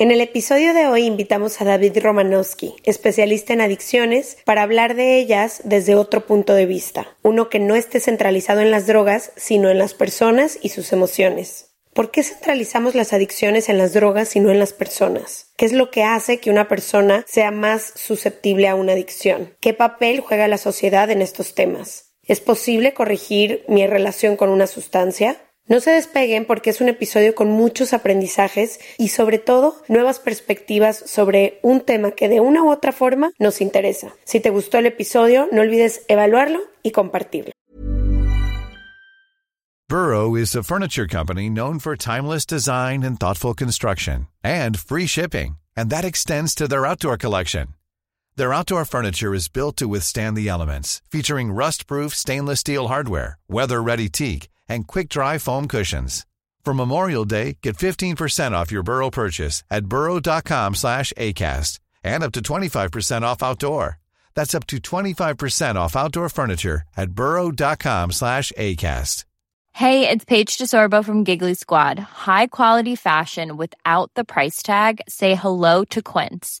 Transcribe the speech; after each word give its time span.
En 0.00 0.10
el 0.10 0.22
episodio 0.22 0.72
de 0.72 0.86
hoy 0.86 1.04
invitamos 1.04 1.60
a 1.60 1.66
David 1.66 1.98
Romanowski, 2.02 2.74
especialista 2.84 3.52
en 3.52 3.60
adicciones, 3.60 4.38
para 4.46 4.62
hablar 4.62 4.94
de 4.94 5.18
ellas 5.18 5.60
desde 5.64 5.94
otro 5.94 6.24
punto 6.24 6.54
de 6.54 6.64
vista, 6.64 7.18
uno 7.20 7.50
que 7.50 7.58
no 7.58 7.76
esté 7.76 8.00
centralizado 8.00 8.62
en 8.62 8.70
las 8.70 8.86
drogas, 8.86 9.30
sino 9.36 9.68
en 9.68 9.76
las 9.76 9.92
personas 9.92 10.58
y 10.62 10.70
sus 10.70 10.94
emociones. 10.94 11.74
¿Por 11.92 12.10
qué 12.10 12.22
centralizamos 12.22 12.94
las 12.94 13.12
adicciones 13.12 13.68
en 13.68 13.76
las 13.76 13.92
drogas 13.92 14.36
y 14.36 14.40
no 14.40 14.50
en 14.50 14.58
las 14.58 14.72
personas? 14.72 15.52
¿Qué 15.58 15.66
es 15.66 15.74
lo 15.74 15.90
que 15.90 16.02
hace 16.02 16.40
que 16.40 16.48
una 16.48 16.66
persona 16.66 17.22
sea 17.28 17.50
más 17.50 17.92
susceptible 17.94 18.68
a 18.68 18.76
una 18.76 18.92
adicción? 18.92 19.54
¿Qué 19.60 19.74
papel 19.74 20.20
juega 20.20 20.48
la 20.48 20.56
sociedad 20.56 21.10
en 21.10 21.20
estos 21.20 21.54
temas? 21.54 22.14
¿Es 22.22 22.40
posible 22.40 22.94
corregir 22.94 23.66
mi 23.68 23.86
relación 23.86 24.36
con 24.36 24.48
una 24.48 24.66
sustancia? 24.66 25.36
No 25.70 25.78
se 25.78 25.92
despeguen 25.92 26.46
porque 26.46 26.70
es 26.70 26.80
un 26.80 26.88
episodio 26.88 27.36
con 27.36 27.52
muchos 27.52 27.92
aprendizajes 27.92 28.80
y 28.98 29.06
sobre 29.06 29.38
todo 29.38 29.76
nuevas 29.86 30.18
perspectivas 30.18 31.00
sobre 31.06 31.60
un 31.62 31.82
tema 31.82 32.10
que 32.10 32.28
de 32.28 32.40
una 32.40 32.64
u 32.64 32.72
otra 32.72 32.90
forma 32.90 33.30
nos 33.38 33.60
interesa. 33.60 34.12
Si 34.24 34.40
te 34.40 34.50
gustó 34.50 34.78
el 34.78 34.86
episodio, 34.86 35.46
no 35.52 35.60
olvides 35.60 36.02
evaluarlo 36.08 36.58
y 36.82 36.90
compartirlo. 36.90 37.52
Burrow 39.88 40.34
is 40.34 40.56
a 40.56 40.64
furniture 40.64 41.06
company 41.06 41.48
known 41.48 41.78
for 41.78 41.96
timeless 41.96 42.44
design 42.44 43.04
and 43.04 43.20
thoughtful 43.20 43.54
construction 43.54 44.26
and 44.42 44.76
free 44.76 45.06
shipping, 45.06 45.58
and 45.76 45.88
that 45.88 46.04
extends 46.04 46.52
to 46.56 46.66
their 46.66 46.84
outdoor 46.84 47.16
collection. 47.16 47.74
Their 48.34 48.52
outdoor 48.52 48.84
furniture 48.84 49.36
is 49.36 49.48
built 49.48 49.76
to 49.76 49.86
withstand 49.86 50.36
the 50.36 50.48
elements, 50.48 51.00
featuring 51.12 51.52
rust-proof 51.52 52.12
stainless 52.12 52.58
steel 52.58 52.88
hardware, 52.88 53.38
weather-ready 53.48 54.08
teak, 54.08 54.48
and 54.70 54.86
quick-dry 54.86 55.36
foam 55.36 55.68
cushions. 55.68 56.24
For 56.64 56.72
Memorial 56.72 57.24
Day, 57.24 57.58
get 57.62 57.76
15% 57.76 58.52
off 58.52 58.72
your 58.72 58.82
Burrow 58.82 59.10
purchase 59.10 59.64
at 59.70 59.86
burrow.com 59.86 60.74
slash 60.74 61.12
ACAST 61.18 61.80
and 62.04 62.22
up 62.22 62.32
to 62.32 62.40
25% 62.40 63.22
off 63.22 63.42
outdoor. 63.42 63.98
That's 64.34 64.54
up 64.54 64.66
to 64.68 64.76
25% 64.78 65.74
off 65.74 65.96
outdoor 65.96 66.28
furniture 66.28 66.82
at 66.96 67.10
burrow.com 67.10 68.12
slash 68.12 68.52
ACAST. 68.56 69.24
Hey, 69.72 70.08
it's 70.08 70.24
Paige 70.24 70.58
DeSorbo 70.58 71.04
from 71.04 71.24
Giggly 71.24 71.54
Squad. 71.54 71.98
High 71.98 72.48
quality 72.48 72.96
fashion 72.96 73.56
without 73.56 74.10
the 74.14 74.24
price 74.24 74.62
tag. 74.62 75.00
Say 75.08 75.34
hello 75.34 75.84
to 75.86 76.02
Quince. 76.02 76.60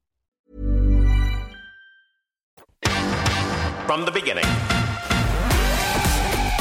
From 3.91 4.05
the 4.05 4.11
beginning. 4.11 4.70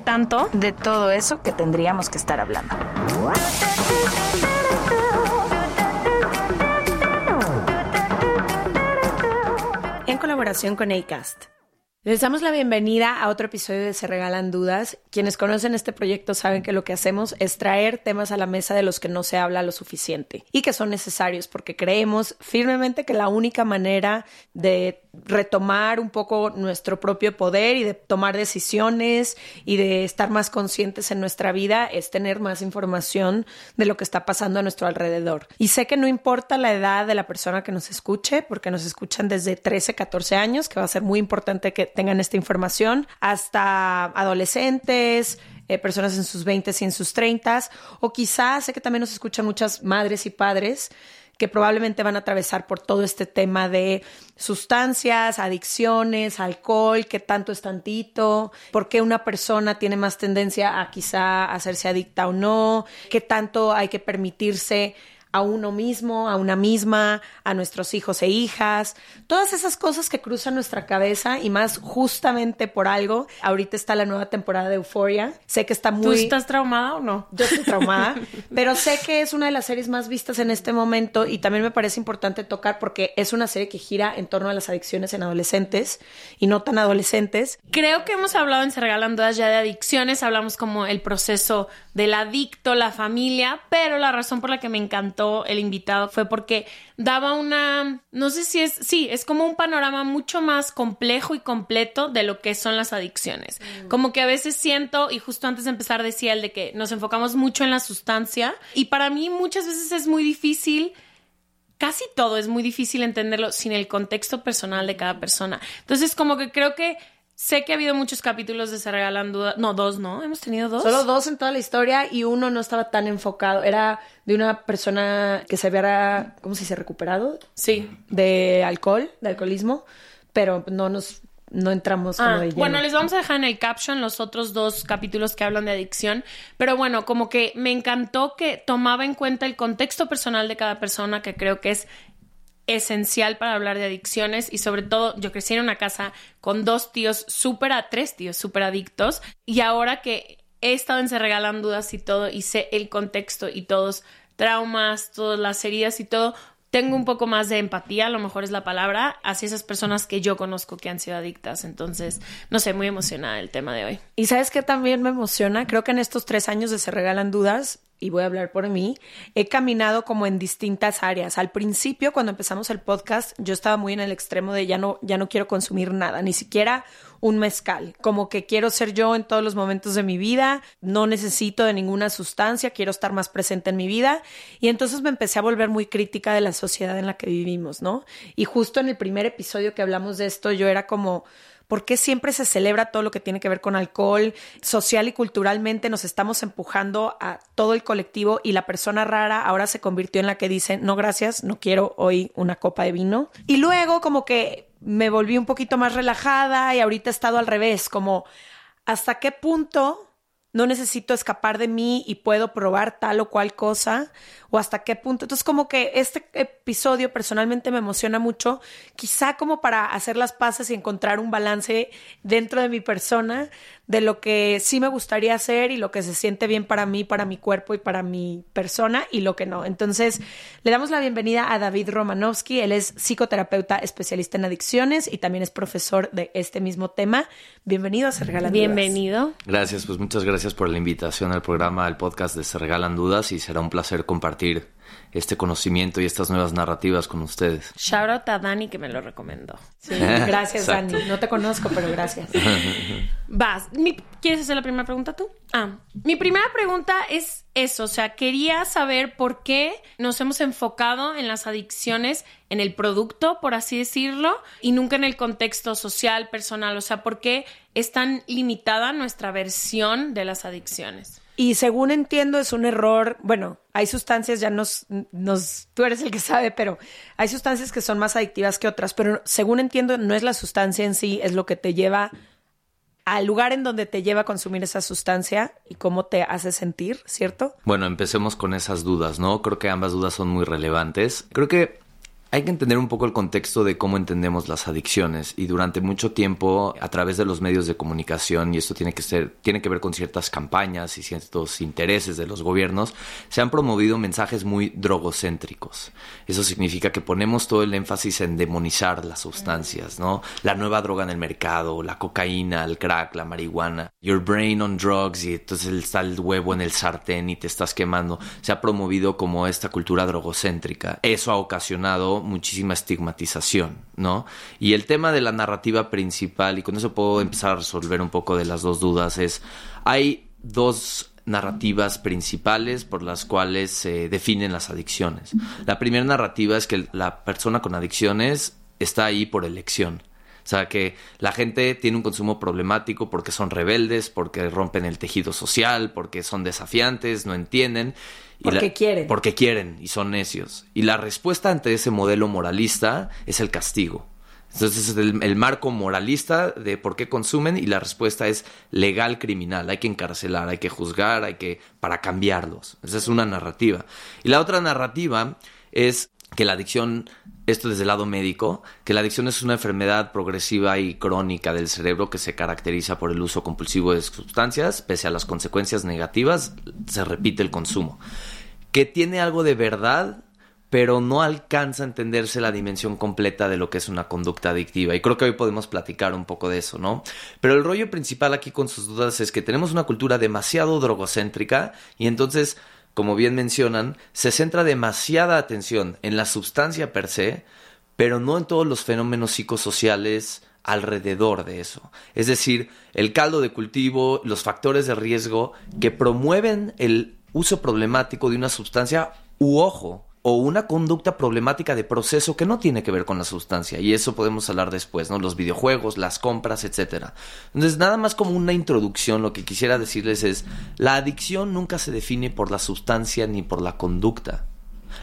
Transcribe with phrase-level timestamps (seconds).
[0.00, 0.48] tanto.
[0.52, 2.74] de todo eso que tendríamos que estar hablando.
[10.06, 11.44] en colaboración con ACAST.
[12.06, 14.96] Les damos la bienvenida a otro episodio de Se Regalan Dudas.
[15.10, 18.76] Quienes conocen este proyecto saben que lo que hacemos es traer temas a la mesa
[18.76, 23.04] de los que no se habla lo suficiente y que son necesarios porque creemos firmemente
[23.04, 29.36] que la única manera de retomar un poco nuestro propio poder y de tomar decisiones
[29.64, 34.04] y de estar más conscientes en nuestra vida es tener más información de lo que
[34.04, 35.48] está pasando a nuestro alrededor.
[35.58, 38.84] Y sé que no importa la edad de la persona que nos escuche, porque nos
[38.84, 43.06] escuchan desde 13, 14 años, que va a ser muy importante que tengan esta información,
[43.20, 45.38] hasta adolescentes,
[45.68, 47.64] eh, personas en sus 20 y en sus 30,
[48.00, 50.90] o quizás sé que también nos escuchan muchas madres y padres
[51.38, 54.02] que probablemente van a atravesar por todo este tema de
[54.36, 60.90] sustancias, adicciones, alcohol, qué tanto es tantito, por qué una persona tiene más tendencia a
[60.90, 64.94] quizá hacerse adicta o no, qué tanto hay que permitirse
[65.36, 70.22] a uno mismo, a una misma, a nuestros hijos e hijas, todas esas cosas que
[70.22, 73.26] cruzan nuestra cabeza y más justamente por algo.
[73.42, 75.34] Ahorita está la nueva temporada de Euphoria.
[75.44, 77.28] Sé que está muy ¿Tú estás traumada o no?
[77.32, 78.14] yo estoy traumada,
[78.54, 81.62] pero sé que es una de las series más vistas en este momento y también
[81.62, 85.12] me parece importante tocar porque es una serie que gira en torno a las adicciones
[85.12, 86.00] en adolescentes
[86.38, 87.58] y no tan adolescentes.
[87.70, 91.68] Creo que hemos hablado en Se Regalan Dudas ya de adicciones, hablamos como el proceso
[91.92, 96.26] del adicto, la familia, pero la razón por la que me encantó el invitado fue
[96.26, 96.66] porque
[96.96, 101.40] daba una, no sé si es, sí, es como un panorama mucho más complejo y
[101.40, 103.60] completo de lo que son las adicciones.
[103.88, 106.92] Como que a veces siento, y justo antes de empezar decía el de que nos
[106.92, 110.92] enfocamos mucho en la sustancia, y para mí muchas veces es muy difícil
[111.78, 115.60] casi todo es muy difícil entenderlo sin el contexto personal de cada persona.
[115.80, 116.96] Entonces, como que creo que
[117.38, 119.56] sé que ha habido muchos capítulos de Se Regalan Dudas.
[119.58, 120.22] No, dos, ¿no?
[120.22, 120.82] Hemos tenido dos.
[120.82, 123.62] Solo dos en toda la historia y uno no estaba tan enfocado.
[123.62, 126.74] Era de una persona que se había, ¿cómo se dice?
[126.74, 127.88] Recuperado Sí.
[128.08, 129.84] de alcohol, de alcoholismo,
[130.32, 132.56] pero no nos, no entramos como Ah, de lleno.
[132.58, 135.72] bueno, les vamos a dejar en el caption los otros dos capítulos que hablan de
[135.72, 136.24] adicción,
[136.56, 140.80] pero bueno, como que me encantó que tomaba en cuenta el contexto personal de cada
[140.80, 141.86] persona, que creo que es
[142.66, 146.92] esencial para hablar de adicciones y sobre todo yo crecí en una casa con dos
[146.92, 151.62] tíos súper, a tres tíos súper adictos y ahora que he estado en Se Regalan
[151.62, 154.02] Dudas y todo y sé el contexto y todos
[154.36, 156.34] traumas, todas las heridas y todo,
[156.76, 160.06] tengo un poco más de empatía, a lo mejor es la palabra, hacia esas personas
[160.06, 161.64] que yo conozco que han sido adictas.
[161.64, 162.20] Entonces,
[162.50, 163.98] no sé, muy emocionada el tema de hoy.
[164.14, 167.30] Y sabes que también me emociona, creo que en estos tres años de Se Regalan
[167.30, 168.98] Dudas, y voy a hablar por mí,
[169.34, 171.38] he caminado como en distintas áreas.
[171.38, 174.98] Al principio, cuando empezamos el podcast, yo estaba muy en el extremo de ya no,
[175.00, 176.84] ya no quiero consumir nada, ni siquiera
[177.20, 181.06] un mezcal, como que quiero ser yo en todos los momentos de mi vida, no
[181.06, 184.22] necesito de ninguna sustancia, quiero estar más presente en mi vida
[184.60, 187.82] y entonces me empecé a volver muy crítica de la sociedad en la que vivimos,
[187.82, 188.04] ¿no?
[188.34, 191.24] Y justo en el primer episodio que hablamos de esto, yo era como
[191.68, 194.34] ¿Por qué siempre se celebra todo lo que tiene que ver con alcohol?
[194.62, 199.66] Social y culturalmente nos estamos empujando a todo el colectivo y la persona rara ahora
[199.66, 203.30] se convirtió en la que dice, no gracias, no quiero hoy una copa de vino.
[203.46, 207.48] Y luego como que me volví un poquito más relajada y ahorita he estado al
[207.48, 208.24] revés, como
[208.84, 210.06] hasta qué punto
[210.52, 214.10] no necesito escapar de mí y puedo probar tal o cual cosa
[214.48, 215.26] o hasta qué punto.
[215.26, 218.60] Entonces como que este episodio personalmente me emociona mucho,
[218.94, 221.90] quizá como para hacer las paces y encontrar un balance
[222.22, 223.50] dentro de mi persona
[223.86, 227.04] de lo que sí me gustaría hacer y lo que se siente bien para mí,
[227.04, 229.64] para mi cuerpo y para mi persona y lo que no.
[229.64, 230.20] Entonces
[230.64, 235.42] le damos la bienvenida a David Romanowski, él es psicoterapeuta especialista en adicciones y también
[235.42, 237.28] es profesor de este mismo tema.
[237.64, 239.32] Bienvenido a Se Regalan Bienvenido.
[239.44, 243.30] Gracias, pues muchas gracias por la invitación al programa, al podcast de Se Regalan Dudas
[243.32, 244.75] y será un placer compartir
[245.12, 247.72] este conocimiento y estas nuevas narrativas con ustedes.
[247.76, 249.58] Shout out a Dani que me lo recomendó.
[249.88, 250.92] gracias Dani.
[251.08, 252.30] No te conozco, pero gracias.
[253.28, 253.68] Vas.
[254.20, 255.28] ¿Quieres hacer la primera pregunta tú?
[255.52, 261.14] Ah, mi primera pregunta es eso, o sea, quería saber por qué nos hemos enfocado
[261.14, 266.28] en las adicciones en el producto, por así decirlo, y nunca en el contexto social,
[266.28, 271.22] personal, o sea, por qué es tan limitada nuestra versión de las adicciones.
[271.36, 276.10] Y según entiendo es un error, bueno, hay sustancias, ya nos, nos, tú eres el
[276.10, 276.78] que sabe, pero
[277.18, 280.84] hay sustancias que son más adictivas que otras, pero según entiendo no es la sustancia
[280.84, 282.10] en sí, es lo que te lleva
[283.04, 287.00] al lugar en donde te lleva a consumir esa sustancia y cómo te hace sentir,
[287.06, 287.54] ¿cierto?
[287.64, 289.42] Bueno, empecemos con esas dudas, ¿no?
[289.42, 291.24] Creo que ambas dudas son muy relevantes.
[291.32, 291.78] Creo que
[292.32, 296.10] hay que entender un poco el contexto de cómo entendemos las adicciones y durante mucho
[296.10, 299.68] tiempo a través de los medios de comunicación y esto tiene que ser tiene que
[299.68, 302.94] ver con ciertas campañas y ciertos intereses de los gobiernos
[303.28, 305.92] se han promovido mensajes muy drogocéntricos.
[306.26, 310.20] Eso significa que ponemos todo el énfasis en demonizar las sustancias, ¿no?
[310.42, 314.76] La nueva droga en el mercado, la cocaína, el crack, la marihuana, your brain on
[314.76, 318.18] drugs y entonces está el huevo en el sartén y te estás quemando.
[318.40, 320.98] Se ha promovido como esta cultura drogocéntrica.
[321.02, 324.26] Eso ha ocasionado muchísima estigmatización, ¿no?
[324.58, 328.10] Y el tema de la narrativa principal, y con eso puedo empezar a resolver un
[328.10, 329.42] poco de las dos dudas, es,
[329.84, 335.32] hay dos narrativas principales por las cuales se definen las adicciones.
[335.66, 340.02] La primera narrativa es que la persona con adicciones está ahí por elección.
[340.46, 344.96] O sea, que la gente tiene un consumo problemático porque son rebeldes, porque rompen el
[344.96, 347.94] tejido social, porque son desafiantes, no entienden.
[348.42, 349.06] Porque quieren.
[349.06, 350.66] Porque quieren y son necios.
[350.74, 354.06] Y la respuesta ante ese modelo moralista es el castigo.
[354.52, 359.18] Entonces es el, el, marco moralista de por qué consumen y la respuesta es legal
[359.18, 359.68] criminal.
[359.68, 362.78] Hay que encarcelar, hay que juzgar, hay que para cambiarlos.
[362.82, 363.84] Esa es una narrativa.
[364.22, 365.36] Y la otra narrativa
[365.72, 367.10] es que la adicción,
[367.46, 371.68] esto desde el lado médico, que la adicción es una enfermedad progresiva y crónica del
[371.68, 376.54] cerebro que se caracteriza por el uso compulsivo de sustancias, pese a las consecuencias negativas,
[376.88, 377.98] se repite el consumo.
[378.72, 380.24] Que tiene algo de verdad,
[380.70, 384.94] pero no alcanza a entenderse la dimensión completa de lo que es una conducta adictiva.
[384.94, 387.04] Y creo que hoy podemos platicar un poco de eso, ¿no?
[387.40, 391.72] Pero el rollo principal aquí con sus dudas es que tenemos una cultura demasiado drogocéntrica
[391.96, 392.58] y entonces
[392.96, 397.44] como bien mencionan, se centra demasiada atención en la sustancia per se,
[397.94, 401.92] pero no en todos los fenómenos psicosociales alrededor de eso.
[402.14, 408.30] Es decir, el caldo de cultivo, los factores de riesgo que promueven el uso problemático
[408.30, 412.90] de una sustancia u ojo, o una conducta problemática de proceso que no tiene que
[412.90, 413.78] ver con la sustancia.
[413.78, 415.20] Y eso podemos hablar después, ¿no?
[415.20, 417.10] Los videojuegos, las compras, etc.
[417.54, 420.44] Entonces, nada más como una introducción, lo que quisiera decirles es,
[420.78, 424.46] la adicción nunca se define por la sustancia ni por la conducta.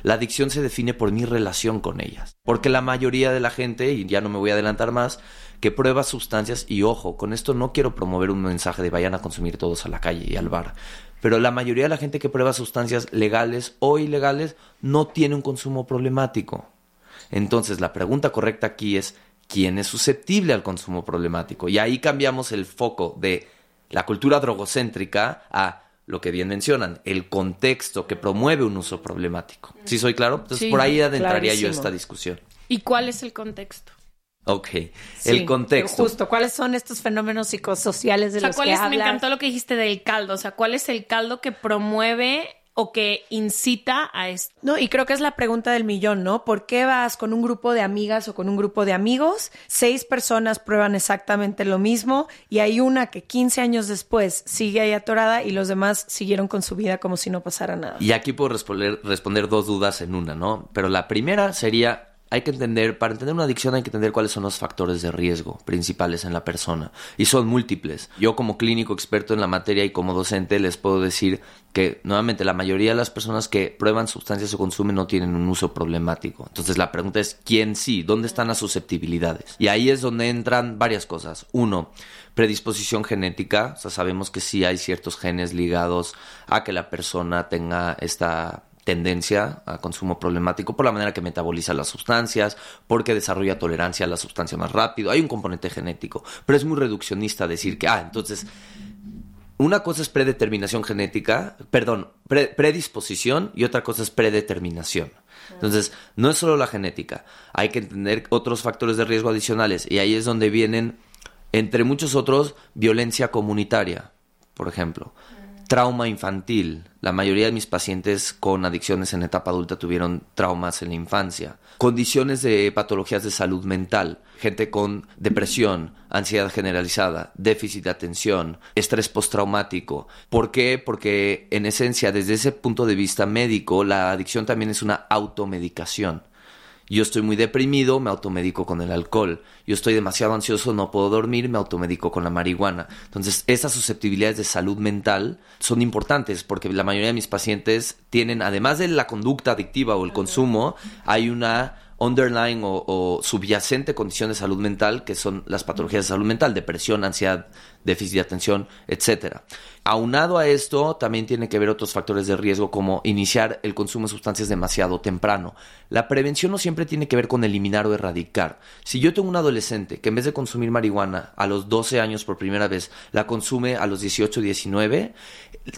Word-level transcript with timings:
La 0.01 0.15
adicción 0.15 0.49
se 0.49 0.61
define 0.61 0.93
por 0.93 1.13
mi 1.13 1.23
relación 1.23 1.79
con 1.79 2.01
ellas. 2.01 2.35
Porque 2.43 2.67
la 2.67 2.81
mayoría 2.81 3.31
de 3.31 3.39
la 3.39 3.49
gente, 3.49 3.93
y 3.93 4.05
ya 4.05 4.19
no 4.19 4.27
me 4.27 4.39
voy 4.39 4.49
a 4.49 4.55
adelantar 4.55 4.91
más, 4.91 5.21
que 5.63 5.71
prueba 5.71 6.03
sustancias, 6.03 6.65
y 6.67 6.83
ojo, 6.83 7.15
con 7.15 7.31
esto 7.31 7.53
no 7.53 7.71
quiero 7.71 7.95
promover 7.95 8.29
un 8.29 8.41
mensaje 8.41 8.83
de 8.83 8.89
vayan 8.89 9.15
a 9.15 9.21
consumir 9.21 9.55
todos 9.55 9.85
a 9.85 9.89
la 9.89 10.01
calle 10.01 10.25
y 10.27 10.35
al 10.35 10.49
bar, 10.49 10.73
pero 11.23 11.39
la 11.39 11.51
mayoría 11.51 11.83
de 11.83 11.89
la 11.89 11.95
gente 11.95 12.19
que 12.19 12.27
prueba 12.27 12.51
sustancias 12.51 13.07
legales 13.13 13.77
o 13.79 13.97
ilegales 13.97 14.57
no 14.81 15.07
tiene 15.07 15.35
un 15.35 15.41
consumo 15.41 15.87
problemático. 15.87 16.65
Entonces, 17.31 17.79
la 17.79 17.93
pregunta 17.93 18.31
correcta 18.31 18.67
aquí 18.67 18.97
es, 18.97 19.15
¿quién 19.47 19.79
es 19.79 19.87
susceptible 19.87 20.51
al 20.51 20.63
consumo 20.63 21.05
problemático? 21.05 21.69
Y 21.69 21.77
ahí 21.77 21.99
cambiamos 21.99 22.51
el 22.51 22.65
foco 22.65 23.15
de 23.21 23.47
la 23.89 24.05
cultura 24.05 24.41
drogocéntrica 24.41 25.43
a 25.49 25.83
lo 26.07 26.19
que 26.19 26.29
bien 26.29 26.49
mencionan, 26.49 26.99
el 27.05 27.29
contexto 27.29 28.05
que 28.05 28.17
promueve 28.17 28.65
un 28.65 28.75
uso 28.75 29.01
problemático. 29.01 29.73
¿Sí 29.85 29.99
soy 29.99 30.15
claro? 30.15 30.35
Entonces 30.41 30.59
Sí, 30.59 30.69
por 30.69 30.81
ahí 30.81 30.99
adentraría 30.99 31.53
yo 31.53 31.69
esta 31.69 31.89
discusión. 31.89 32.37
¿Y 32.67 32.81
cuál 32.81 33.07
es 33.07 33.23
el 33.23 33.31
contexto? 33.31 33.93
Ok, 34.45 34.67
Sí, 35.19 35.29
el 35.29 35.45
contexto. 35.45 36.03
Justo, 36.03 36.27
¿cuáles 36.27 36.53
son 36.53 36.75
estos 36.75 37.01
fenómenos 37.01 37.47
psicosociales 37.47 38.33
de 38.33 38.39
O 38.39 38.41
sea, 38.41 38.49
los 38.49 38.55
¿cuál 38.55 38.67
que 38.67 38.73
es, 38.73 38.81
me 38.89 38.95
encantó 38.95 39.29
lo 39.29 39.37
que 39.37 39.45
dijiste 39.45 39.75
del 39.75 40.03
caldo. 40.03 40.33
O 40.33 40.37
sea, 40.37 40.51
¿cuál 40.51 40.73
es 40.73 40.89
el 40.89 41.05
caldo 41.05 41.39
que 41.39 41.51
promueve 41.51 42.49
o 42.73 42.91
que 42.91 43.23
incita 43.29 44.09
a 44.13 44.29
esto? 44.29 44.53
No, 44.61 44.77
y 44.77 44.89
creo 44.89 45.05
que 45.05 45.13
es 45.13 45.21
la 45.21 45.35
pregunta 45.37 45.71
del 45.71 45.85
millón, 45.85 46.23
¿no? 46.23 46.43
¿Por 46.43 46.65
qué 46.65 46.83
vas 46.85 47.15
con 47.15 47.31
un 47.31 47.41
grupo 47.41 47.73
de 47.73 47.81
amigas 47.81 48.27
o 48.27 48.35
con 48.35 48.49
un 48.49 48.57
grupo 48.57 48.83
de 48.83 48.91
amigos? 48.91 49.51
Seis 49.67 50.03
personas 50.03 50.59
prueban 50.59 50.95
exactamente 50.95 51.63
lo 51.63 51.79
mismo 51.79 52.27
y 52.49 52.59
hay 52.59 52.81
una 52.81 53.07
que 53.07 53.23
15 53.23 53.61
años 53.61 53.87
después 53.87 54.43
sigue 54.45 54.81
ahí 54.81 54.91
atorada 54.91 55.43
y 55.43 55.51
los 55.51 55.69
demás 55.69 56.05
siguieron 56.09 56.47
con 56.49 56.63
su 56.63 56.75
vida 56.75 56.97
como 56.97 57.15
si 57.15 57.29
no 57.29 57.41
pasara 57.41 57.75
nada. 57.77 57.95
Y 57.99 58.11
aquí 58.11 58.33
puedo 58.33 58.49
responder, 58.49 58.99
responder 59.03 59.47
dos 59.47 59.67
dudas 59.67 60.01
en 60.01 60.15
una, 60.15 60.35
¿no? 60.35 60.69
Pero 60.73 60.89
la 60.89 61.07
primera 61.07 61.53
sería, 61.53 62.12
hay 62.33 62.41
que 62.41 62.49
entender, 62.49 62.97
para 62.97 63.13
entender 63.13 63.35
una 63.35 63.43
adicción 63.43 63.75
hay 63.75 63.83
que 63.83 63.89
entender 63.89 64.11
cuáles 64.11 64.31
son 64.31 64.41
los 64.41 64.57
factores 64.57 65.03
de 65.03 65.11
riesgo 65.11 65.59
principales 65.65 66.25
en 66.25 66.33
la 66.33 66.43
persona. 66.43 66.91
Y 67.15 67.25
son 67.25 67.45
múltiples. 67.45 68.09
Yo 68.17 68.35
como 68.35 68.57
clínico 68.57 68.91
experto 68.91 69.35
en 69.35 69.39
la 69.39 69.45
materia 69.45 69.85
y 69.85 69.91
como 69.91 70.15
docente 70.15 70.59
les 70.59 70.75
puedo 70.75 70.99
decir 70.99 71.41
que 71.73 72.01
nuevamente 72.03 72.43
la 72.43 72.55
mayoría 72.55 72.89
de 72.89 72.97
las 72.97 73.11
personas 73.11 73.47
que 73.47 73.75
prueban 73.77 74.07
sustancias 74.07 74.51
o 74.51 74.57
consumen 74.57 74.95
no 74.95 75.05
tienen 75.05 75.35
un 75.35 75.47
uso 75.47 75.75
problemático. 75.75 76.45
Entonces 76.47 76.79
la 76.79 76.91
pregunta 76.91 77.19
es, 77.19 77.39
¿quién 77.45 77.75
sí? 77.75 78.01
¿Dónde 78.01 78.25
están 78.25 78.47
las 78.47 78.57
susceptibilidades? 78.57 79.55
Y 79.59 79.67
ahí 79.67 79.91
es 79.91 80.01
donde 80.01 80.29
entran 80.29 80.79
varias 80.79 81.05
cosas. 81.05 81.45
Uno, 81.51 81.91
predisposición 82.33 83.03
genética. 83.03 83.75
O 83.77 83.79
sea, 83.79 83.91
sabemos 83.91 84.31
que 84.31 84.39
sí 84.39 84.65
hay 84.65 84.79
ciertos 84.79 85.17
genes 85.17 85.53
ligados 85.53 86.15
a 86.47 86.63
que 86.63 86.73
la 86.73 86.89
persona 86.89 87.47
tenga 87.47 87.95
esta 87.99 88.63
tendencia 88.83 89.63
a 89.65 89.77
consumo 89.77 90.19
problemático 90.19 90.75
por 90.75 90.85
la 90.85 90.91
manera 90.91 91.13
que 91.13 91.21
metaboliza 91.21 91.73
las 91.73 91.87
sustancias, 91.87 92.57
porque 92.87 93.13
desarrolla 93.13 93.57
tolerancia 93.59 94.05
a 94.05 94.09
la 94.09 94.17
sustancia 94.17 94.57
más 94.57 94.71
rápido. 94.71 95.11
Hay 95.11 95.21
un 95.21 95.27
componente 95.27 95.69
genético, 95.69 96.23
pero 96.45 96.57
es 96.57 96.65
muy 96.65 96.77
reduccionista 96.77 97.47
decir 97.47 97.77
que, 97.77 97.87
ah, 97.87 98.01
entonces, 98.01 98.45
una 99.57 99.81
cosa 99.81 100.01
es 100.01 100.09
predeterminación 100.09 100.83
genética, 100.83 101.55
perdón, 101.71 102.09
pre- 102.27 102.47
predisposición 102.47 103.51
y 103.55 103.63
otra 103.63 103.83
cosa 103.83 104.03
es 104.03 104.09
predeterminación. 104.09 105.11
Entonces, 105.51 105.93
no 106.15 106.29
es 106.29 106.37
solo 106.37 106.57
la 106.57 106.67
genética, 106.67 107.25
hay 107.53 107.69
que 107.69 107.79
entender 107.79 108.25
otros 108.29 108.61
factores 108.61 108.97
de 108.97 109.05
riesgo 109.05 109.29
adicionales 109.29 109.85
y 109.89 109.99
ahí 109.99 110.15
es 110.15 110.25
donde 110.25 110.49
vienen, 110.49 110.97
entre 111.51 111.83
muchos 111.83 112.15
otros, 112.15 112.55
violencia 112.73 113.29
comunitaria, 113.29 114.11
por 114.55 114.67
ejemplo. 114.67 115.13
Trauma 115.73 116.07
infantil. 116.07 116.83
La 117.01 117.11
mayoría 117.11 117.47
de 117.47 117.51
mis 117.51 117.65
pacientes 117.65 118.31
con 118.31 118.63
adicciones 118.63 119.11
en 119.15 119.23
etapa 119.23 119.49
adulta 119.49 119.79
tuvieron 119.79 120.21
traumas 120.35 120.83
en 120.83 120.89
la 120.89 120.93
infancia. 120.93 121.57
Condiciones 121.79 122.43
de 122.43 122.71
patologías 122.71 123.23
de 123.23 123.31
salud 123.31 123.65
mental. 123.65 124.19
Gente 124.37 124.69
con 124.69 125.07
depresión, 125.17 125.95
ansiedad 126.09 126.51
generalizada, 126.51 127.31
déficit 127.33 127.85
de 127.85 127.89
atención, 127.89 128.59
estrés 128.75 129.09
postraumático. 129.09 130.07
¿Por 130.29 130.51
qué? 130.51 130.77
Porque 130.77 131.47
en 131.49 131.65
esencia, 131.65 132.11
desde 132.11 132.35
ese 132.35 132.51
punto 132.51 132.85
de 132.85 132.93
vista 132.93 133.25
médico, 133.25 133.83
la 133.83 134.11
adicción 134.11 134.45
también 134.45 134.69
es 134.69 134.83
una 134.83 135.07
automedicación. 135.09 136.21
Yo 136.89 137.01
estoy 137.01 137.21
muy 137.21 137.35
deprimido, 137.35 137.99
me 137.99 138.09
automedico 138.09 138.65
con 138.65 138.81
el 138.81 138.91
alcohol. 138.91 139.41
Yo 139.65 139.73
estoy 139.73 139.93
demasiado 139.93 140.33
ansioso, 140.33 140.73
no 140.73 140.91
puedo 140.91 141.09
dormir, 141.09 141.47
me 141.49 141.57
automedico 141.57 142.11
con 142.11 142.23
la 142.23 142.29
marihuana. 142.29 142.87
Entonces, 143.05 143.43
esas 143.47 143.71
susceptibilidades 143.71 144.37
de 144.37 144.43
salud 144.43 144.77
mental 144.77 145.39
son 145.59 145.81
importantes 145.81 146.43
porque 146.43 146.71
la 146.71 146.83
mayoría 146.83 147.07
de 147.07 147.13
mis 147.13 147.27
pacientes 147.27 147.97
tienen, 148.09 148.41
además 148.41 148.79
de 148.79 148.89
la 148.89 149.07
conducta 149.07 149.51
adictiva 149.51 149.95
o 149.95 150.05
el 150.05 150.13
consumo, 150.13 150.75
hay 151.05 151.29
una 151.29 151.79
underlying 151.97 152.63
o, 152.63 152.83
o 152.85 153.23
subyacente 153.23 153.95
condición 153.95 154.29
de 154.29 154.35
salud 154.35 154.57
mental 154.57 155.03
que 155.03 155.15
son 155.15 155.43
las 155.45 155.63
patologías 155.63 156.05
de 156.05 156.09
salud 156.09 156.25
mental, 156.25 156.53
depresión, 156.53 157.03
ansiedad, 157.05 157.47
déficit 157.83 158.15
de 158.15 158.21
atención, 158.21 158.67
etcétera. 158.87 159.43
Aunado 159.85 160.37
a 160.37 160.47
esto, 160.47 160.95
también 160.95 161.25
tiene 161.25 161.49
que 161.49 161.59
ver 161.59 161.67
otros 161.67 161.91
factores 161.91 162.25
de 162.25 162.37
riesgo 162.37 162.71
como 162.71 163.01
iniciar 163.03 163.59
el 163.63 163.73
consumo 163.73 164.07
de 164.07 164.11
sustancias 164.11 164.47
demasiado 164.47 165.01
temprano. 165.01 165.55
La 165.89 166.07
prevención 166.07 166.53
no 166.53 166.57
siempre 166.57 166.85
tiene 166.85 167.09
que 167.09 167.17
ver 167.17 167.27
con 167.27 167.43
eliminar 167.43 167.85
o 167.85 167.93
erradicar. 167.93 168.61
Si 168.85 169.01
yo 169.01 169.13
tengo 169.13 169.27
un 169.27 169.35
adolescente 169.35 169.99
que 169.99 170.07
en 170.07 170.15
vez 170.15 170.23
de 170.23 170.31
consumir 170.31 170.71
marihuana 170.71 171.33
a 171.35 171.47
los 171.47 171.67
12 171.67 171.99
años 171.99 172.23
por 172.23 172.37
primera 172.37 172.69
vez, 172.69 172.91
la 173.11 173.27
consume 173.27 173.75
a 173.75 173.85
los 173.85 173.99
18, 173.99 174.39
19, 174.39 175.13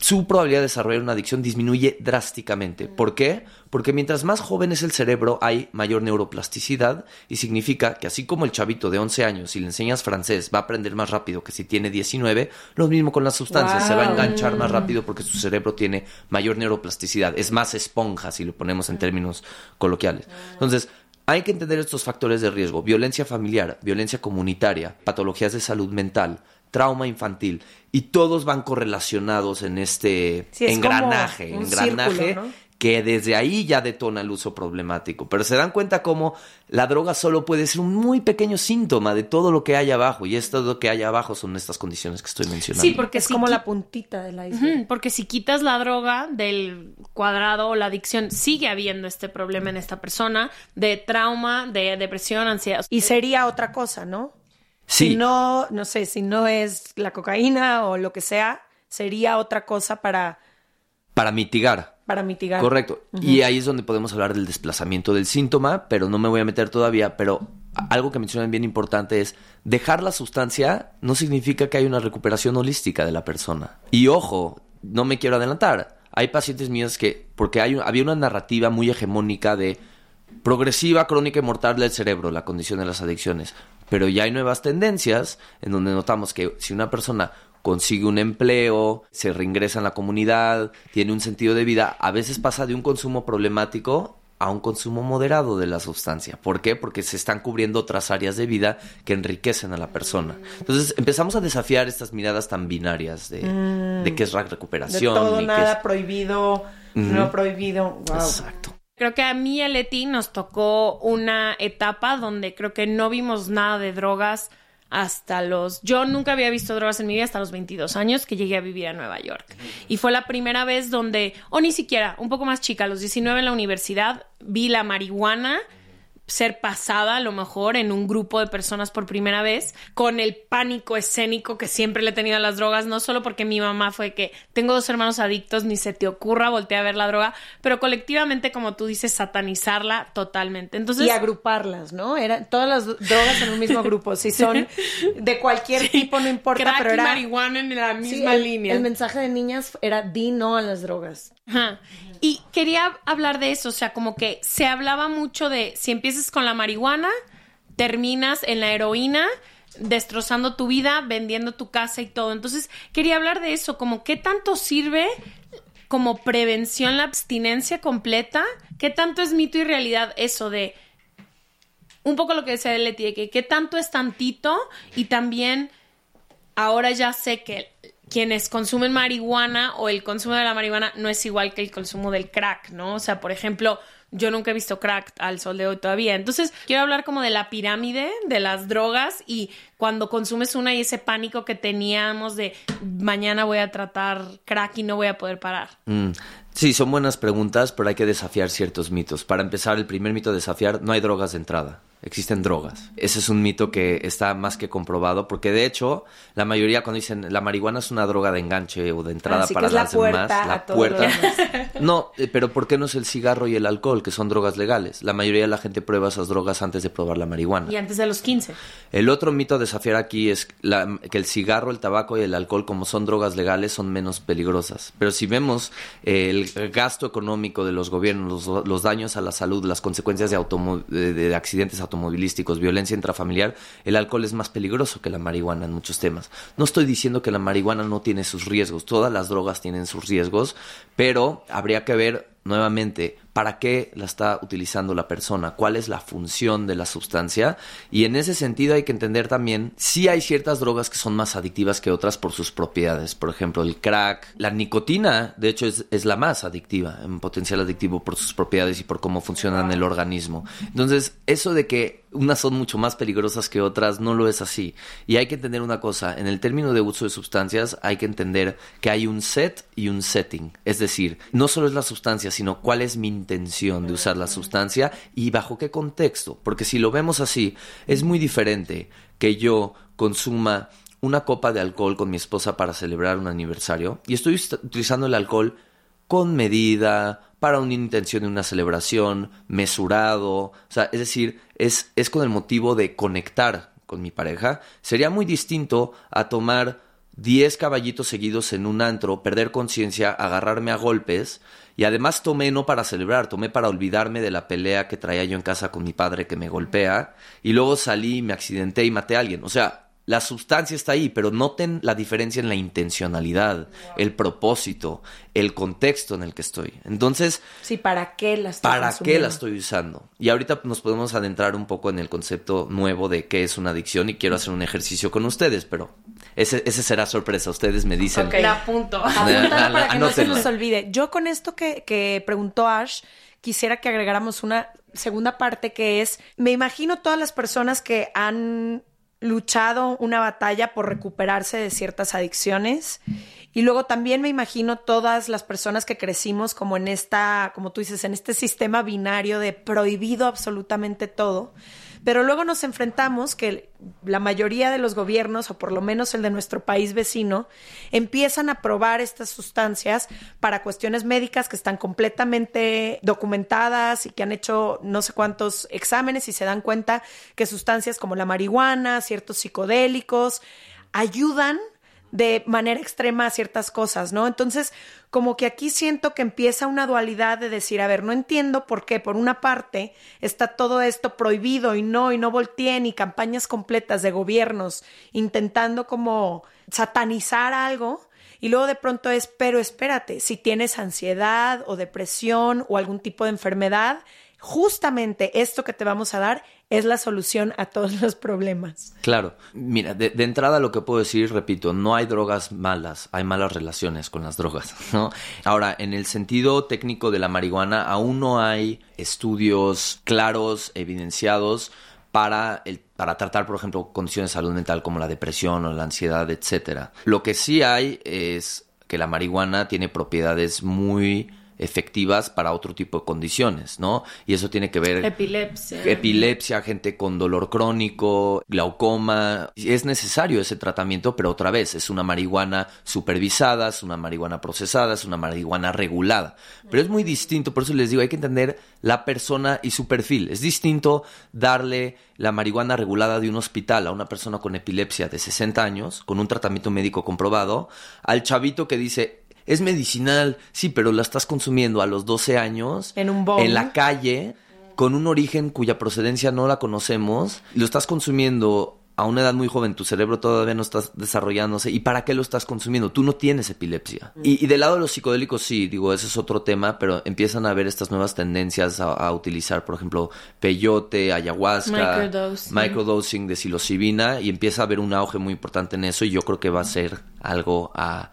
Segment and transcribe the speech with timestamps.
[0.02, 2.88] su probabilidad de desarrollar una adicción disminuye drásticamente.
[2.88, 3.46] ¿Por qué?
[3.70, 8.46] Porque mientras más joven es el cerebro, hay mayor neuroplasticidad y significa que así como
[8.46, 11.52] el chavito de 11 años, si le enseñas francés, va a aprender más rápido que
[11.52, 15.24] si tiene 19, lo mismo con las sustancias, se va a enganchar más rápido porque
[15.24, 19.44] su cerebro tiene mayor neuroplasticidad, es más esponja si lo ponemos en términos
[19.78, 20.28] coloquiales.
[20.54, 20.90] Entonces,
[21.28, 26.44] hay que entender estos factores de riesgo, violencia familiar, violencia comunitaria, patologías de salud mental,
[26.76, 27.64] trauma infantil,
[27.94, 32.54] y todos van correlacionados en este Sí, es como engranaje, un engranaje círculo, ¿no?
[32.78, 35.30] que desde ahí ya detona el uso problemático.
[35.30, 36.36] Pero se dan cuenta cómo
[36.68, 40.26] la droga solo puede ser un muy pequeño síntoma de todo lo que hay abajo,
[40.26, 42.82] y esto lo que hay abajo son estas condiciones que estoy mencionando.
[42.82, 44.76] Sí, porque es si como la puntita del iceberg.
[44.80, 49.70] Ujú, Porque si quitas la droga del cuadrado o la adicción, sigue habiendo este problema
[49.70, 52.86] en esta persona de trauma, de depresión, ansiedad.
[52.90, 54.34] Y sería otra cosa, ¿no?
[54.88, 55.10] Sí.
[55.10, 59.66] Si no, no sé, si no es la cocaína o lo que sea, sería otra
[59.66, 60.40] cosa para,
[61.14, 61.98] Para mitigar.
[62.06, 62.62] para mitigar.
[62.62, 63.02] Correcto.
[63.20, 66.46] Y ahí es donde podemos hablar del desplazamiento del síntoma, pero no me voy a
[66.46, 67.48] meter todavía, pero
[67.90, 72.56] algo que mencionan bien importante es dejar la sustancia no significa que hay una recuperación
[72.56, 73.80] holística de la persona.
[73.92, 75.98] Y ojo, no me quiero adelantar.
[76.12, 79.78] Hay pacientes míos que, porque hay, había una narrativa muy hegemónica de
[80.44, 83.54] progresiva, crónica y mortal del cerebro, la condición de las adicciones.
[83.90, 89.04] Pero ya hay nuevas tendencias en donde notamos que si una persona consigue un empleo,
[89.12, 92.82] se reingresa en la comunidad, tiene un sentido de vida, a veces pasa de un
[92.84, 96.38] consumo problemático a un consumo moderado de la sustancia.
[96.40, 96.76] ¿Por qué?
[96.76, 100.36] Porque se están cubriendo otras áreas de vida que enriquecen a la persona.
[100.60, 103.42] Entonces empezamos a desafiar estas miradas tan binarias de,
[104.04, 105.16] de qué es la De recuperación.
[105.16, 106.66] todo, y qué nada es- prohibido,
[106.96, 107.92] no prohibido.
[108.08, 108.16] Wow.
[108.18, 108.75] Exacto.
[108.98, 113.10] Creo que a mí y a Leti nos tocó una etapa donde creo que no
[113.10, 114.52] vimos nada de drogas
[114.90, 115.82] hasta los...
[115.82, 118.62] Yo nunca había visto drogas en mi vida hasta los 22 años que llegué a
[118.62, 119.58] vivir a Nueva York.
[119.90, 123.02] Y fue la primera vez donde, o ni siquiera, un poco más chica, a los
[123.02, 125.60] 19 en la universidad, vi la marihuana
[126.28, 130.36] ser pasada a lo mejor en un grupo de personas por primera vez, con el
[130.36, 133.92] pánico escénico que siempre le he tenido a las drogas, no solo porque mi mamá
[133.92, 137.34] fue que tengo dos hermanos adictos, ni se te ocurra voltear a ver la droga,
[137.62, 140.78] pero colectivamente, como tú dices, satanizarla totalmente.
[140.78, 142.18] Entonces, y agruparlas, ¿no?
[142.18, 144.68] Eran todas las drogas en un mismo grupo, si son
[145.16, 148.74] de cualquier tipo, no importa, crack pero y era marihuana en la misma el, línea.
[148.74, 151.34] El mensaje de niñas era di no a las drogas.
[151.48, 151.80] Ajá.
[152.22, 156.15] Y quería hablar de eso, o sea, como que se hablaba mucho de si empiezas
[156.32, 157.10] con la marihuana,
[157.76, 159.26] terminas en la heroína,
[159.78, 162.32] destrozando tu vida, vendiendo tu casa y todo.
[162.32, 165.08] Entonces, quería hablar de eso, como qué tanto sirve
[165.88, 168.44] como prevención la abstinencia completa,
[168.80, 170.76] qué tanto es mito y realidad eso de
[172.04, 174.58] un poco lo que decía Leti, de que qué tanto es tantito
[174.96, 175.72] y también
[176.56, 177.72] ahora ya sé que
[178.10, 182.12] quienes consumen marihuana o el consumo de la marihuana no es igual que el consumo
[182.12, 182.96] del crack, ¿no?
[182.96, 183.80] O sea, por ejemplo,
[184.12, 186.16] yo nunca he visto crack al sol de hoy todavía.
[186.16, 190.82] Entonces, quiero hablar como de la pirámide de las drogas y cuando consumes una y
[190.82, 195.40] ese pánico que teníamos de mañana voy a tratar crack y no voy a poder
[195.40, 195.70] parar.
[195.86, 196.12] Mm,
[196.56, 199.26] Sí, son buenas preguntas, pero hay que desafiar ciertos mitos.
[199.26, 201.82] Para empezar, el primer mito a desafiar, no hay drogas de entrada.
[202.02, 202.92] Existen drogas.
[202.98, 206.98] Ese es un mito que está más que comprobado, porque de hecho, la mayoría cuando
[206.98, 209.74] dicen la marihuana es una droga de enganche o de entrada Así para que es
[209.74, 211.10] la las puerta demás, la puerta.
[211.80, 214.56] No, eh, pero ¿por qué no es el cigarro y el alcohol, que son drogas
[214.56, 215.02] legales?
[215.02, 217.72] La mayoría de la gente prueba esas drogas antes de probar la marihuana.
[217.72, 218.54] Y antes de los 15.
[218.92, 222.36] El otro mito a desafiar aquí es la- que el cigarro, el tabaco y el
[222.36, 224.94] alcohol, como son drogas legales, son menos peligrosas.
[225.00, 225.72] Pero si vemos
[226.04, 230.30] eh, el gasto económico de los gobiernos, los, los daños a la salud, las consecuencias
[230.30, 230.38] de,
[230.88, 235.74] de- de accidentes automovilísticos, violencia intrafamiliar, el alcohol es más peligroso que la marihuana en
[235.74, 236.30] muchos temas.
[236.58, 240.08] No estoy diciendo que la marihuana no tiene sus riesgos, todas las drogas tienen sus
[240.08, 240.56] riesgos,
[240.96, 245.56] pero habría que ver nuevamente, ¿para qué la está utilizando la persona?
[245.56, 247.58] ¿Cuál es la función de la sustancia?
[247.90, 251.36] Y en ese sentido hay que entender también si hay ciertas drogas que son más
[251.36, 253.16] adictivas que otras por sus propiedades.
[253.16, 257.60] Por ejemplo, el crack, la nicotina, de hecho, es, es la más adictiva, en potencial
[257.62, 260.46] adictivo por sus propiedades y por cómo funciona en el organismo.
[260.68, 264.74] Entonces, eso de que unas son mucho más peligrosas que otras no lo es así.
[265.06, 268.06] Y hay que entender una cosa, en el término de uso de sustancias hay que
[268.06, 270.58] entender que hay un set y un setting.
[270.66, 274.28] Es decir, no solo es la sustancia, sino cuál es mi intención de usar la
[274.28, 276.40] sustancia y bajo qué contexto.
[276.42, 277.56] Porque si lo vemos así,
[277.86, 280.70] es muy diferente que yo consuma
[281.02, 285.14] una copa de alcohol con mi esposa para celebrar un aniversario y estoyust- utilizando el
[285.14, 285.56] alcohol
[286.08, 292.10] con medida, para una intención de una celebración, mesurado, o sea, es decir, es, es
[292.10, 296.82] con el motivo de conectar con mi pareja, sería muy distinto a tomar
[297.18, 301.42] 10 caballitos seguidos en un antro, perder conciencia, agarrarme a golpes
[301.78, 305.36] y además tomé no para celebrar, tomé para olvidarme de la pelea que traía yo
[305.36, 309.16] en casa con mi padre que me golpea y luego salí, me accidenté y maté
[309.16, 309.44] a alguien.
[309.44, 315.02] O sea, la sustancia está ahí, pero noten la diferencia en la intencionalidad, el propósito,
[315.34, 316.74] el contexto en el que estoy.
[316.84, 320.08] Entonces, Sí, ¿para qué la estoy ¿para qué la estoy usando?
[320.20, 323.72] Y ahorita nos podemos adentrar un poco en el concepto nuevo de qué es una
[323.72, 325.96] adicción y quiero hacer un ejercicio con ustedes, pero
[326.36, 327.50] ese, ese será sorpresa.
[327.50, 328.30] Ustedes me dicen.
[328.30, 329.04] La apunto.
[329.04, 330.88] Apúntalo para que no se nos olvide.
[330.92, 333.02] Yo con esto que, que preguntó Ash,
[333.42, 338.84] quisiera que agregáramos una segunda parte que es, me imagino todas las personas que han
[339.26, 343.02] luchado una batalla por recuperarse de ciertas adicciones.
[343.54, 347.82] Y luego también me imagino todas las personas que crecimos como en esta, como tú
[347.82, 351.54] dices, en este sistema binario de prohibido absolutamente todo.
[352.06, 353.72] Pero luego nos enfrentamos que
[354.06, 357.48] la mayoría de los gobiernos, o por lo menos el de nuestro país vecino,
[357.92, 360.08] empiezan a probar estas sustancias
[360.40, 366.28] para cuestiones médicas que están completamente documentadas y que han hecho no sé cuántos exámenes
[366.28, 367.02] y se dan cuenta
[367.34, 370.44] que sustancias como la marihuana, ciertos psicodélicos,
[370.92, 371.60] ayudan
[372.16, 374.26] de manera extrema a ciertas cosas, ¿no?
[374.26, 374.72] Entonces,
[375.10, 378.86] como que aquí siento que empieza una dualidad de decir, a ver, no entiendo por
[378.86, 383.48] qué, por una parte, está todo esto prohibido y no, y no volteen, y campañas
[383.48, 388.08] completas de gobiernos intentando como satanizar algo,
[388.40, 393.26] y luego de pronto es, pero espérate, si tienes ansiedad o depresión o algún tipo
[393.26, 394.00] de enfermedad,
[394.40, 398.94] justamente esto que te vamos a dar es la solución a todos los problemas.
[399.02, 403.54] Claro, mira, de, entrada lo que puedo decir, repito, no hay drogas malas, hay malas
[403.54, 405.12] relaciones con las drogas, ¿no?
[405.44, 411.72] Ahora, en el sentido técnico de la marihuana, aún no hay estudios claros, evidenciados
[412.12, 415.84] para, el, para tratar, por ejemplo, condiciones de salud mental como la depresión o la
[415.84, 416.94] ansiedad, etcétera.
[417.04, 423.00] Lo que sí hay es que la marihuana tiene propiedades muy efectivas para otro tipo
[423.00, 424.04] de condiciones, ¿no?
[424.26, 425.84] Y eso tiene que ver Epilepsia.
[425.84, 429.52] epilepsia, gente con dolor crónico, glaucoma.
[429.56, 434.94] Es necesario ese tratamiento, pero otra vez, es una marihuana supervisada, es una marihuana procesada,
[434.94, 436.36] es una marihuana regulada.
[436.70, 439.88] Pero es muy distinto, por eso les digo, hay que entender la persona y su
[439.88, 440.30] perfil.
[440.30, 445.20] Es distinto darle la marihuana regulada de un hospital a una persona con epilepsia de
[445.20, 447.70] 60 años, con un tratamiento médico comprobado,
[448.04, 452.94] al chavito que dice, es medicinal, sí, pero la estás consumiendo a los 12 años
[452.96, 453.42] En un bong.
[453.42, 454.36] en la calle
[454.76, 459.48] con un origen cuya procedencia no la conocemos, lo estás consumiendo a una edad muy
[459.48, 461.70] joven, tu cerebro todavía no está desarrollándose.
[461.70, 462.92] ¿Y para qué lo estás consumiendo?
[462.92, 464.14] Tú no tienes epilepsia.
[464.24, 467.46] Y, y del lado de los psicodélicos, sí, digo, ese es otro tema, pero empiezan
[467.46, 472.56] a haber estas nuevas tendencias a, a utilizar, por ejemplo, peyote, ayahuasca, Microdosing.
[472.56, 476.22] microdosing de psilocibina, y empieza a haber un auge muy importante en eso, y yo
[476.22, 478.12] creo que va a ser algo a,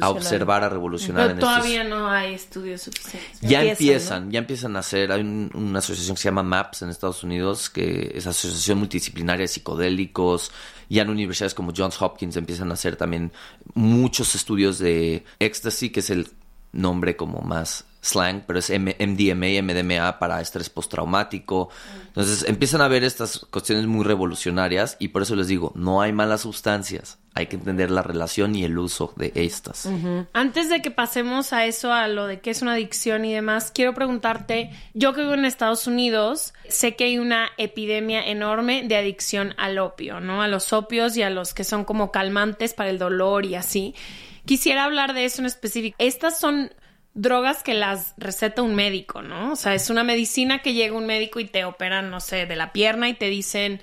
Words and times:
a 0.00 0.10
observar, 0.10 0.64
a 0.64 0.68
revolucionar 0.68 1.22
Pero 1.22 1.32
en 1.32 1.38
estos- 1.38 1.48
todavía 1.54 1.84
no 1.84 2.10
hay 2.10 2.34
estudios 2.34 2.82
suficientes. 2.82 3.40
ya 3.40 3.60
Empiezan, 3.62 3.70
empiezan, 3.70 4.30
ya 4.30 4.38
empiezan 4.40 4.76
a 4.76 4.78
hacer, 4.80 5.12
hay 5.12 5.20
un- 5.22 5.50
una 5.54 5.78
asociación 5.78 6.16
que 6.16 6.22
se 6.22 6.28
llama 6.28 6.42
MAPS 6.42 6.82
en 6.82 6.90
Estados 6.90 7.22
Unidos, 7.24 7.70
que 7.70 8.12
es 8.14 8.26
Asociación 8.26 8.78
Multidisciplinaria 8.78 9.42
de 9.44 9.48
Psicodélicos, 9.48 10.50
ya 10.88 11.02
en 11.02 11.10
universidades 11.10 11.54
como 11.54 11.72
Johns 11.74 12.00
Hopkins 12.02 12.36
empiezan 12.36 12.70
a 12.70 12.74
hacer 12.74 12.96
también 12.96 13.32
muchos 13.74 14.34
estudios 14.34 14.78
de 14.78 15.24
ecstasy, 15.38 15.90
que 15.90 16.00
es 16.00 16.10
el 16.10 16.28
nombre 16.72 17.16
como 17.16 17.40
más 17.40 17.84
slang, 18.04 18.42
pero 18.48 18.58
es 18.58 18.68
M- 18.70 18.96
MDMA 18.98 19.62
MDMA 19.62 20.18
para 20.18 20.40
estrés 20.40 20.68
postraumático. 20.68 21.68
Entonces 22.08 22.44
empiezan 22.48 22.80
a 22.80 22.88
ver 22.88 23.04
estas 23.04 23.46
cuestiones 23.50 23.86
muy 23.86 24.04
revolucionarias 24.04 24.96
y 24.98 25.08
por 25.08 25.22
eso 25.22 25.36
les 25.36 25.46
digo, 25.46 25.70
no 25.76 26.02
hay 26.02 26.12
malas 26.12 26.40
sustancias, 26.40 27.18
hay 27.34 27.46
que 27.46 27.54
entender 27.54 27.92
la 27.92 28.02
relación 28.02 28.56
y 28.56 28.64
el 28.64 28.76
uso 28.76 29.12
de 29.16 29.30
estas. 29.36 29.88
Antes 30.32 30.68
de 30.68 30.82
que 30.82 30.90
pasemos 30.90 31.52
a 31.52 31.64
eso, 31.64 31.92
a 31.92 32.08
lo 32.08 32.26
de 32.26 32.40
qué 32.40 32.50
es 32.50 32.60
una 32.60 32.72
adicción 32.72 33.24
y 33.24 33.32
demás, 33.32 33.70
quiero 33.72 33.94
preguntarte, 33.94 34.70
yo 34.94 35.12
que 35.12 35.20
vivo 35.20 35.34
en 35.34 35.44
Estados 35.44 35.86
Unidos, 35.86 36.54
sé 36.68 36.96
que 36.96 37.04
hay 37.04 37.18
una 37.18 37.50
epidemia 37.56 38.26
enorme 38.26 38.82
de 38.88 38.96
adicción 38.96 39.54
al 39.58 39.78
opio, 39.78 40.18
¿no? 40.18 40.42
A 40.42 40.48
los 40.48 40.72
opios 40.72 41.16
y 41.16 41.22
a 41.22 41.30
los 41.30 41.54
que 41.54 41.62
son 41.62 41.84
como 41.84 42.10
calmantes 42.10 42.74
para 42.74 42.90
el 42.90 42.98
dolor 42.98 43.46
y 43.46 43.54
así. 43.54 43.94
Quisiera 44.44 44.84
hablar 44.84 45.14
de 45.14 45.24
eso 45.24 45.40
en 45.40 45.46
específico. 45.46 45.96
Estas 45.98 46.38
son 46.38 46.72
drogas 47.14 47.62
que 47.62 47.74
las 47.74 48.14
receta 48.16 48.62
un 48.62 48.74
médico, 48.74 49.22
¿no? 49.22 49.52
O 49.52 49.56
sea, 49.56 49.74
es 49.74 49.90
una 49.90 50.04
medicina 50.04 50.60
que 50.60 50.72
llega 50.72 50.96
un 50.96 51.06
médico 51.06 51.40
y 51.40 51.44
te 51.44 51.64
operan, 51.64 52.10
no 52.10 52.20
sé, 52.20 52.46
de 52.46 52.56
la 52.56 52.72
pierna 52.72 53.08
y 53.08 53.14
te 53.14 53.26
dicen, 53.26 53.80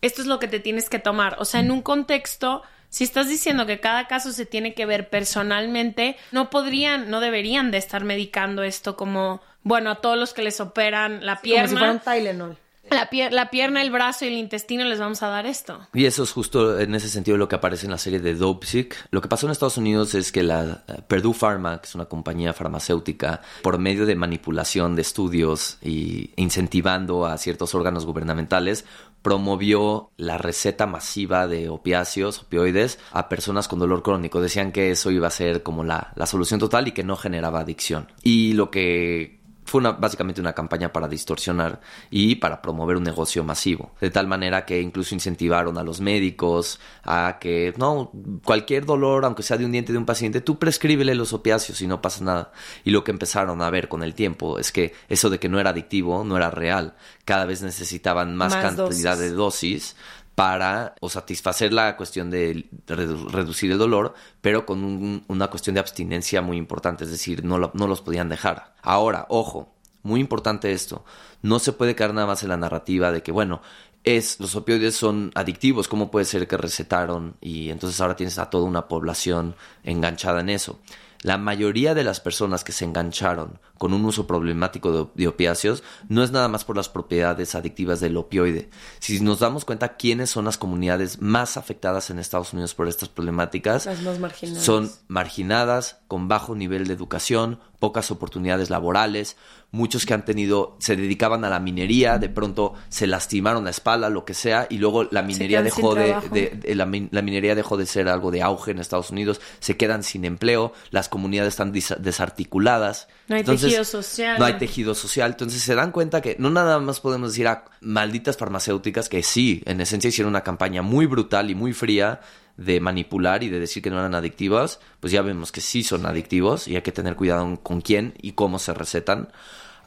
esto 0.00 0.22
es 0.22 0.28
lo 0.28 0.38
que 0.38 0.48
te 0.48 0.60
tienes 0.60 0.88
que 0.88 0.98
tomar. 0.98 1.36
O 1.38 1.44
sea, 1.44 1.60
en 1.60 1.70
un 1.70 1.82
contexto, 1.82 2.62
si 2.88 3.04
estás 3.04 3.28
diciendo 3.28 3.66
que 3.66 3.80
cada 3.80 4.06
caso 4.06 4.32
se 4.32 4.46
tiene 4.46 4.74
que 4.74 4.86
ver 4.86 5.10
personalmente, 5.10 6.16
no 6.30 6.50
podrían, 6.50 7.10
no 7.10 7.20
deberían 7.20 7.70
de 7.70 7.78
estar 7.78 8.04
medicando 8.04 8.62
esto 8.62 8.96
como, 8.96 9.42
bueno, 9.62 9.90
a 9.90 9.96
todos 9.96 10.16
los 10.16 10.32
que 10.32 10.42
les 10.42 10.60
operan 10.60 11.26
la 11.26 11.36
Como 11.36 11.44
si 11.44 11.50
fuera 11.50 11.70
pierna, 11.70 12.00
Tylenol. 12.00 12.56
La, 12.90 13.10
pier- 13.10 13.32
la 13.32 13.50
pierna, 13.50 13.82
el 13.82 13.90
brazo 13.90 14.24
y 14.24 14.28
el 14.28 14.34
intestino 14.34 14.84
les 14.84 14.98
vamos 14.98 15.22
a 15.22 15.28
dar 15.28 15.46
esto. 15.46 15.80
Y 15.94 16.04
eso 16.06 16.22
es 16.22 16.32
justo 16.32 16.78
en 16.78 16.94
ese 16.94 17.08
sentido 17.08 17.36
lo 17.36 17.48
que 17.48 17.56
aparece 17.56 17.86
en 17.86 17.92
la 17.92 17.98
serie 17.98 18.20
de 18.20 18.34
Dopesick. 18.34 18.96
Lo 19.10 19.20
que 19.20 19.28
pasó 19.28 19.46
en 19.46 19.52
Estados 19.52 19.76
Unidos 19.76 20.14
es 20.14 20.32
que 20.32 20.42
la 20.42 20.84
eh, 20.88 21.02
Purdue 21.08 21.34
Pharma, 21.34 21.80
que 21.80 21.86
es 21.86 21.94
una 21.94 22.06
compañía 22.06 22.52
farmacéutica, 22.52 23.42
por 23.62 23.78
medio 23.78 24.06
de 24.06 24.14
manipulación 24.14 24.94
de 24.96 25.02
estudios 25.02 25.78
y 25.82 26.30
incentivando 26.36 27.26
a 27.26 27.36
ciertos 27.38 27.74
órganos 27.74 28.06
gubernamentales, 28.06 28.84
promovió 29.22 30.10
la 30.16 30.38
receta 30.38 30.86
masiva 30.86 31.46
de 31.46 31.68
opiáceos, 31.68 32.42
opioides, 32.42 32.98
a 33.12 33.28
personas 33.28 33.68
con 33.68 33.78
dolor 33.78 34.02
crónico. 34.02 34.40
Decían 34.40 34.72
que 34.72 34.90
eso 34.90 35.10
iba 35.10 35.26
a 35.26 35.30
ser 35.30 35.62
como 35.62 35.84
la, 35.84 36.12
la 36.14 36.26
solución 36.26 36.60
total 36.60 36.88
y 36.88 36.92
que 36.92 37.04
no 37.04 37.16
generaba 37.16 37.60
adicción. 37.60 38.10
Y 38.22 38.52
lo 38.52 38.70
que 38.70 39.37
fue 39.68 39.80
una, 39.80 39.92
básicamente 39.92 40.40
una 40.40 40.54
campaña 40.54 40.92
para 40.92 41.06
distorsionar 41.08 41.80
y 42.10 42.36
para 42.36 42.62
promover 42.62 42.96
un 42.96 43.02
negocio 43.04 43.44
masivo. 43.44 43.92
De 44.00 44.10
tal 44.10 44.26
manera 44.26 44.64
que 44.64 44.80
incluso 44.80 45.14
incentivaron 45.14 45.78
a 45.78 45.82
los 45.82 46.00
médicos 46.00 46.80
a 47.04 47.36
que, 47.40 47.74
no, 47.76 48.10
cualquier 48.44 48.86
dolor, 48.86 49.24
aunque 49.24 49.42
sea 49.42 49.58
de 49.58 49.64
un 49.64 49.72
diente 49.72 49.92
de 49.92 49.98
un 49.98 50.06
paciente, 50.06 50.40
tú 50.40 50.58
prescríbele 50.58 51.14
los 51.14 51.32
opiáceos 51.32 51.80
y 51.82 51.86
no 51.86 52.00
pasa 52.00 52.24
nada. 52.24 52.52
Y 52.84 52.90
lo 52.90 53.04
que 53.04 53.10
empezaron 53.10 53.60
a 53.62 53.70
ver 53.70 53.88
con 53.88 54.02
el 54.02 54.14
tiempo 54.14 54.58
es 54.58 54.72
que 54.72 54.94
eso 55.08 55.30
de 55.30 55.38
que 55.38 55.48
no 55.48 55.60
era 55.60 55.70
adictivo 55.70 56.24
no 56.24 56.36
era 56.36 56.50
real. 56.50 56.94
Cada 57.24 57.44
vez 57.44 57.62
necesitaban 57.62 58.34
más, 58.34 58.54
Más 58.54 58.62
cantidad 58.64 59.16
dosis. 59.16 59.18
de 59.20 59.30
dosis 59.32 59.96
para 60.38 60.94
o 61.00 61.08
satisfacer 61.08 61.72
la 61.72 61.96
cuestión 61.96 62.30
de 62.30 62.70
redu- 62.86 63.28
reducir 63.28 63.72
el 63.72 63.78
dolor, 63.78 64.14
pero 64.40 64.64
con 64.64 64.84
un- 64.84 65.24
una 65.26 65.48
cuestión 65.48 65.74
de 65.74 65.80
abstinencia 65.80 66.40
muy 66.42 66.56
importante, 66.56 67.02
es 67.02 67.10
decir, 67.10 67.44
no, 67.44 67.58
lo- 67.58 67.72
no 67.74 67.88
los 67.88 68.02
podían 68.02 68.28
dejar. 68.28 68.72
Ahora, 68.80 69.26
ojo, 69.30 69.74
muy 70.04 70.20
importante 70.20 70.70
esto, 70.70 71.04
no 71.42 71.58
se 71.58 71.72
puede 71.72 71.96
quedar 71.96 72.14
nada 72.14 72.28
más 72.28 72.44
en 72.44 72.50
la 72.50 72.56
narrativa 72.56 73.10
de 73.10 73.20
que, 73.20 73.32
bueno, 73.32 73.60
es, 74.04 74.38
los 74.38 74.54
opioides 74.54 74.94
son 74.94 75.32
adictivos, 75.34 75.88
¿cómo 75.88 76.08
puede 76.12 76.24
ser 76.24 76.46
que 76.46 76.56
recetaron 76.56 77.34
y 77.40 77.70
entonces 77.70 78.00
ahora 78.00 78.14
tienes 78.14 78.38
a 78.38 78.48
toda 78.48 78.62
una 78.64 78.86
población 78.86 79.56
enganchada 79.82 80.40
en 80.40 80.50
eso? 80.50 80.78
La 81.22 81.36
mayoría 81.36 81.94
de 81.94 82.04
las 82.04 82.20
personas 82.20 82.62
que 82.62 82.72
se 82.72 82.84
engancharon 82.84 83.58
con 83.76 83.92
un 83.92 84.04
uso 84.04 84.26
problemático 84.26 84.92
de, 84.92 85.06
de 85.14 85.28
opiáceos 85.28 85.82
no 86.08 86.22
es 86.22 86.30
nada 86.30 86.48
más 86.48 86.64
por 86.64 86.76
las 86.76 86.88
propiedades 86.88 87.54
adictivas 87.54 88.00
del 88.00 88.16
opioide. 88.16 88.70
Si 89.00 89.20
nos 89.20 89.40
damos 89.40 89.64
cuenta 89.64 89.96
quiénes 89.96 90.30
son 90.30 90.44
las 90.44 90.58
comunidades 90.58 91.20
más 91.20 91.56
afectadas 91.56 92.10
en 92.10 92.18
Estados 92.18 92.52
Unidos 92.52 92.74
por 92.74 92.86
estas 92.88 93.08
problemáticas, 93.08 93.86
Las 93.86 94.02
más 94.02 94.18
marginadas. 94.18 94.64
son 94.64 94.90
marginadas, 95.08 95.98
con 96.08 96.28
bajo 96.28 96.54
nivel 96.54 96.86
de 96.86 96.94
educación, 96.94 97.58
pocas 97.78 98.10
oportunidades 98.10 98.70
laborales, 98.70 99.36
muchos 99.70 100.04
que 100.06 100.14
han 100.14 100.24
tenido, 100.24 100.76
se 100.80 100.96
dedicaban 100.96 101.44
a 101.44 101.50
la 101.50 101.60
minería, 101.60 102.18
de 102.18 102.28
pronto 102.28 102.74
se 102.88 103.06
lastimaron 103.06 103.64
la 103.64 103.70
espalda, 103.70 104.08
lo 104.08 104.24
que 104.24 104.34
sea, 104.34 104.66
y 104.68 104.78
luego 104.78 105.04
la 105.04 105.22
minería 105.22 105.62
dejó 105.62 105.94
de, 105.94 106.16
de- 106.32 106.50
de- 106.60 106.74
la, 106.74 106.86
min- 106.86 107.08
la 107.12 107.22
minería 107.22 107.54
dejó 107.54 107.76
de 107.76 107.86
ser 107.86 108.08
algo 108.08 108.30
de 108.30 108.42
auge 108.42 108.70
en 108.72 108.78
Estados 108.80 109.10
Unidos, 109.10 109.40
se 109.60 109.76
quedan 109.76 110.02
sin 110.02 110.24
empleo, 110.24 110.72
las 110.90 111.08
comunidades 111.08 111.52
están 111.54 111.72
dis- 111.72 111.96
desarticuladas. 111.98 113.08
No 113.28 113.34
hay 113.36 113.40
Entonces, 113.40 113.66
tejido 113.68 113.84
social. 113.84 114.38
No 114.38 114.44
hay 114.44 114.54
tejido 114.54 114.94
social. 114.94 115.30
Entonces 115.32 115.62
se 115.62 115.74
dan 115.74 115.92
cuenta 115.92 116.20
que 116.20 116.36
no 116.38 116.50
nada 116.50 116.78
más 116.80 117.00
podemos 117.00 117.30
decir 117.32 117.46
a 117.48 117.64
malditas 117.80 118.36
farmacéuticas 118.36 119.08
que 119.08 119.22
sí, 119.22 119.62
en 119.66 119.80
esencia 119.80 120.08
hicieron 120.08 120.30
una 120.30 120.42
campaña 120.42 120.82
muy 120.82 121.06
brutal 121.06 121.50
y 121.50 121.54
muy 121.54 121.72
fría 121.72 122.20
de 122.58 122.80
manipular 122.80 123.42
y 123.44 123.48
de 123.48 123.60
decir 123.60 123.82
que 123.82 123.88
no 123.88 123.98
eran 123.98 124.14
adictivas, 124.14 124.80
pues 125.00 125.12
ya 125.12 125.22
vemos 125.22 125.52
que 125.52 125.60
sí 125.62 125.82
son 125.82 126.04
adictivos 126.04 126.68
y 126.68 126.76
hay 126.76 126.82
que 126.82 126.92
tener 126.92 127.16
cuidado 127.16 127.58
con 127.62 127.80
quién 127.80 128.12
y 128.20 128.32
cómo 128.32 128.58
se 128.58 128.74
recetan. 128.74 129.28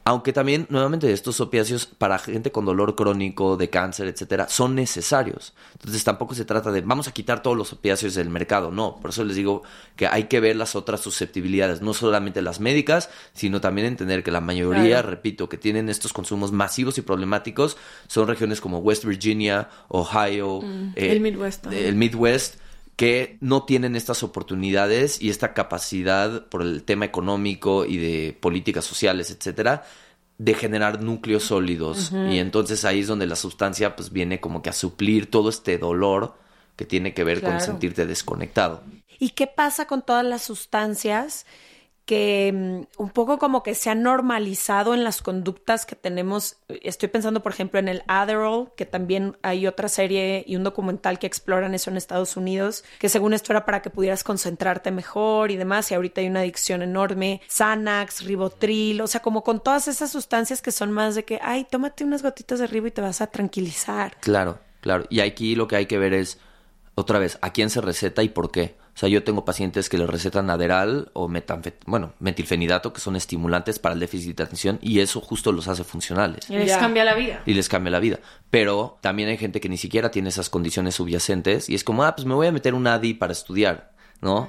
Aunque 0.03 0.33
también, 0.33 0.65
nuevamente, 0.69 1.11
estos 1.13 1.39
opiáceos 1.41 1.85
para 1.85 2.17
gente 2.17 2.51
con 2.51 2.65
dolor 2.65 2.95
crónico, 2.95 3.55
de 3.55 3.69
cáncer, 3.69 4.07
etcétera, 4.07 4.49
son 4.49 4.73
necesarios. 4.73 5.53
Entonces 5.73 6.03
tampoco 6.03 6.33
se 6.33 6.43
trata 6.43 6.71
de 6.71 6.81
vamos 6.81 7.07
a 7.07 7.11
quitar 7.11 7.43
todos 7.43 7.55
los 7.55 7.71
opiáceos 7.71 8.15
del 8.15 8.27
mercado. 8.31 8.71
No, 8.71 8.97
por 8.99 9.11
eso 9.11 9.23
les 9.23 9.35
digo 9.35 9.61
que 9.95 10.07
hay 10.07 10.23
que 10.23 10.39
ver 10.39 10.55
las 10.55 10.75
otras 10.75 11.01
susceptibilidades, 11.01 11.83
no 11.83 11.93
solamente 11.93 12.41
las 12.41 12.59
médicas, 12.59 13.11
sino 13.33 13.61
también 13.61 13.85
entender 13.85 14.23
que 14.23 14.31
la 14.31 14.41
mayoría, 14.41 15.01
Claro. 15.01 15.09
repito, 15.11 15.47
que 15.49 15.57
tienen 15.57 15.87
estos 15.87 16.13
consumos 16.13 16.51
masivos 16.51 16.97
y 16.97 17.01
problemáticos 17.03 17.77
son 18.07 18.27
regiones 18.27 18.59
como 18.59 18.79
West 18.79 19.05
Virginia, 19.05 19.69
Ohio, 19.87 20.61
eh, 20.95 21.11
el 21.11 21.19
Midwest 21.19 21.67
el 21.67 21.95
Midwest, 21.95 22.55
que 22.95 23.37
no 23.41 23.63
tienen 23.63 23.95
estas 23.95 24.23
oportunidades 24.23 25.21
y 25.21 25.29
esta 25.29 25.53
capacidad 25.53 26.45
por 26.47 26.61
el 26.61 26.83
tema 26.83 27.05
económico 27.05 27.85
y 27.85 27.97
de 27.97 28.37
políticas 28.39 28.85
sociales, 28.85 29.31
etcétera, 29.31 29.83
de 30.37 30.53
generar 30.53 31.01
núcleos 31.01 31.43
sólidos. 31.43 32.11
Y 32.11 32.39
entonces 32.39 32.85
ahí 32.85 33.01
es 33.01 33.07
donde 33.07 33.27
la 33.27 33.35
sustancia 33.35 33.95
pues 33.95 34.11
viene 34.11 34.39
como 34.39 34.61
que 34.61 34.69
a 34.69 34.73
suplir 34.73 35.29
todo 35.29 35.49
este 35.49 35.77
dolor 35.77 36.35
que 36.75 36.85
tiene 36.85 37.13
que 37.13 37.23
ver 37.23 37.41
con 37.41 37.59
sentirte 37.61 38.05
desconectado. 38.05 38.81
¿Y 39.19 39.29
qué 39.31 39.45
pasa 39.45 39.85
con 39.85 40.01
todas 40.01 40.25
las 40.25 40.41
sustancias 40.41 41.45
que 42.05 42.51
mm, 42.53 43.01
un 43.01 43.09
poco 43.09 43.37
como 43.37 43.63
que 43.63 43.75
se 43.75 43.89
ha 43.89 43.95
normalizado 43.95 44.93
en 44.93 45.03
las 45.03 45.21
conductas 45.21 45.85
que 45.85 45.95
tenemos. 45.95 46.57
Estoy 46.67 47.09
pensando, 47.09 47.41
por 47.41 47.51
ejemplo, 47.51 47.79
en 47.79 47.87
el 47.87 48.03
Adderall, 48.07 48.71
que 48.75 48.85
también 48.85 49.37
hay 49.41 49.67
otra 49.67 49.87
serie 49.87 50.43
y 50.47 50.55
un 50.55 50.63
documental 50.63 51.19
que 51.19 51.27
exploran 51.27 51.73
eso 51.73 51.89
en 51.89 51.97
Estados 51.97 52.37
Unidos, 52.37 52.83
que 52.99 53.09
según 53.09 53.33
esto 53.33 53.53
era 53.53 53.65
para 53.65 53.81
que 53.81 53.89
pudieras 53.89 54.23
concentrarte 54.23 54.91
mejor 54.91 55.51
y 55.51 55.57
demás, 55.57 55.91
y 55.91 55.95
ahorita 55.95 56.21
hay 56.21 56.27
una 56.27 56.41
adicción 56.41 56.81
enorme. 56.81 57.41
Xanax, 57.47 58.25
Ribotril, 58.25 59.01
o 59.01 59.07
sea, 59.07 59.21
como 59.21 59.43
con 59.43 59.61
todas 59.61 59.87
esas 59.87 60.11
sustancias 60.11 60.61
que 60.61 60.71
son 60.71 60.91
más 60.91 61.15
de 61.15 61.23
que, 61.23 61.39
ay, 61.41 61.65
tómate 61.69 62.03
unas 62.03 62.23
gotitas 62.23 62.59
de 62.59 62.67
ribo 62.67 62.87
y 62.87 62.91
te 62.91 63.01
vas 63.01 63.21
a 63.21 63.27
tranquilizar. 63.27 64.17
Claro, 64.19 64.59
claro. 64.81 65.05
Y 65.09 65.19
aquí 65.19 65.55
lo 65.55 65.67
que 65.67 65.75
hay 65.75 65.85
que 65.85 65.97
ver 65.97 66.13
es, 66.13 66.39
otra 66.95 67.19
vez, 67.19 67.37
a 67.41 67.53
quién 67.53 67.69
se 67.69 67.81
receta 67.81 68.23
y 68.23 68.29
por 68.29 68.51
qué. 68.51 68.80
O 69.01 69.03
sea, 69.03 69.09
yo 69.09 69.23
tengo 69.23 69.43
pacientes 69.43 69.89
que 69.89 69.97
les 69.97 70.07
recetan 70.07 70.51
Aderal 70.51 71.09
o 71.13 71.27
metanfet 71.27 71.83
bueno, 71.87 72.13
metilfenidato, 72.19 72.93
que 72.93 73.01
son 73.01 73.15
estimulantes 73.15 73.79
para 73.79 73.95
el 73.95 73.99
déficit 73.99 74.37
de 74.37 74.43
atención, 74.43 74.77
y 74.79 74.99
eso 74.99 75.21
justo 75.21 75.51
los 75.51 75.67
hace 75.67 75.83
funcionales. 75.83 76.47
Y 76.47 76.53
les 76.53 76.77
cambia 76.77 77.03
la 77.03 77.15
vida. 77.15 77.41
Y 77.47 77.55
les 77.55 77.67
cambia 77.67 77.89
la 77.89 77.99
vida. 77.99 78.19
Pero 78.51 78.99
también 79.01 79.29
hay 79.29 79.39
gente 79.39 79.59
que 79.59 79.69
ni 79.69 79.77
siquiera 79.77 80.11
tiene 80.11 80.29
esas 80.29 80.51
condiciones 80.51 80.93
subyacentes 80.93 81.67
y 81.67 81.73
es 81.73 81.83
como, 81.83 82.03
ah, 82.03 82.15
pues 82.15 82.27
me 82.27 82.35
voy 82.35 82.45
a 82.45 82.51
meter 82.51 82.75
un 82.75 82.85
ADI 82.85 83.15
para 83.15 83.33
estudiar, 83.33 83.91
¿no? 84.21 84.47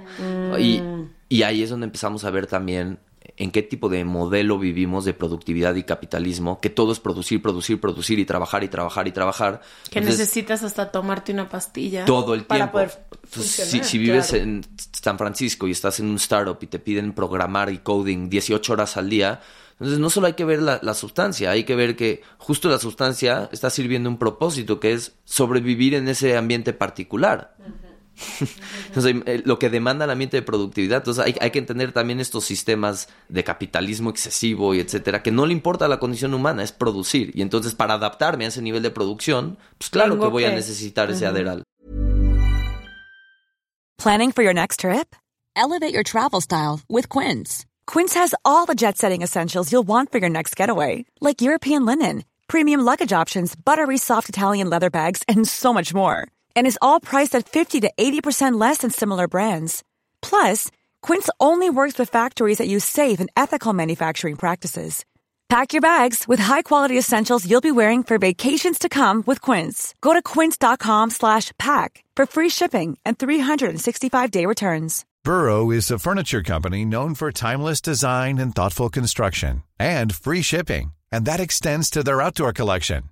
Y, 0.58 0.82
y 1.30 1.44
ahí 1.44 1.62
es 1.62 1.70
donde 1.70 1.86
empezamos 1.86 2.24
a 2.24 2.30
ver 2.30 2.46
también 2.46 2.98
en 3.36 3.50
qué 3.50 3.62
tipo 3.62 3.88
de 3.88 4.04
modelo 4.04 4.58
vivimos 4.58 5.04
de 5.04 5.14
productividad 5.14 5.74
y 5.74 5.84
capitalismo, 5.84 6.60
que 6.60 6.70
todo 6.70 6.92
es 6.92 7.00
producir, 7.00 7.40
producir, 7.40 7.80
producir 7.80 8.18
y 8.18 8.24
trabajar 8.24 8.64
y 8.64 8.68
trabajar 8.68 9.08
y 9.08 9.12
trabajar. 9.12 9.60
Que 9.90 10.00
necesitas 10.00 10.62
hasta 10.62 10.90
tomarte 10.90 11.32
una 11.32 11.48
pastilla. 11.48 12.04
Todo 12.04 12.34
el 12.34 12.44
Para 12.44 12.70
tiempo. 12.70 12.72
poder 12.72 12.90
funcionar, 13.24 13.70
si, 13.70 13.84
si 13.84 13.98
vives 13.98 14.28
claro. 14.28 14.44
en 14.44 14.66
San 14.92 15.18
Francisco 15.18 15.66
y 15.66 15.70
estás 15.70 16.00
en 16.00 16.06
un 16.06 16.16
startup 16.16 16.58
y 16.60 16.66
te 16.66 16.78
piden 16.78 17.12
programar 17.12 17.70
y 17.70 17.78
coding 17.78 18.28
18 18.28 18.72
horas 18.72 18.96
al 18.96 19.08
día, 19.08 19.40
entonces 19.72 19.98
no 19.98 20.10
solo 20.10 20.28
hay 20.28 20.34
que 20.34 20.44
ver 20.44 20.62
la, 20.62 20.78
la 20.82 20.94
sustancia, 20.94 21.50
hay 21.50 21.64
que 21.64 21.74
ver 21.74 21.96
que 21.96 22.22
justo 22.38 22.68
la 22.68 22.78
sustancia 22.78 23.48
está 23.50 23.70
sirviendo 23.70 24.08
un 24.08 24.18
propósito, 24.18 24.78
que 24.78 24.92
es 24.92 25.16
sobrevivir 25.24 25.94
en 25.94 26.08
ese 26.08 26.36
ambiente 26.36 26.72
particular. 26.72 27.56
Entonces, 28.88 29.16
eh, 29.26 29.42
lo 29.44 29.58
que 29.58 29.70
demanda 29.70 30.04
el 30.04 30.10
ambiente 30.10 30.36
de 30.36 30.42
productividad. 30.42 30.98
Entonces, 30.98 31.24
hay, 31.24 31.34
hay 31.40 31.50
que 31.50 31.58
entender 31.58 31.92
también 31.92 32.20
estos 32.20 32.44
sistemas 32.44 33.08
de 33.28 33.44
capitalismo 33.44 34.10
excesivo 34.10 34.74
y 34.74 34.80
etcétera, 34.80 35.22
que 35.22 35.32
no 35.32 35.46
le 35.46 35.52
importa 35.52 35.88
la 35.88 35.98
condición 35.98 36.34
humana, 36.34 36.62
es 36.62 36.72
producir. 36.72 37.32
Y 37.34 37.42
entonces, 37.42 37.74
para 37.74 37.94
adaptarme 37.94 38.44
a 38.44 38.48
ese 38.48 38.62
nivel 38.62 38.82
de 38.82 38.90
producción, 38.90 39.58
pues 39.78 39.90
claro 39.90 40.12
Tengo 40.12 40.24
que 40.24 40.30
voy 40.30 40.44
a 40.44 40.50
necesitar 40.50 41.10
ese 41.10 41.26
aderal. 41.26 41.62
Planning 43.98 44.32
for 44.32 44.42
your 44.42 44.54
next 44.54 44.80
trip? 44.80 45.14
Elevate 45.54 45.94
your 45.94 46.02
travel 46.02 46.40
style 46.40 46.80
with 46.88 47.08
Quince. 47.08 47.66
Quince 47.86 48.14
has 48.14 48.34
all 48.44 48.66
the 48.66 48.74
jet 48.74 48.96
setting 48.96 49.22
essentials 49.22 49.70
you'll 49.70 49.86
want 49.86 50.10
for 50.10 50.18
your 50.18 50.30
next 50.30 50.56
getaway, 50.56 51.04
like 51.20 51.40
European 51.40 51.84
linen, 51.84 52.24
premium 52.48 52.80
luggage 52.80 53.12
options, 53.12 53.54
buttery 53.54 53.98
soft 53.98 54.28
Italian 54.28 54.68
leather 54.68 54.90
bags, 54.90 55.22
and 55.28 55.46
so 55.46 55.72
much 55.72 55.94
more. 55.94 56.26
And 56.56 56.66
is 56.66 56.78
all 56.80 56.98
priced 56.98 57.34
at 57.34 57.48
50 57.48 57.80
to 57.82 57.92
80% 57.98 58.58
less 58.58 58.78
than 58.78 58.90
similar 58.90 59.28
brands. 59.28 59.84
Plus, 60.22 60.70
Quince 61.02 61.28
only 61.38 61.68
works 61.68 61.98
with 61.98 62.08
factories 62.08 62.58
that 62.58 62.68
use 62.68 62.84
safe 62.84 63.20
and 63.20 63.30
ethical 63.36 63.72
manufacturing 63.74 64.36
practices. 64.36 65.04
Pack 65.52 65.74
your 65.74 65.82
bags 65.82 66.26
with 66.26 66.40
high-quality 66.40 66.96
essentials 66.96 67.46
you'll 67.46 67.60
be 67.60 67.78
wearing 67.80 68.02
for 68.02 68.16
vacations 68.16 68.78
to 68.78 68.88
come 68.88 69.22
with 69.26 69.38
Quince. 69.42 69.94
Go 70.00 70.14
to 70.14 70.22
quince.com 70.22 71.10
slash 71.10 71.52
pack 71.58 72.02
for 72.16 72.24
free 72.24 72.48
shipping 72.48 72.96
and 73.04 73.18
365-day 73.18 74.46
returns. 74.46 75.04
Burrow 75.24 75.70
is 75.70 75.90
a 75.90 75.98
furniture 75.98 76.42
company 76.42 76.86
known 76.86 77.14
for 77.14 77.30
timeless 77.30 77.82
design 77.82 78.38
and 78.38 78.54
thoughtful 78.54 78.88
construction 78.88 79.62
and 79.78 80.14
free 80.14 80.40
shipping, 80.40 80.94
and 81.12 81.26
that 81.26 81.38
extends 81.38 81.90
to 81.90 82.02
their 82.02 82.22
outdoor 82.22 82.54
collection. 82.54 83.11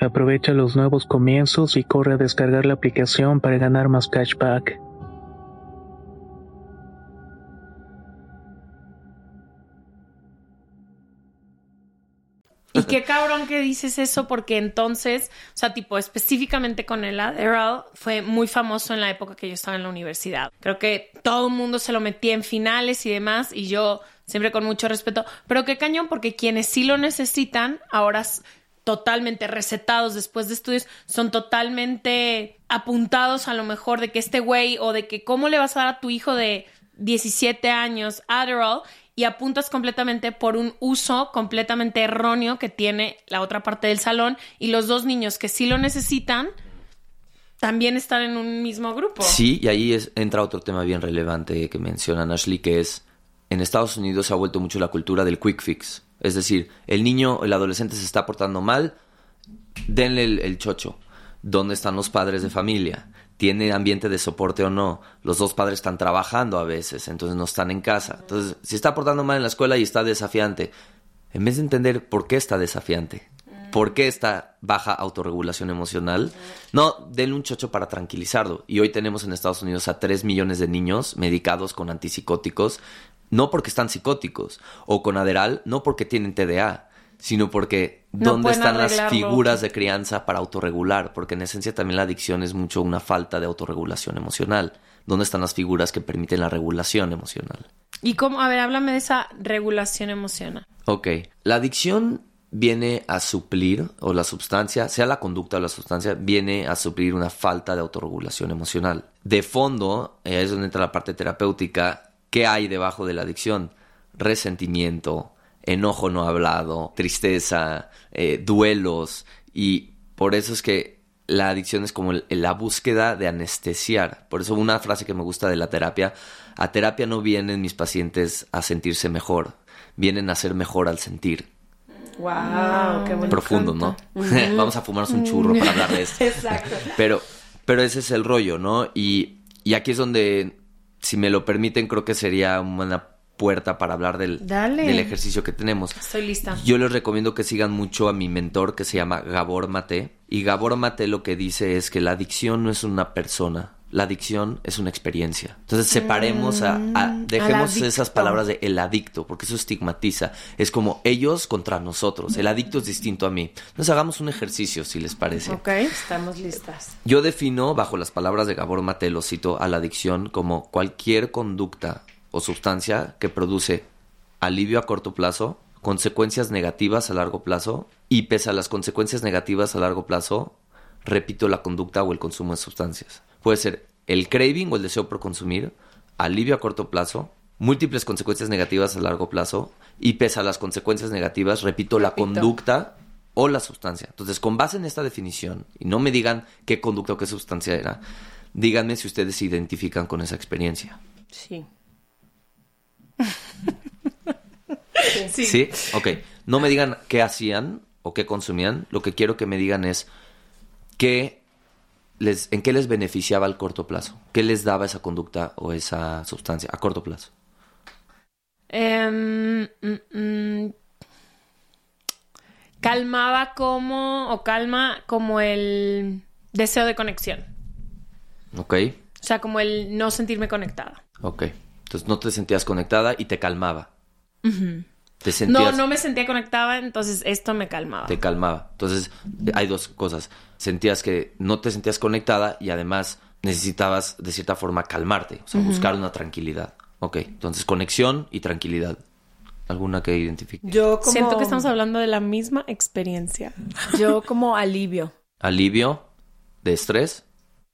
Aprovecha 0.00 0.52
los 0.52 0.76
nuevos 0.76 1.06
comienzos 1.06 1.76
y 1.76 1.84
corre 1.84 2.14
a 2.14 2.16
descargar 2.16 2.66
la 2.66 2.74
aplicación 2.74 3.40
para 3.40 3.58
ganar 3.58 3.88
más 3.88 4.08
cashback. 4.08 4.78
Y 12.76 12.84
qué 12.84 13.04
cabrón 13.04 13.46
que 13.46 13.60
dices 13.60 13.98
eso, 13.98 14.28
porque 14.28 14.58
entonces, 14.58 15.30
o 15.48 15.56
sea, 15.56 15.72
tipo, 15.72 15.96
específicamente 15.96 16.84
con 16.84 17.04
el 17.04 17.18
Adderall, 17.20 17.84
fue 17.94 18.20
muy 18.20 18.46
famoso 18.46 18.92
en 18.92 19.00
la 19.00 19.08
época 19.08 19.34
que 19.34 19.48
yo 19.48 19.54
estaba 19.54 19.76
en 19.76 19.82
la 19.82 19.88
universidad. 19.88 20.52
Creo 20.60 20.78
que 20.78 21.10
todo 21.22 21.48
el 21.48 21.54
mundo 21.54 21.78
se 21.78 21.92
lo 21.92 22.00
metía 22.00 22.34
en 22.34 22.42
finales 22.42 23.06
y 23.06 23.10
demás, 23.10 23.50
y 23.50 23.68
yo 23.68 24.02
siempre 24.26 24.52
con 24.52 24.64
mucho 24.64 24.88
respeto. 24.88 25.24
Pero 25.46 25.64
qué 25.64 25.78
cañón, 25.78 26.08
porque 26.08 26.36
quienes 26.36 26.66
sí 26.66 26.84
lo 26.84 26.98
necesitan, 26.98 27.80
ahora 27.90 28.24
totalmente 28.86 29.48
recetados 29.48 30.14
después 30.14 30.46
de 30.46 30.54
estudios, 30.54 30.86
son 31.06 31.32
totalmente 31.32 32.60
apuntados 32.68 33.48
a 33.48 33.54
lo 33.54 33.64
mejor 33.64 33.98
de 33.98 34.12
que 34.12 34.20
este 34.20 34.38
güey 34.38 34.78
o 34.78 34.92
de 34.92 35.08
que 35.08 35.24
cómo 35.24 35.48
le 35.48 35.58
vas 35.58 35.76
a 35.76 35.80
dar 35.80 35.88
a 35.88 36.00
tu 36.00 36.08
hijo 36.08 36.36
de 36.36 36.66
17 36.98 37.68
años 37.68 38.22
Adderall 38.28 38.82
y 39.16 39.24
apuntas 39.24 39.70
completamente 39.70 40.30
por 40.30 40.56
un 40.56 40.76
uso 40.78 41.30
completamente 41.32 42.00
erróneo 42.02 42.60
que 42.60 42.68
tiene 42.68 43.16
la 43.26 43.40
otra 43.40 43.64
parte 43.64 43.88
del 43.88 43.98
salón 43.98 44.38
y 44.60 44.68
los 44.68 44.86
dos 44.86 45.04
niños 45.04 45.36
que 45.36 45.48
sí 45.48 45.66
lo 45.66 45.78
necesitan 45.78 46.46
también 47.58 47.96
están 47.96 48.22
en 48.22 48.36
un 48.36 48.62
mismo 48.62 48.94
grupo. 48.94 49.24
Sí, 49.24 49.58
y 49.60 49.66
ahí 49.66 49.94
es- 49.94 50.12
entra 50.14 50.42
otro 50.42 50.60
tema 50.60 50.84
bien 50.84 51.00
relevante 51.00 51.68
que 51.68 51.78
mencionan 51.80 52.30
Ashley, 52.30 52.60
que 52.60 52.78
es 52.78 53.04
en 53.50 53.60
Estados 53.60 53.96
Unidos 53.96 54.26
se 54.28 54.32
ha 54.32 54.36
vuelto 54.36 54.60
mucho 54.60 54.78
la 54.78 54.88
cultura 54.88 55.24
del 55.24 55.40
quick 55.40 55.60
fix. 55.60 56.02
Es 56.20 56.34
decir, 56.34 56.70
el 56.86 57.04
niño, 57.04 57.44
el 57.44 57.52
adolescente 57.52 57.96
se 57.96 58.04
está 58.04 58.26
portando 58.26 58.60
mal, 58.60 58.94
denle 59.86 60.24
el, 60.24 60.38
el 60.40 60.58
chocho. 60.58 60.98
¿Dónde 61.42 61.74
están 61.74 61.96
los 61.96 62.10
padres 62.10 62.42
de 62.42 62.50
familia? 62.50 63.08
tiene 63.36 63.72
ambiente 63.72 64.08
de 64.08 64.18
soporte 64.18 64.64
o 64.64 64.70
no. 64.70 65.00
Los 65.22 65.38
dos 65.38 65.54
padres 65.54 65.74
están 65.74 65.98
trabajando 65.98 66.58
a 66.58 66.64
veces, 66.64 67.08
entonces 67.08 67.36
no 67.36 67.44
están 67.44 67.70
en 67.70 67.80
casa. 67.80 68.18
Entonces, 68.20 68.56
si 68.62 68.76
está 68.76 68.94
portando 68.94 69.24
mal 69.24 69.36
en 69.36 69.42
la 69.42 69.48
escuela 69.48 69.76
y 69.76 69.82
está 69.82 70.04
desafiante, 70.04 70.70
en 71.32 71.44
vez 71.44 71.56
de 71.56 71.62
entender 71.62 72.08
por 72.08 72.26
qué 72.26 72.36
está 72.36 72.56
desafiante, 72.56 73.28
por 73.72 73.92
qué 73.92 74.08
esta 74.08 74.56
baja 74.62 74.94
autorregulación 74.94 75.68
emocional, 75.68 76.32
no, 76.72 77.08
denle 77.10 77.36
un 77.36 77.42
chocho 77.42 77.70
para 77.70 77.88
tranquilizarlo. 77.88 78.64
Y 78.66 78.80
hoy 78.80 78.88
tenemos 78.88 79.24
en 79.24 79.32
Estados 79.32 79.62
Unidos 79.62 79.88
a 79.88 79.98
3 79.98 80.24
millones 80.24 80.58
de 80.58 80.68
niños 80.68 81.16
medicados 81.16 81.74
con 81.74 81.90
antipsicóticos, 81.90 82.80
no 83.30 83.50
porque 83.50 83.70
están 83.70 83.88
psicóticos, 83.88 84.60
o 84.86 85.02
con 85.02 85.16
Aderal, 85.16 85.62
no 85.64 85.82
porque 85.82 86.04
tienen 86.04 86.34
TDA, 86.34 86.88
sino 87.18 87.50
porque 87.50 88.06
No 88.12 88.32
dónde 88.32 88.52
están 88.52 88.78
las 88.78 89.00
figuras 89.08 89.60
de 89.60 89.70
crianza 89.70 90.26
para 90.26 90.38
autorregular, 90.38 91.12
porque 91.12 91.34
en 91.34 91.42
esencia 91.42 91.74
también 91.74 91.96
la 91.96 92.02
adicción 92.02 92.42
es 92.42 92.54
mucho 92.54 92.82
una 92.82 93.00
falta 93.00 93.40
de 93.40 93.46
autorregulación 93.46 94.16
emocional. 94.16 94.74
¿Dónde 95.06 95.24
están 95.24 95.40
las 95.40 95.54
figuras 95.54 95.92
que 95.92 96.00
permiten 96.00 96.40
la 96.40 96.48
regulación 96.48 97.12
emocional? 97.12 97.66
Y 98.02 98.14
cómo, 98.14 98.40
a 98.40 98.48
ver, 98.48 98.58
háblame 98.58 98.92
de 98.92 98.98
esa 98.98 99.28
regulación 99.40 100.10
emocional. 100.10 100.66
Ok, 100.84 101.08
la 101.44 101.56
adicción 101.56 102.22
viene 102.50 103.04
a 103.06 103.20
suplir, 103.20 103.90
o 104.00 104.12
la 104.12 104.24
sustancia, 104.24 104.88
sea 104.88 105.06
la 105.06 105.20
conducta 105.20 105.56
o 105.56 105.60
la 105.60 105.68
sustancia, 105.68 106.14
viene 106.14 106.66
a 106.66 106.76
suplir 106.76 107.14
una 107.14 107.30
falta 107.30 107.74
de 107.74 107.80
autorregulación 107.80 108.50
emocional. 108.50 109.04
De 109.24 109.42
fondo, 109.42 110.20
eh, 110.24 110.42
es 110.42 110.50
donde 110.50 110.66
entra 110.66 110.80
la 110.80 110.92
parte 110.92 111.14
terapéutica, 111.14 112.05
¿qué 112.36 112.46
hay 112.46 112.68
debajo 112.68 113.06
de 113.06 113.14
la 113.14 113.22
adicción? 113.22 113.72
Resentimiento, 114.12 115.32
enojo 115.62 116.10
no 116.10 116.28
hablado, 116.28 116.92
tristeza, 116.94 117.88
eh, 118.12 118.42
duelos, 118.44 119.24
y 119.54 119.92
por 120.16 120.34
eso 120.34 120.52
es 120.52 120.60
que 120.60 121.00
la 121.26 121.48
adicción 121.48 121.82
es 121.82 121.92
como 121.94 122.12
el- 122.12 122.24
la 122.28 122.52
búsqueda 122.52 123.16
de 123.16 123.26
anestesiar. 123.28 124.28
Por 124.28 124.42
eso 124.42 124.52
una 124.54 124.78
frase 124.80 125.06
que 125.06 125.14
me 125.14 125.22
gusta 125.22 125.48
de 125.48 125.56
la 125.56 125.70
terapia, 125.70 126.12
a 126.58 126.72
terapia 126.72 127.06
no 127.06 127.22
vienen 127.22 127.62
mis 127.62 127.72
pacientes 127.72 128.46
a 128.52 128.60
sentirse 128.60 129.08
mejor, 129.08 129.54
vienen 129.96 130.28
a 130.28 130.34
ser 130.34 130.52
mejor 130.52 130.88
al 130.88 130.98
sentir. 130.98 131.48
Wow, 132.18 133.04
qué 133.06 133.14
bonito. 133.14 133.30
Profundo, 133.30 133.74
¿no? 133.74 133.96
Vamos 134.56 134.76
a 134.76 134.82
fumarnos 134.82 135.10
un 135.12 135.24
churro 135.24 135.54
para 135.58 135.70
hablar 135.70 135.90
de 135.90 136.02
esto. 136.02 136.22
Exacto. 136.24 136.76
Pero, 136.98 137.22
pero 137.64 137.82
ese 137.82 138.00
es 138.00 138.10
el 138.10 138.24
rollo, 138.24 138.58
¿no? 138.58 138.90
Y, 138.94 139.38
y 139.64 139.72
aquí 139.72 139.92
es 139.92 139.96
donde, 139.96 140.58
si 141.06 141.16
me 141.16 141.30
lo 141.30 141.44
permiten, 141.44 141.86
creo 141.86 142.04
que 142.04 142.14
sería 142.14 142.60
una 142.60 143.10
puerta 143.36 143.78
para 143.78 143.94
hablar 143.94 144.18
del, 144.18 144.44
del 144.44 144.98
ejercicio 144.98 145.44
que 145.44 145.52
tenemos. 145.52 145.96
Estoy 145.96 146.26
lista. 146.26 146.56
Yo 146.64 146.78
les 146.78 146.90
recomiendo 146.90 147.32
que 147.32 147.44
sigan 147.44 147.70
mucho 147.70 148.08
a 148.08 148.12
mi 148.12 148.28
mentor 148.28 148.74
que 148.74 148.84
se 148.84 148.96
llama 148.96 149.20
Gabor 149.20 149.68
Mate. 149.68 150.18
Y 150.28 150.42
Gabor 150.42 150.74
Mate 150.74 151.06
lo 151.06 151.22
que 151.22 151.36
dice 151.36 151.76
es 151.76 151.92
que 151.92 152.00
la 152.00 152.12
adicción 152.12 152.64
no 152.64 152.70
es 152.70 152.82
una 152.82 153.14
persona. 153.14 153.75
La 153.96 154.02
adicción 154.02 154.60
es 154.62 154.78
una 154.78 154.90
experiencia. 154.90 155.56
Entonces 155.60 155.86
separemos 155.86 156.60
a, 156.60 156.74
a- 156.94 157.16
dejemos 157.26 157.70
adicto. 157.70 157.86
esas 157.88 158.10
palabras 158.10 158.46
de 158.46 158.58
el 158.60 158.78
adicto, 158.78 159.26
porque 159.26 159.46
eso 159.46 159.54
estigmatiza. 159.54 160.32
Es 160.58 160.70
como 160.70 161.00
ellos 161.04 161.46
contra 161.46 161.80
nosotros. 161.80 162.36
El 162.36 162.46
adicto 162.46 162.76
es 162.76 162.84
distinto 162.84 163.24
a 163.26 163.30
mí. 163.30 163.52
Entonces 163.68 163.88
hagamos 163.88 164.20
un 164.20 164.28
ejercicio, 164.28 164.84
si 164.84 165.00
les 165.00 165.14
parece. 165.14 165.50
Ok. 165.50 165.68
Estamos 165.68 166.38
listas. 166.38 166.94
Yo 167.06 167.22
defino, 167.22 167.74
bajo 167.74 167.96
las 167.96 168.10
palabras 168.10 168.46
de 168.46 168.54
Gabor 168.54 168.82
Mate, 168.82 169.08
lo 169.08 169.22
cito 169.22 169.58
a 169.62 169.66
la 169.66 169.78
adicción 169.78 170.28
como 170.28 170.70
cualquier 170.70 171.30
conducta 171.30 172.02
o 172.32 172.40
sustancia 172.40 173.16
que 173.18 173.30
produce 173.30 173.84
alivio 174.40 174.78
a 174.78 174.82
corto 174.84 175.14
plazo, 175.14 175.58
consecuencias 175.80 176.50
negativas 176.50 177.08
a 177.10 177.14
largo 177.14 177.42
plazo 177.44 177.88
y 178.10 178.22
pese 178.24 178.50
a 178.50 178.52
las 178.52 178.68
consecuencias 178.68 179.22
negativas 179.22 179.74
a 179.74 179.80
largo 179.80 180.04
plazo, 180.04 180.54
repito 181.02 181.48
la 181.48 181.62
conducta 181.62 182.02
o 182.02 182.12
el 182.12 182.18
consumo 182.18 182.52
de 182.52 182.58
sustancias. 182.58 183.22
Puede 183.46 183.58
ser 183.58 183.86
el 184.08 184.28
craving 184.28 184.72
o 184.72 184.76
el 184.76 184.82
deseo 184.82 185.08
por 185.08 185.20
consumir, 185.20 185.72
alivio 186.18 186.56
a 186.56 186.58
corto 186.58 186.90
plazo, 186.90 187.30
múltiples 187.58 188.04
consecuencias 188.04 188.48
negativas 188.48 188.96
a 188.96 189.00
largo 189.00 189.30
plazo 189.30 189.72
y 190.00 190.14
pese 190.14 190.40
a 190.40 190.42
las 190.42 190.58
consecuencias 190.58 191.12
negativas, 191.12 191.62
repito, 191.62 192.00
la 192.00 192.16
conducta 192.16 192.96
o 193.34 193.46
la 193.46 193.60
sustancia. 193.60 194.08
Entonces, 194.10 194.40
con 194.40 194.56
base 194.56 194.78
en 194.78 194.84
esta 194.84 195.04
definición, 195.04 195.64
y 195.78 195.84
no 195.84 196.00
me 196.00 196.10
digan 196.10 196.44
qué 196.64 196.80
conducta 196.80 197.12
o 197.12 197.18
qué 197.18 197.26
sustancia 197.26 197.76
era, 197.76 198.00
díganme 198.52 198.96
si 198.96 199.06
ustedes 199.06 199.36
se 199.36 199.44
identifican 199.44 200.06
con 200.08 200.22
esa 200.22 200.34
experiencia. 200.34 200.98
Sí. 201.30 201.64
Sí. 205.30 205.70
Ok. 205.94 206.08
No 206.46 206.58
me 206.58 206.68
digan 206.68 206.98
qué 207.06 207.22
hacían 207.22 207.82
o 208.02 208.12
qué 208.12 208.26
consumían. 208.26 208.88
Lo 208.90 209.02
que 209.02 209.14
quiero 209.14 209.36
que 209.36 209.46
me 209.46 209.56
digan 209.56 209.84
es 209.84 210.08
qué 210.96 211.45
les, 212.18 212.48
en 212.52 212.62
qué 212.62 212.72
les 212.72 212.88
beneficiaba 212.88 213.46
al 213.46 213.56
corto 213.56 213.86
plazo. 213.86 214.18
¿Qué 214.32 214.42
les 214.42 214.64
daba 214.64 214.86
esa 214.86 215.00
conducta 215.00 215.52
o 215.56 215.72
esa 215.72 216.24
sustancia 216.24 216.70
a 216.72 216.78
corto 216.78 217.02
plazo? 217.02 217.30
Em, 218.68 219.62
mm, 219.62 220.18
mm, 220.18 220.72
calmaba 222.80 223.54
como, 223.54 224.32
o 224.32 224.42
calma 224.42 225.02
como 225.06 225.40
el 225.40 226.22
deseo 226.52 226.86
de 226.86 226.94
conexión. 226.94 227.44
Ok. 228.56 228.74
O 229.20 229.24
sea, 229.24 229.40
como 229.40 229.60
el 229.60 229.96
no 229.96 230.10
sentirme 230.10 230.48
conectada. 230.48 231.04
Ok. 231.20 231.44
Entonces 231.84 232.08
no 232.08 232.18
te 232.18 232.30
sentías 232.30 232.64
conectada 232.64 233.14
y 233.16 233.26
te 233.26 233.38
calmaba. 233.38 233.90
Te 235.22 235.46
No, 235.46 235.72
no 235.72 235.86
me 235.86 235.96
sentía 235.96 236.26
conectada, 236.26 236.78
entonces 236.78 237.22
esto 237.24 237.54
me 237.54 237.68
calmaba. 237.68 238.06
te 238.06 238.18
calmaba. 238.18 238.68
Entonces, 238.72 239.10
hay 239.54 239.66
dos 239.66 239.88
cosas. 239.88 240.30
Sentías 240.56 241.02
que 241.02 241.34
no 241.38 241.60
te 241.60 241.70
sentías 241.70 241.98
conectada 241.98 242.56
y 242.60 242.70
además 242.70 243.18
necesitabas 243.42 244.16
de 244.18 244.32
cierta 244.32 244.56
forma 244.56 244.82
calmarte, 244.84 245.40
o 245.44 245.48
sea, 245.48 245.60
buscar 245.60 245.94
una 245.94 246.12
tranquilidad. 246.12 246.74
Ok, 246.98 247.16
entonces 247.18 247.64
conexión 247.64 248.26
y 248.30 248.40
tranquilidad. 248.40 248.98
¿Alguna 249.68 250.02
que 250.02 250.16
identifique? 250.16 250.66
Yo 250.68 251.00
como... 251.00 251.12
Siento 251.12 251.36
que 251.36 251.44
estamos 251.44 251.64
hablando 251.64 251.98
de 251.98 252.06
la 252.06 252.20
misma 252.20 252.64
experiencia. 252.68 253.52
Yo 253.98 254.22
como 254.22 254.56
alivio. 254.56 255.12
Alivio 255.40 256.04
de 256.62 256.72
estrés. 256.72 257.24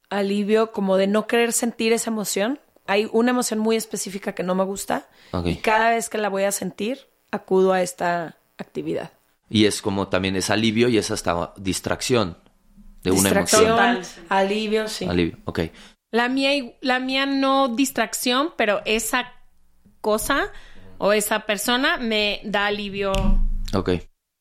Alivio 0.08 0.72
como 0.72 0.96
de 0.96 1.06
no 1.06 1.26
querer 1.26 1.52
sentir 1.52 1.92
esa 1.92 2.10
emoción. 2.10 2.60
Hay 2.86 3.08
una 3.12 3.30
emoción 3.30 3.60
muy 3.60 3.76
específica 3.76 4.34
que 4.34 4.42
no 4.42 4.54
me 4.54 4.64
gusta. 4.64 5.06
Ok. 5.32 5.46
Y 5.46 5.56
cada 5.56 5.90
vez 5.90 6.08
que 6.08 6.18
la 6.18 6.30
voy 6.30 6.44
a 6.44 6.52
sentir, 6.52 7.08
acudo 7.30 7.72
a 7.72 7.82
esta 7.82 8.38
actividad. 8.58 9.12
Y 9.50 9.66
es 9.66 9.82
como 9.82 10.08
también 10.08 10.34
es 10.34 10.48
alivio 10.48 10.88
y 10.88 10.96
es 10.96 11.10
hasta 11.10 11.52
distracción 11.58 12.38
de 13.02 13.10
una 13.10 13.22
Distracción, 13.22 13.78
emoción. 13.78 14.24
alivio, 14.28 14.88
sí. 14.88 15.04
Alivio, 15.06 15.38
ok. 15.44 15.60
La 16.10 16.28
mía, 16.28 16.50
la 16.82 17.00
mía 17.00 17.26
no 17.26 17.68
distracción, 17.68 18.50
pero 18.56 18.80
esa 18.84 19.32
cosa 20.00 20.50
o 20.98 21.12
esa 21.12 21.40
persona 21.46 21.96
me 21.96 22.40
da 22.44 22.66
alivio 22.66 23.12
Ok, 23.74 23.90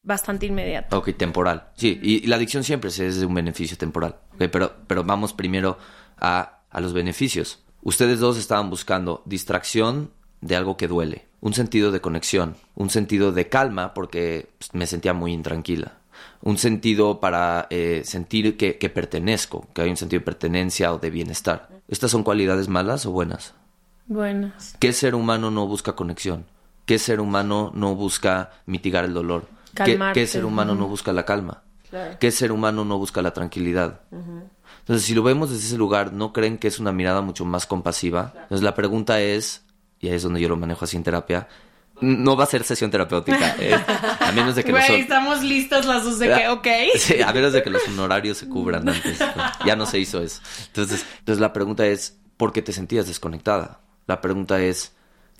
bastante 0.04 0.46
inmediato. 0.46 0.98
ok, 0.98 1.12
temporal. 1.18 1.70
Sí, 1.76 2.00
y, 2.04 2.24
y 2.24 2.28
la 2.28 2.36
adicción 2.36 2.64
siempre 2.64 2.90
es 2.90 3.20
de 3.20 3.26
un 3.26 3.34
beneficio 3.34 3.78
temporal. 3.78 4.18
Ok, 4.34 4.44
pero, 4.52 4.76
pero 4.88 5.04
vamos 5.04 5.34
primero 5.34 5.78
a, 6.18 6.64
a 6.70 6.82
los 6.82 6.94
beneficios. 6.94 7.64
Ustedes 7.84 8.20
dos 8.20 8.38
estaban 8.38 8.70
buscando 8.70 9.24
distracción 9.26 10.12
de 10.42 10.56
algo 10.56 10.76
que 10.78 10.88
duele, 10.88 11.28
un 11.40 11.54
sentido 11.54 11.92
de 11.92 12.02
conexión, 12.02 12.56
un 12.76 12.90
sentido 12.90 13.32
de 13.32 13.48
calma 13.48 13.94
porque 13.94 14.50
pues, 14.58 14.74
me 14.74 14.86
sentía 14.88 15.14
muy 15.14 15.34
intranquila, 15.34 16.00
un 16.42 16.58
sentido 16.58 17.20
para 17.20 17.68
eh, 17.70 18.02
sentir 18.06 18.58
que, 18.58 18.78
que 18.78 18.90
pertenezco, 18.90 19.68
que 19.74 19.82
hay 19.82 19.90
un 19.90 19.98
sentido 19.98 20.20
de 20.20 20.26
pertenencia 20.26 20.94
o 20.94 20.98
de 20.98 21.10
bienestar. 21.10 21.70
¿Estas 21.88 22.12
son 22.12 22.24
cualidades 22.24 22.68
malas 22.68 23.06
o 23.06 23.12
buenas? 23.12 23.54
Buenas. 24.08 24.76
¿Qué 24.80 24.94
ser 24.94 25.16
humano 25.16 25.52
no 25.52 25.68
busca 25.68 25.94
conexión? 25.94 26.46
¿Qué 26.86 27.00
ser 27.00 27.22
humano 27.22 27.72
no 27.74 27.96
busca 27.96 28.52
mitigar 28.66 29.06
el 29.06 29.14
dolor? 29.14 29.48
¿Qué, 29.74 30.28
ser 30.28 30.46
humano 30.46 30.76
no 30.76 30.88
busca 30.88 31.14
la 31.14 31.26
calma? 31.26 31.64
¿Qué 32.20 32.32
ser 32.32 32.52
humano 32.52 32.84
no 32.86 32.98
busca 32.98 33.22
la 33.22 33.32
tranquilidad? 33.32 34.02
Entonces, 34.12 35.06
si 35.06 35.14
lo 35.14 35.24
vemos 35.24 35.50
desde 35.50 35.68
ese 35.68 35.78
lugar, 35.78 36.12
¿no 36.12 36.34
creen 36.34 36.58
que 36.58 36.68
es 36.68 36.80
una 36.80 36.92
mirada 36.92 37.22
mucho 37.22 37.46
más 37.46 37.66
compasiva? 37.66 38.34
Entonces, 38.36 38.64
la 38.64 38.76
pregunta 38.76 39.22
es, 39.22 39.64
y 40.00 40.10
ahí 40.10 40.16
es 40.16 40.24
donde 40.24 40.42
yo 40.42 40.50
lo 40.50 40.58
manejo 40.58 40.86
así 40.86 40.98
en 40.98 41.04
terapia, 41.04 41.48
no 42.02 42.36
va 42.36 42.44
a 42.44 42.48
ser 42.48 42.64
sesión 42.64 42.92
terapéutica, 42.92 43.56
eh, 43.60 43.74
a 44.20 44.32
menos 44.32 44.56
de 44.56 44.64
que 44.64 44.72
los... 44.72 44.86
Güey, 44.86 45.02
estamos 45.02 45.44
listas 45.44 45.86
las 45.86 46.04
dos 46.04 46.20
de 46.20 46.28
que, 46.28 46.48
ok. 46.50 46.68
Sí, 46.98 47.22
a 47.22 47.32
menos 47.32 47.54
de 47.54 47.64
que 47.64 47.70
los 47.70 47.88
honorarios 47.88 48.38
se 48.38 48.50
cubran 48.50 48.90
antes. 48.90 49.20
Ya 49.66 49.76
no 49.76 49.86
se 49.86 50.00
hizo 50.00 50.22
eso. 50.22 50.42
Entonces, 50.68 51.06
entonces 51.20 51.40
la 51.40 51.54
pregunta 51.54 51.86
es, 51.86 52.18
¿por 52.38 52.52
qué 52.52 52.62
te 52.62 52.74
sentías 52.74 53.08
desconectada? 53.08 53.82
La 54.08 54.20
pregunta 54.20 54.62
es, 54.62 54.94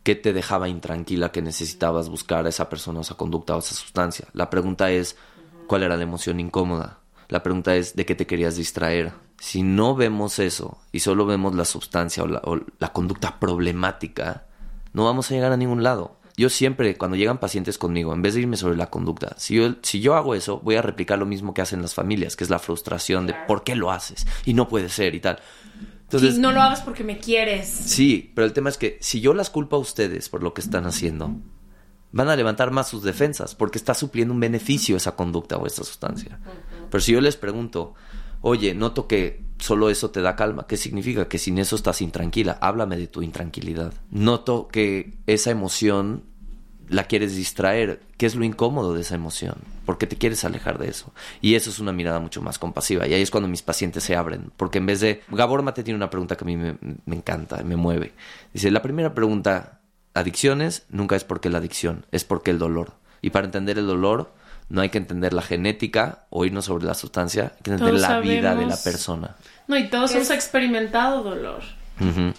¿qué 0.04 0.16
te 0.16 0.34
dejaba 0.34 0.70
intranquila 0.70 1.32
que 1.32 1.42
necesitabas 1.42 2.10
buscar 2.10 2.46
a 2.46 2.50
esa 2.50 2.70
persona, 2.70 3.00
o 3.00 3.02
esa 3.02 3.16
conducta 3.16 3.56
o 3.56 3.60
esa 3.60 3.76
sustancia? 3.76 4.28
La 4.34 4.50
pregunta 4.50 4.92
es, 4.92 5.18
¿cuál 5.68 5.84
era 5.84 5.98
la 5.98 6.04
emoción 6.04 6.40
incómoda? 6.40 7.00
La 7.28 7.44
pregunta 7.44 7.76
es, 7.76 7.96
¿de 7.96 8.06
qué 8.06 8.14
te 8.14 8.28
querías 8.28 8.56
distraer? 8.56 9.14
Si 9.40 9.64
no 9.64 9.96
vemos 9.96 10.38
eso 10.38 10.80
y 10.92 11.00
solo 11.00 11.26
vemos 11.26 11.56
la 11.56 11.66
sustancia 11.66 12.24
o 12.24 12.28
la, 12.28 12.42
o 12.44 12.60
la 12.78 12.94
conducta 12.94 13.40
problemática, 13.40 14.46
no 14.94 15.06
vamos 15.06 15.32
a 15.32 15.34
llegar 15.34 15.52
a 15.52 15.58
ningún 15.58 15.82
lado. 15.82 16.21
Yo 16.42 16.50
siempre, 16.50 16.98
cuando 16.98 17.16
llegan 17.16 17.40
pacientes 17.40 17.78
conmigo, 17.78 18.14
en 18.14 18.22
vez 18.22 18.34
de 18.34 18.42
irme 18.42 18.58
sobre 18.58 18.76
la 18.76 18.90
conducta, 18.90 19.36
si 19.38 19.56
yo, 19.56 19.76
si 19.82 20.02
yo 20.02 20.16
hago 20.16 20.36
eso, 20.36 20.60
voy 20.60 20.76
a 20.76 20.82
replicar 20.82 21.18
lo 21.18 21.26
mismo 21.26 21.54
que 21.54 21.62
hacen 21.62 21.82
las 21.82 21.94
familias, 21.94 22.36
que 22.36 22.44
es 22.44 22.50
la 22.50 22.60
frustración 22.60 23.28
de 23.28 23.36
por 23.48 23.64
qué 23.64 23.76
lo 23.76 23.92
haces 23.92 24.28
y 24.46 24.54
no 24.54 24.68
puede 24.68 24.90
ser 24.90 25.16
y 25.16 25.20
tal. 25.20 25.40
Entonces, 26.04 26.38
no 26.40 26.52
lo 26.52 26.62
hagas 26.62 26.82
porque 26.82 27.06
me 27.06 27.20
quieres. 27.20 27.70
Sí, 27.70 28.32
pero 28.36 28.46
el 28.46 28.52
tema 28.52 28.70
es 28.70 28.78
que 28.78 28.98
si 29.00 29.22
yo 29.22 29.34
las 29.34 29.50
culpo 29.50 29.78
a 29.78 29.80
ustedes 29.80 30.28
por 30.28 30.44
lo 30.44 30.54
que 30.54 30.60
están 30.60 30.86
haciendo, 30.86 31.38
van 32.12 32.28
a 32.28 32.36
levantar 32.36 32.72
más 32.72 32.90
sus 32.90 33.04
defensas 33.04 33.56
porque 33.56 33.78
está 33.78 33.94
supliendo 33.94 34.34
un 34.34 34.40
beneficio 34.40 34.98
esa 34.98 35.16
conducta 35.16 35.58
o 35.58 35.66
esta 35.66 35.84
sustancia. 35.84 36.40
Pero 36.90 37.02
si 37.02 37.14
yo 37.14 37.22
les 37.22 37.38
pregunto, 37.38 37.94
oye, 38.42 38.74
noto 38.74 39.08
que 39.08 39.46
solo 39.60 39.90
eso 39.90 40.12
te 40.12 40.22
da 40.22 40.36
calma, 40.36 40.68
¿qué 40.68 40.76
significa? 40.76 41.30
Que 41.30 41.38
sin 41.38 41.58
eso 41.58 41.76
estás 41.76 42.02
intranquila. 42.02 42.58
Háblame 42.62 42.98
de 42.98 43.08
tu 43.08 43.22
intranquilidad. 43.22 43.94
Noto 44.10 44.68
que 44.68 45.18
esa 45.28 45.52
emoción 45.52 46.24
la 46.92 47.06
quieres 47.06 47.36
distraer. 47.36 48.02
¿Qué 48.18 48.26
es 48.26 48.36
lo 48.36 48.44
incómodo 48.44 48.94
de 48.94 49.02
esa 49.02 49.16
emoción? 49.16 49.56
¿Por 49.86 49.98
qué 49.98 50.08
te 50.08 50.18
quieres 50.18 50.44
alejar 50.44 50.78
de 50.78 50.90
eso? 50.90 51.14
Y 51.42 51.56
eso 51.56 51.70
es 51.70 51.80
una 51.80 51.94
mirada 51.94 52.20
mucho 52.20 52.42
más 52.42 52.60
compasiva. 52.60 53.08
Y 53.08 53.14
ahí 53.14 53.22
es 53.22 53.32
cuando 53.32 53.48
mis 53.48 53.62
pacientes 53.62 54.04
se 54.04 54.16
abren. 54.16 54.52
Porque 54.58 54.80
en 54.80 54.86
vez 54.86 55.00
de... 55.00 55.24
Gabor 55.30 55.64
Mate 55.64 55.84
tiene 55.84 55.96
una 55.96 56.10
pregunta 56.10 56.36
que 56.36 56.44
a 56.44 56.48
mí 56.48 56.58
me, 56.58 56.76
me 57.06 57.16
encanta, 57.16 57.64
me 57.64 57.78
mueve. 57.78 58.14
Dice, 58.54 58.70
la 58.72 58.82
primera 58.82 59.14
pregunta, 59.14 59.80
adicciones, 60.14 60.86
nunca 60.90 61.16
es 61.16 61.24
porque 61.24 61.50
la 61.50 61.60
adicción, 61.60 62.06
es 62.12 62.26
porque 62.26 62.52
el 62.52 62.60
dolor. 62.60 62.94
Y 63.22 63.30
para 63.30 63.46
entender 63.46 63.78
el 63.78 63.88
dolor, 63.88 64.34
no 64.68 64.82
hay 64.82 64.90
que 64.90 64.98
entender 64.98 65.34
la 65.34 65.42
genética 65.42 66.26
o 66.30 66.44
irnos 66.44 66.66
sobre 66.66 66.86
la 66.86 66.94
sustancia, 66.94 67.54
hay 67.56 67.64
que 67.64 67.72
entender 67.72 68.02
la 68.02 68.20
vida 68.20 68.54
de 68.56 68.66
la 68.66 68.78
persona. 68.78 69.36
No, 69.68 69.78
y 69.78 69.90
todos 69.90 70.14
hemos 70.14 70.30
experimentado 70.32 71.24
dolor. 71.24 71.62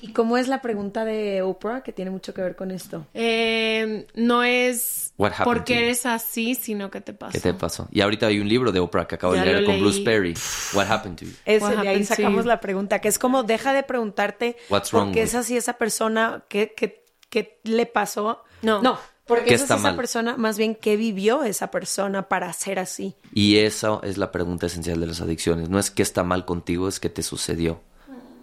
¿Y 0.00 0.12
cómo 0.12 0.36
es 0.36 0.48
la 0.48 0.62
pregunta 0.62 1.04
de 1.04 1.42
Oprah 1.42 1.82
que 1.82 1.92
tiene 1.92 2.10
mucho 2.10 2.34
que 2.34 2.42
ver 2.42 2.56
con 2.56 2.70
esto? 2.70 3.06
Eh, 3.14 4.06
no 4.14 4.42
es 4.42 5.12
porque 5.44 5.78
eres 5.78 6.06
así, 6.06 6.54
sino 6.54 6.90
que 6.90 7.00
te 7.00 7.12
pasó. 7.12 7.32
¿Qué 7.32 7.40
te 7.40 7.54
pasó? 7.54 7.88
Y 7.90 8.00
ahorita 8.00 8.26
hay 8.26 8.40
un 8.40 8.48
libro 8.48 8.72
de 8.72 8.80
Oprah 8.80 9.06
que 9.06 9.14
acabo 9.14 9.34
de 9.34 9.44
leer 9.44 9.64
con 9.64 9.80
Bruce 9.80 10.00
Perry. 10.00 10.34
What 10.74 10.90
happened 10.90 11.18
to 11.18 11.24
you? 11.26 11.32
Ese, 11.44 11.76
de 11.76 11.88
ahí 11.88 12.04
sacamos 12.04 12.46
la 12.46 12.60
pregunta, 12.60 13.00
que 13.00 13.08
es 13.08 13.18
como 13.18 13.42
deja 13.42 13.72
de 13.72 13.82
preguntarte 13.82 14.56
por 14.68 15.12
qué 15.12 15.22
es 15.22 15.34
así 15.34 15.56
esa 15.56 15.74
persona, 15.74 16.44
qué, 16.48 16.74
qué, 16.76 17.04
qué 17.28 17.60
le 17.64 17.86
pasó. 17.86 18.44
No, 18.62 18.80
no, 18.80 18.98
porque 19.26 19.54
esa 19.54 19.74
es 19.74 19.80
esa 19.80 19.96
persona, 19.96 20.36
más 20.36 20.58
bien, 20.58 20.74
¿qué 20.74 20.96
vivió 20.96 21.44
esa 21.44 21.70
persona 21.70 22.28
para 22.28 22.52
ser 22.52 22.78
así? 22.78 23.14
Y 23.32 23.58
esa 23.58 24.00
es 24.02 24.18
la 24.18 24.32
pregunta 24.32 24.66
esencial 24.66 25.00
de 25.00 25.06
las 25.06 25.20
adicciones. 25.20 25.68
No 25.68 25.78
es 25.78 25.90
qué 25.90 26.02
está 26.02 26.24
mal 26.24 26.44
contigo, 26.44 26.88
es 26.88 27.00
qué 27.00 27.08
te 27.08 27.22
sucedió. 27.22 27.80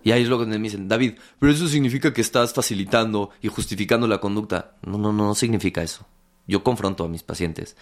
Y 0.04 0.12
ahí 0.12 0.24
es 0.24 0.30
lo 0.30 0.40
que 0.40 0.46
me 0.46 0.58
dicen, 0.58 0.88
David, 0.88 1.14
pero 1.40 1.52
eso 1.52 1.68
significa 1.68 2.14
que 2.14 2.22
estás 2.22 2.54
facilitando 2.54 3.32
y 3.42 3.48
justificando 3.48 4.08
la 4.08 4.20
conducta. 4.20 4.76
No, 4.82 4.98
no, 4.98 5.12
no, 5.12 5.28
no 5.28 5.36
significa 5.36 5.82
eso. 5.84 6.06
Yo 6.48 6.64
confronto 6.64 7.04
a 7.04 7.10
mis 7.10 7.24
pacientes, 7.24 7.76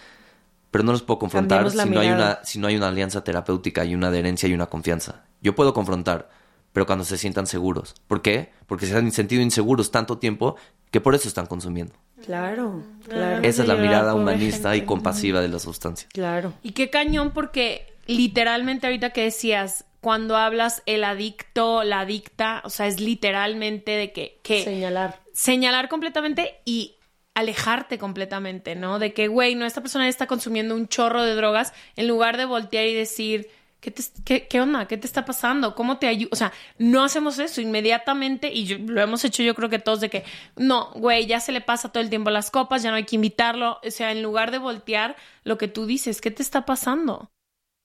pero 0.70 0.84
no 0.84 0.92
los 0.92 1.02
puedo 1.02 1.18
confrontar 1.18 1.70
si 1.70 1.88
no, 1.88 2.00
hay 2.00 2.10
una, 2.10 2.40
si 2.44 2.58
no 2.58 2.66
hay 2.66 2.76
una 2.76 2.88
alianza 2.88 3.24
terapéutica 3.24 3.84
y 3.84 3.94
una 3.94 4.08
adherencia 4.08 4.48
y 4.48 4.52
una 4.52 4.66
confianza. 4.66 5.24
Yo 5.40 5.54
puedo 5.54 5.72
confrontar, 5.72 6.28
pero 6.72 6.86
cuando 6.86 7.04
se 7.04 7.16
sientan 7.16 7.46
seguros. 7.46 7.94
¿Por 8.06 8.20
qué? 8.20 8.52
Porque 8.66 8.86
se 8.86 8.96
han 8.96 9.10
sentido 9.12 9.40
inseguros 9.40 9.90
tanto 9.90 10.18
tiempo 10.18 10.56
que 10.90 11.00
por 11.00 11.14
eso 11.14 11.28
están 11.28 11.46
consumiendo. 11.46 11.94
Claro, 12.24 12.82
claro. 13.06 13.42
Esa 13.42 13.62
es 13.62 13.68
la 13.68 13.76
mirada 13.76 14.14
humanista 14.14 14.74
y 14.76 14.82
compasiva 14.82 15.40
de 15.40 15.48
la 15.48 15.58
sustancia. 15.58 16.08
Claro. 16.12 16.52
Y 16.62 16.72
qué 16.72 16.90
cañón 16.90 17.30
porque 17.32 17.94
literalmente 18.06 18.86
ahorita 18.86 19.10
que 19.10 19.22
decías, 19.22 19.84
cuando 20.00 20.36
hablas 20.36 20.82
el 20.86 21.04
adicto, 21.04 21.84
la 21.84 22.00
adicta, 22.00 22.62
o 22.64 22.70
sea, 22.70 22.86
es 22.86 23.00
literalmente 23.00 23.92
de 23.92 24.12
que... 24.12 24.40
que 24.42 24.62
señalar. 24.62 25.20
Señalar 25.32 25.88
completamente 25.88 26.60
y 26.64 26.96
alejarte 27.34 27.98
completamente, 27.98 28.74
¿no? 28.74 28.98
De 28.98 29.12
que, 29.12 29.28
güey, 29.28 29.54
no, 29.54 29.64
esta 29.64 29.80
persona 29.80 30.08
está 30.08 30.26
consumiendo 30.26 30.74
un 30.74 30.88
chorro 30.88 31.22
de 31.22 31.34
drogas, 31.34 31.72
en 31.96 32.08
lugar 32.08 32.36
de 32.36 32.44
voltear 32.44 32.86
y 32.86 32.94
decir, 32.94 33.48
¿Qué, 33.80 33.92
te, 33.92 34.48
qué, 34.48 34.60
onda? 34.60 34.88
¿Qué 34.88 34.96
te 34.96 35.06
está 35.06 35.24
pasando? 35.24 35.76
¿Cómo 35.76 35.98
te 35.98 36.08
ayuda? 36.08 36.30
O 36.32 36.36
sea, 36.36 36.52
no 36.78 37.04
hacemos 37.04 37.38
eso 37.38 37.60
inmediatamente 37.60 38.52
y 38.52 38.66
lo 38.76 39.00
hemos 39.00 39.24
hecho 39.24 39.44
yo 39.44 39.54
creo 39.54 39.68
que 39.68 39.78
todos 39.78 40.00
de 40.00 40.10
que, 40.10 40.24
no, 40.56 40.90
güey, 40.94 41.26
ya 41.26 41.38
se 41.38 41.52
le 41.52 41.60
pasa 41.60 41.90
todo 41.92 42.02
el 42.02 42.10
tiempo 42.10 42.30
las 42.30 42.50
copas, 42.50 42.82
ya 42.82 42.90
no 42.90 42.96
hay 42.96 43.04
que 43.04 43.14
invitarlo. 43.14 43.78
O 43.86 43.90
sea, 43.92 44.10
en 44.10 44.20
lugar 44.20 44.50
de 44.50 44.58
voltear 44.58 45.14
lo 45.44 45.58
que 45.58 45.68
tú 45.68 45.86
dices, 45.86 46.20
¿qué 46.20 46.32
te 46.32 46.42
está 46.42 46.66
pasando? 46.66 47.30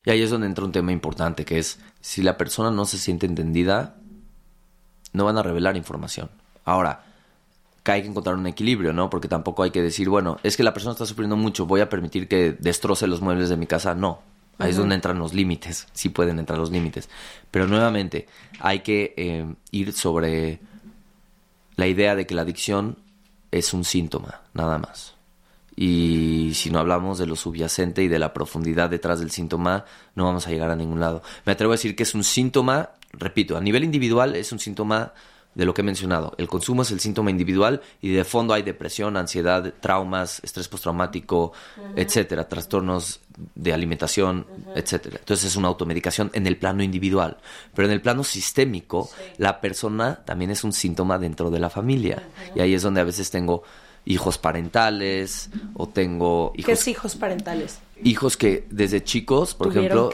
Y 0.06 0.10
ahí 0.10 0.22
es 0.22 0.30
donde 0.30 0.48
entra 0.48 0.66
un 0.66 0.72
tema 0.72 0.92
importante, 0.92 1.46
que 1.46 1.60
es, 1.60 1.80
si 2.02 2.22
la 2.22 2.38
persona 2.38 2.72
no 2.72 2.86
se 2.86 2.98
siente 2.98 3.26
entendida, 3.26 3.96
no 5.14 5.26
van 5.26 5.38
a 5.38 5.44
revelar 5.44 5.78
información. 5.78 6.30
Ahora, 6.66 7.04
hay 7.86 8.02
que 8.02 8.08
encontrar 8.08 8.36
un 8.36 8.48
equilibrio, 8.48 8.94
¿no? 8.94 9.10
Porque 9.10 9.28
tampoco 9.28 9.64
hay 9.64 9.72
que 9.72 9.82
decir, 9.82 10.10
bueno, 10.10 10.40
es 10.44 10.58
que 10.58 10.64
la 10.64 10.74
persona 10.74 10.94
está 10.94 11.06
sufriendo 11.06 11.38
mucho, 11.38 11.66
voy 11.66 11.82
a 11.82 11.90
permitir 11.90 12.28
que 12.28 12.54
destroce 12.54 13.08
los 13.08 13.22
muebles 13.22 13.50
de 13.50 13.58
mi 13.58 13.68
casa. 13.68 13.96
No, 13.96 14.22
Ahí 14.60 14.70
es 14.70 14.78
donde 14.78 14.96
entran 14.96 15.18
los 15.18 15.34
límites, 15.34 15.88
sí 15.94 16.10
pueden 16.10 16.40
entrar 16.40 16.60
los 16.60 16.72
límites. 16.72 17.10
Pero 17.50 17.68
nuevamente, 17.68 18.28
hay 18.60 18.80
que 18.80 19.14
eh, 19.18 19.46
ir 19.72 19.94
sobre 19.94 20.60
la 21.76 21.88
idea 21.88 22.16
de 22.16 22.28
que 22.28 22.36
la 22.36 22.44
adicción 22.44 22.98
es 23.52 23.74
un 23.74 23.84
síntoma, 23.84 24.42
nada 24.54 24.78
más. 24.78 25.16
Y 25.76 26.52
si 26.54 26.70
no 26.70 26.80
hablamos 26.80 27.18
de 27.18 27.26
lo 27.26 27.36
subyacente 27.36 28.04
y 28.04 28.08
de 28.08 28.20
la 28.20 28.34
profundidad 28.34 28.90
detrás 28.90 29.20
del 29.20 29.32
síntoma, 29.32 29.86
no 30.16 30.26
vamos 30.26 30.48
a 30.48 30.52
llegar 30.52 30.70
a 30.70 30.76
ningún 30.76 31.00
lado. 31.00 31.24
Me 31.46 31.54
atrevo 31.54 31.74
a 31.74 31.76
decir 31.76 31.96
que 31.96 32.04
es 32.04 32.14
un 32.14 32.24
síntoma, 32.24 32.92
repito, 33.12 33.58
a 33.58 33.62
nivel 33.62 33.84
individual 33.84 34.36
es 34.36 34.52
un 34.52 34.60
síntoma 34.60 35.14
de 35.56 35.66
lo 35.66 35.74
que 35.74 35.82
he 35.82 35.84
mencionado. 35.84 36.34
El 36.38 36.48
consumo 36.48 36.82
es 36.82 36.92
el 36.92 37.00
síntoma 37.00 37.30
individual 37.30 37.82
y 38.02 38.12
de 38.12 38.24
fondo 38.24 38.54
hay 38.54 38.64
depresión, 38.64 39.18
ansiedad, 39.18 39.74
traumas, 39.80 40.42
estrés 40.44 40.68
postraumático, 40.68 41.54
etcétera, 41.96 42.48
trastornos 42.48 43.22
de 43.56 43.74
alimentación, 43.74 44.46
etcétera. 44.76 45.18
Entonces 45.20 45.52
es 45.52 45.56
una 45.56 45.68
automedicación 45.68 46.32
en 46.34 46.48
el 46.48 46.58
plano 46.58 46.84
individual, 46.84 47.38
pero 47.74 47.88
en 47.88 47.94
el 47.94 48.02
plano 48.02 48.24
sistémico 48.24 49.10
la 49.38 49.62
persona 49.62 50.24
también 50.26 50.52
es 50.52 50.64
un 50.64 50.74
síntoma 50.74 51.18
dentro 51.18 51.50
de 51.50 51.60
la 51.60 51.70
familia 51.70 52.24
y 52.56 52.60
ahí 52.60 52.74
es 52.74 52.82
donde 52.82 53.02
a 53.02 53.06
veces 53.06 53.30
tengo 53.30 53.64
hijos 54.06 54.38
parentales 54.38 55.50
o 55.74 55.88
tengo 55.88 56.52
hijos... 56.56 56.66
¿Qué 56.66 56.72
es 56.74 56.88
hijos 56.88 57.16
parentales? 57.16 57.80
hijos 58.04 58.38
que 58.38 58.66
desde 58.70 59.04
chicos, 59.04 59.56
por 59.56 59.70
ejemplo, 59.70 60.12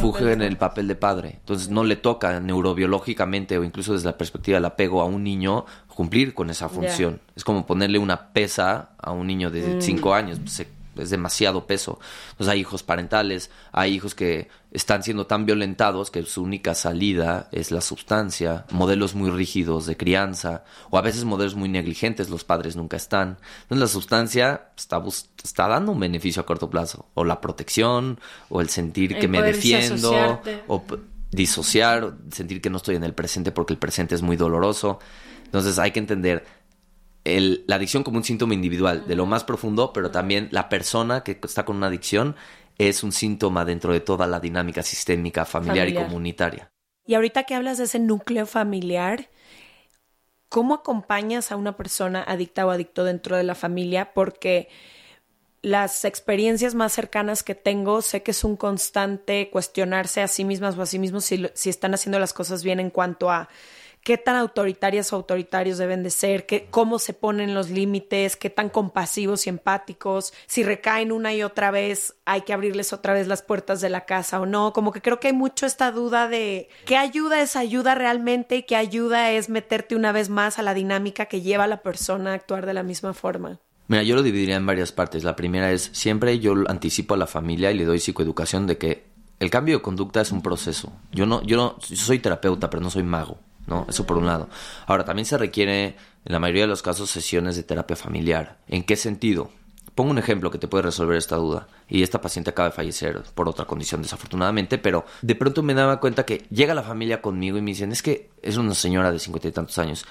fungen 0.00 0.42
el, 0.42 0.56
papel 0.56 0.88
de 0.88 0.94
padre. 0.94 1.36
Entonces 1.40 1.68
no 1.68 1.84
le 1.84 1.96
toca 1.96 2.38
neurobiológicamente 2.40 3.58
o 3.58 3.64
incluso 3.64 3.92
desde 3.92 4.06
la 4.06 4.18
perspectiva 4.18 4.56
del 4.56 4.64
apego 4.64 5.00
a 5.00 5.04
un 5.04 5.24
niño 5.24 5.64
cumplir 5.88 6.34
con 6.34 6.50
esa 6.50 6.68
función. 6.68 7.20
Es 7.36 7.44
como 7.44 7.66
ponerle 7.66 7.98
una 7.98 8.32
pesa 8.32 8.90
a 8.98 9.12
un 9.12 9.26
niño 9.26 9.50
de 9.50 9.80
5 9.80 10.08
mm. 10.08 10.12
años. 10.12 10.40
Se 10.46 10.66
es 10.96 11.10
demasiado 11.10 11.66
peso. 11.66 11.98
Entonces 12.32 12.52
hay 12.52 12.60
hijos 12.60 12.82
parentales, 12.82 13.50
hay 13.72 13.94
hijos 13.94 14.14
que 14.14 14.48
están 14.72 15.02
siendo 15.02 15.26
tan 15.26 15.44
violentados 15.46 16.10
que 16.10 16.22
su 16.24 16.42
única 16.42 16.74
salida 16.74 17.48
es 17.52 17.70
la 17.70 17.80
sustancia, 17.80 18.64
modelos 18.70 19.14
muy 19.14 19.30
rígidos 19.30 19.86
de 19.86 19.96
crianza, 19.96 20.64
o 20.90 20.98
a 20.98 21.02
veces 21.02 21.24
modelos 21.24 21.54
muy 21.54 21.68
negligentes, 21.68 22.30
los 22.30 22.44
padres 22.44 22.76
nunca 22.76 22.96
están. 22.96 23.38
Entonces 23.62 23.80
la 23.80 23.88
sustancia 23.88 24.68
está, 24.76 25.02
está 25.42 25.68
dando 25.68 25.92
un 25.92 26.00
beneficio 26.00 26.42
a 26.42 26.46
corto 26.46 26.70
plazo, 26.70 27.06
o 27.14 27.24
la 27.24 27.40
protección, 27.40 28.18
o 28.48 28.60
el 28.60 28.68
sentir 28.68 29.18
que 29.18 29.28
me 29.28 29.42
defiendo, 29.42 30.40
o 30.68 30.84
disociar, 31.30 32.14
sentir 32.30 32.60
que 32.60 32.70
no 32.70 32.76
estoy 32.76 32.96
en 32.96 33.04
el 33.04 33.14
presente 33.14 33.52
porque 33.52 33.72
el 33.72 33.78
presente 33.78 34.14
es 34.14 34.22
muy 34.22 34.36
doloroso. 34.36 34.98
Entonces 35.44 35.78
hay 35.78 35.90
que 35.90 35.98
entender 35.98 36.61
la 37.24 37.76
adicción 37.76 38.02
como 38.02 38.18
un 38.18 38.24
síntoma 38.24 38.54
individual, 38.54 39.06
de 39.06 39.14
lo 39.14 39.26
más 39.26 39.44
profundo, 39.44 39.92
pero 39.92 40.10
también 40.10 40.48
la 40.50 40.68
persona 40.68 41.22
que 41.22 41.38
está 41.42 41.64
con 41.64 41.76
una 41.76 41.86
adicción 41.86 42.36
es 42.78 43.02
un 43.02 43.12
síntoma 43.12 43.64
dentro 43.64 43.92
de 43.92 44.00
toda 44.00 44.26
la 44.26 44.40
dinámica 44.40 44.82
sistémica, 44.82 45.44
familiar, 45.44 45.88
y 45.88 45.94
comunitaria. 45.94 46.70
Y 47.06 47.14
ahorita 47.14 47.44
que 47.44 47.54
hablas 47.54 47.78
de 47.78 47.84
ese 47.84 47.98
núcleo 47.98 48.46
familiar, 48.46 49.28
¿cómo 50.48 50.74
acompañas 50.74 51.52
a 51.52 51.56
una 51.56 51.76
persona 51.76 52.22
adicta 52.22 52.66
o 52.66 52.70
adicto 52.70 53.04
dentro 53.04 53.36
de 53.36 53.44
la 53.44 53.54
familia? 53.54 54.12
Porque 54.14 54.68
las 55.62 56.04
experiencias 56.04 56.74
más 56.74 56.92
cercanas 56.92 57.42
que 57.42 57.54
tengo, 57.54 58.02
sé 58.02 58.22
que 58.22 58.32
es 58.32 58.42
un 58.42 58.56
constante 58.56 59.48
cuestionarse 59.50 60.20
a 60.22 60.28
sí 60.28 60.44
mismas 60.44 60.76
o 60.76 60.82
a 60.82 60.86
sí 60.86 60.98
mismos 60.98 61.24
si, 61.24 61.46
si 61.54 61.70
están 61.70 61.94
haciendo 61.94 62.18
las 62.18 62.32
cosas 62.32 62.64
bien 62.64 62.80
en 62.80 62.90
cuanto 62.90 63.30
a 63.30 63.48
qué 64.02 64.18
tan 64.18 64.36
autoritarias 64.36 65.12
o 65.12 65.16
autoritarios 65.16 65.78
deben 65.78 66.02
de 66.02 66.10
ser, 66.10 66.46
qué, 66.46 66.66
cómo 66.70 66.98
se 66.98 67.14
ponen 67.14 67.54
los 67.54 67.70
límites, 67.70 68.36
qué 68.36 68.50
tan 68.50 68.68
compasivos 68.68 69.46
y 69.46 69.50
empáticos, 69.50 70.32
si 70.46 70.62
recaen 70.62 71.12
una 71.12 71.32
y 71.34 71.42
otra 71.42 71.70
vez, 71.70 72.16
hay 72.24 72.42
que 72.42 72.52
abrirles 72.52 72.92
otra 72.92 73.14
vez 73.14 73.26
las 73.26 73.42
puertas 73.42 73.80
de 73.80 73.90
la 73.90 74.04
casa 74.04 74.40
o 74.40 74.46
no. 74.46 74.72
Como 74.72 74.92
que 74.92 75.02
creo 75.02 75.20
que 75.20 75.28
hay 75.28 75.34
mucho 75.34 75.66
esta 75.66 75.92
duda 75.92 76.28
de 76.28 76.68
qué 76.84 76.96
ayuda 76.96 77.40
es 77.40 77.56
ayuda 77.56 77.94
realmente 77.94 78.56
y 78.56 78.62
qué 78.64 78.76
ayuda 78.76 79.30
es 79.30 79.48
meterte 79.48 79.94
una 79.94 80.12
vez 80.12 80.28
más 80.28 80.58
a 80.58 80.62
la 80.62 80.74
dinámica 80.74 81.26
que 81.26 81.40
lleva 81.40 81.64
a 81.64 81.68
la 81.68 81.82
persona 81.82 82.32
a 82.32 82.34
actuar 82.34 82.66
de 82.66 82.74
la 82.74 82.82
misma 82.82 83.14
forma. 83.14 83.60
Mira, 83.88 84.02
yo 84.04 84.14
lo 84.14 84.22
dividiría 84.22 84.56
en 84.56 84.66
varias 84.66 84.92
partes. 84.92 85.24
La 85.24 85.36
primera 85.36 85.70
es, 85.70 85.90
siempre 85.92 86.38
yo 86.38 86.54
anticipo 86.68 87.14
a 87.14 87.18
la 87.18 87.26
familia 87.26 87.70
y 87.70 87.76
le 87.76 87.84
doy 87.84 87.98
psicoeducación 87.98 88.66
de 88.66 88.78
que 88.78 89.04
el 89.38 89.50
cambio 89.50 89.76
de 89.76 89.82
conducta 89.82 90.20
es 90.20 90.32
un 90.32 90.40
proceso. 90.40 90.92
Yo 91.10 91.26
no, 91.26 91.42
yo 91.42 91.56
no, 91.56 91.76
soy 91.80 92.20
terapeuta, 92.20 92.70
pero 92.70 92.82
no 92.82 92.90
soy 92.90 93.02
mago. 93.02 93.38
¿No? 93.66 93.86
Eso 93.88 94.06
por 94.06 94.18
un 94.18 94.26
lado. 94.26 94.48
Ahora, 94.86 95.04
también 95.04 95.26
se 95.26 95.38
requiere 95.38 95.96
en 96.24 96.32
la 96.32 96.38
mayoría 96.38 96.62
de 96.62 96.68
los 96.68 96.82
casos, 96.82 97.10
sesiones 97.10 97.56
de 97.56 97.62
terapia 97.62 97.96
familiar. 97.96 98.58
¿En 98.68 98.84
qué 98.84 98.96
sentido? 98.96 99.50
Pongo 99.94 100.10
un 100.10 100.18
ejemplo 100.18 100.50
que 100.50 100.58
te 100.58 100.68
puede 100.68 100.82
resolver 100.82 101.16
esta 101.16 101.36
duda. 101.36 101.68
Y 101.88 102.02
esta 102.02 102.20
paciente 102.20 102.50
acaba 102.50 102.70
de 102.70 102.74
fallecer 102.74 103.22
por 103.34 103.48
otra 103.48 103.66
condición, 103.66 104.02
desafortunadamente, 104.02 104.78
pero 104.78 105.04
de 105.20 105.34
pronto 105.34 105.62
me 105.62 105.74
daba 105.74 106.00
cuenta 106.00 106.24
que 106.24 106.46
llega 106.50 106.74
la 106.74 106.82
familia 106.82 107.20
conmigo 107.20 107.58
y 107.58 107.62
me 107.62 107.72
dicen, 107.72 107.92
es 107.92 108.02
que 108.02 108.30
es 108.42 108.56
una 108.56 108.74
señora 108.74 109.12
de 109.12 109.18
cincuenta 109.18 109.48
y 109.48 109.52
tantos 109.52 109.76
años 109.78 110.06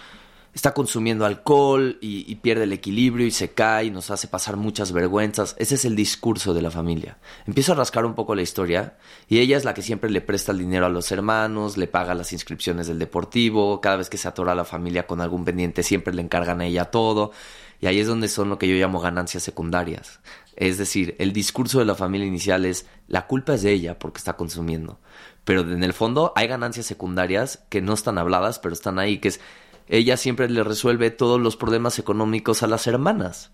está 0.54 0.74
consumiendo 0.74 1.26
alcohol 1.26 1.97
y, 2.02 2.36
pierde 2.36 2.64
el 2.64 2.74
equilibrio 2.74 3.26
y 3.26 3.32
se 3.32 3.52
cae 3.52 3.86
y 3.86 3.91
nos 3.91 4.12
hace 4.12 4.28
pasar 4.28 4.58
muchas 4.58 4.91
vergüenzas. 4.91 5.56
Ese 5.58 5.76
es 5.76 5.86
el 5.86 5.95
discurso 5.95 6.54
de 6.54 6.62
la 6.62 6.72
familia. 6.72 7.18
Empiezo 7.45 7.72
a 7.72 7.76
rascar 7.76 8.06
un 8.06 8.16
poco 8.16 8.36
la 8.36 8.41
historia 8.41 8.97
y 9.28 9.39
ella 9.39 9.58
es 9.58 9.64
la 9.64 9.74
que 9.74 9.82
siempre 9.82 10.10
le 10.10 10.22
presta 10.22 10.52
el 10.52 10.58
dinero 10.58 10.86
a 10.86 10.89
los 10.89 11.12
hermanos, 11.12 11.78
le 11.78 11.88
paga 11.88 12.16
las 12.16 12.34
inscripciones 12.34 12.88
del 12.88 12.99
deportivo, 12.99 13.80
cada 13.80 13.97
vez 13.97 14.10
que 14.10 14.18
se 14.18 14.28
atora 14.28 14.56
la 14.56 14.66
familia 14.66 15.08
con 15.08 15.22
algún 15.22 15.45
pendiente 15.45 15.84
siempre 15.84 16.14
le 16.14 16.22
encargan 16.22 16.62
a 16.62 16.66
ella 16.66 16.86
todo. 16.86 17.32
Y 17.80 17.88
ahí 17.88 17.99
es 17.99 18.08
donde 18.08 18.28
son 18.28 18.49
lo 18.49 18.60
que 18.60 18.68
yo 18.68 18.76
llamo 18.76 18.99
ganancias 18.99 19.41
secundarias. 19.41 20.20
Es 20.56 20.78
decir, 20.78 21.16
el 21.18 21.34
discurso 21.34 21.80
de 21.80 21.86
la 21.86 21.95
familia 21.95 22.28
inicial 22.28 22.66
es 22.66 22.86
la 23.08 23.26
culpa 23.26 23.56
es 23.56 23.64
de 23.64 23.72
ella 23.72 23.97
porque 23.97 24.20
está 24.20 24.34
consumiendo. 24.34 24.99
Pero 25.45 25.62
en 25.62 25.84
el 25.84 25.93
fondo 25.93 26.34
hay 26.36 26.47
ganancias 26.47 26.86
secundarias 26.86 27.64
que 27.70 27.82
no 27.82 27.93
están 27.93 28.20
habladas, 28.20 28.60
pero 28.60 28.74
están 28.74 28.99
ahí, 28.99 29.18
que 29.18 29.30
es 29.30 29.39
ella 29.88 30.17
siempre 30.17 30.49
le 30.49 30.63
resuelve 30.63 31.11
todos 31.11 31.39
los 31.39 31.57
problemas 31.57 31.99
económicos 31.99 32.63
a 32.63 32.67
las 32.67 32.88
hermanas. 32.88 33.51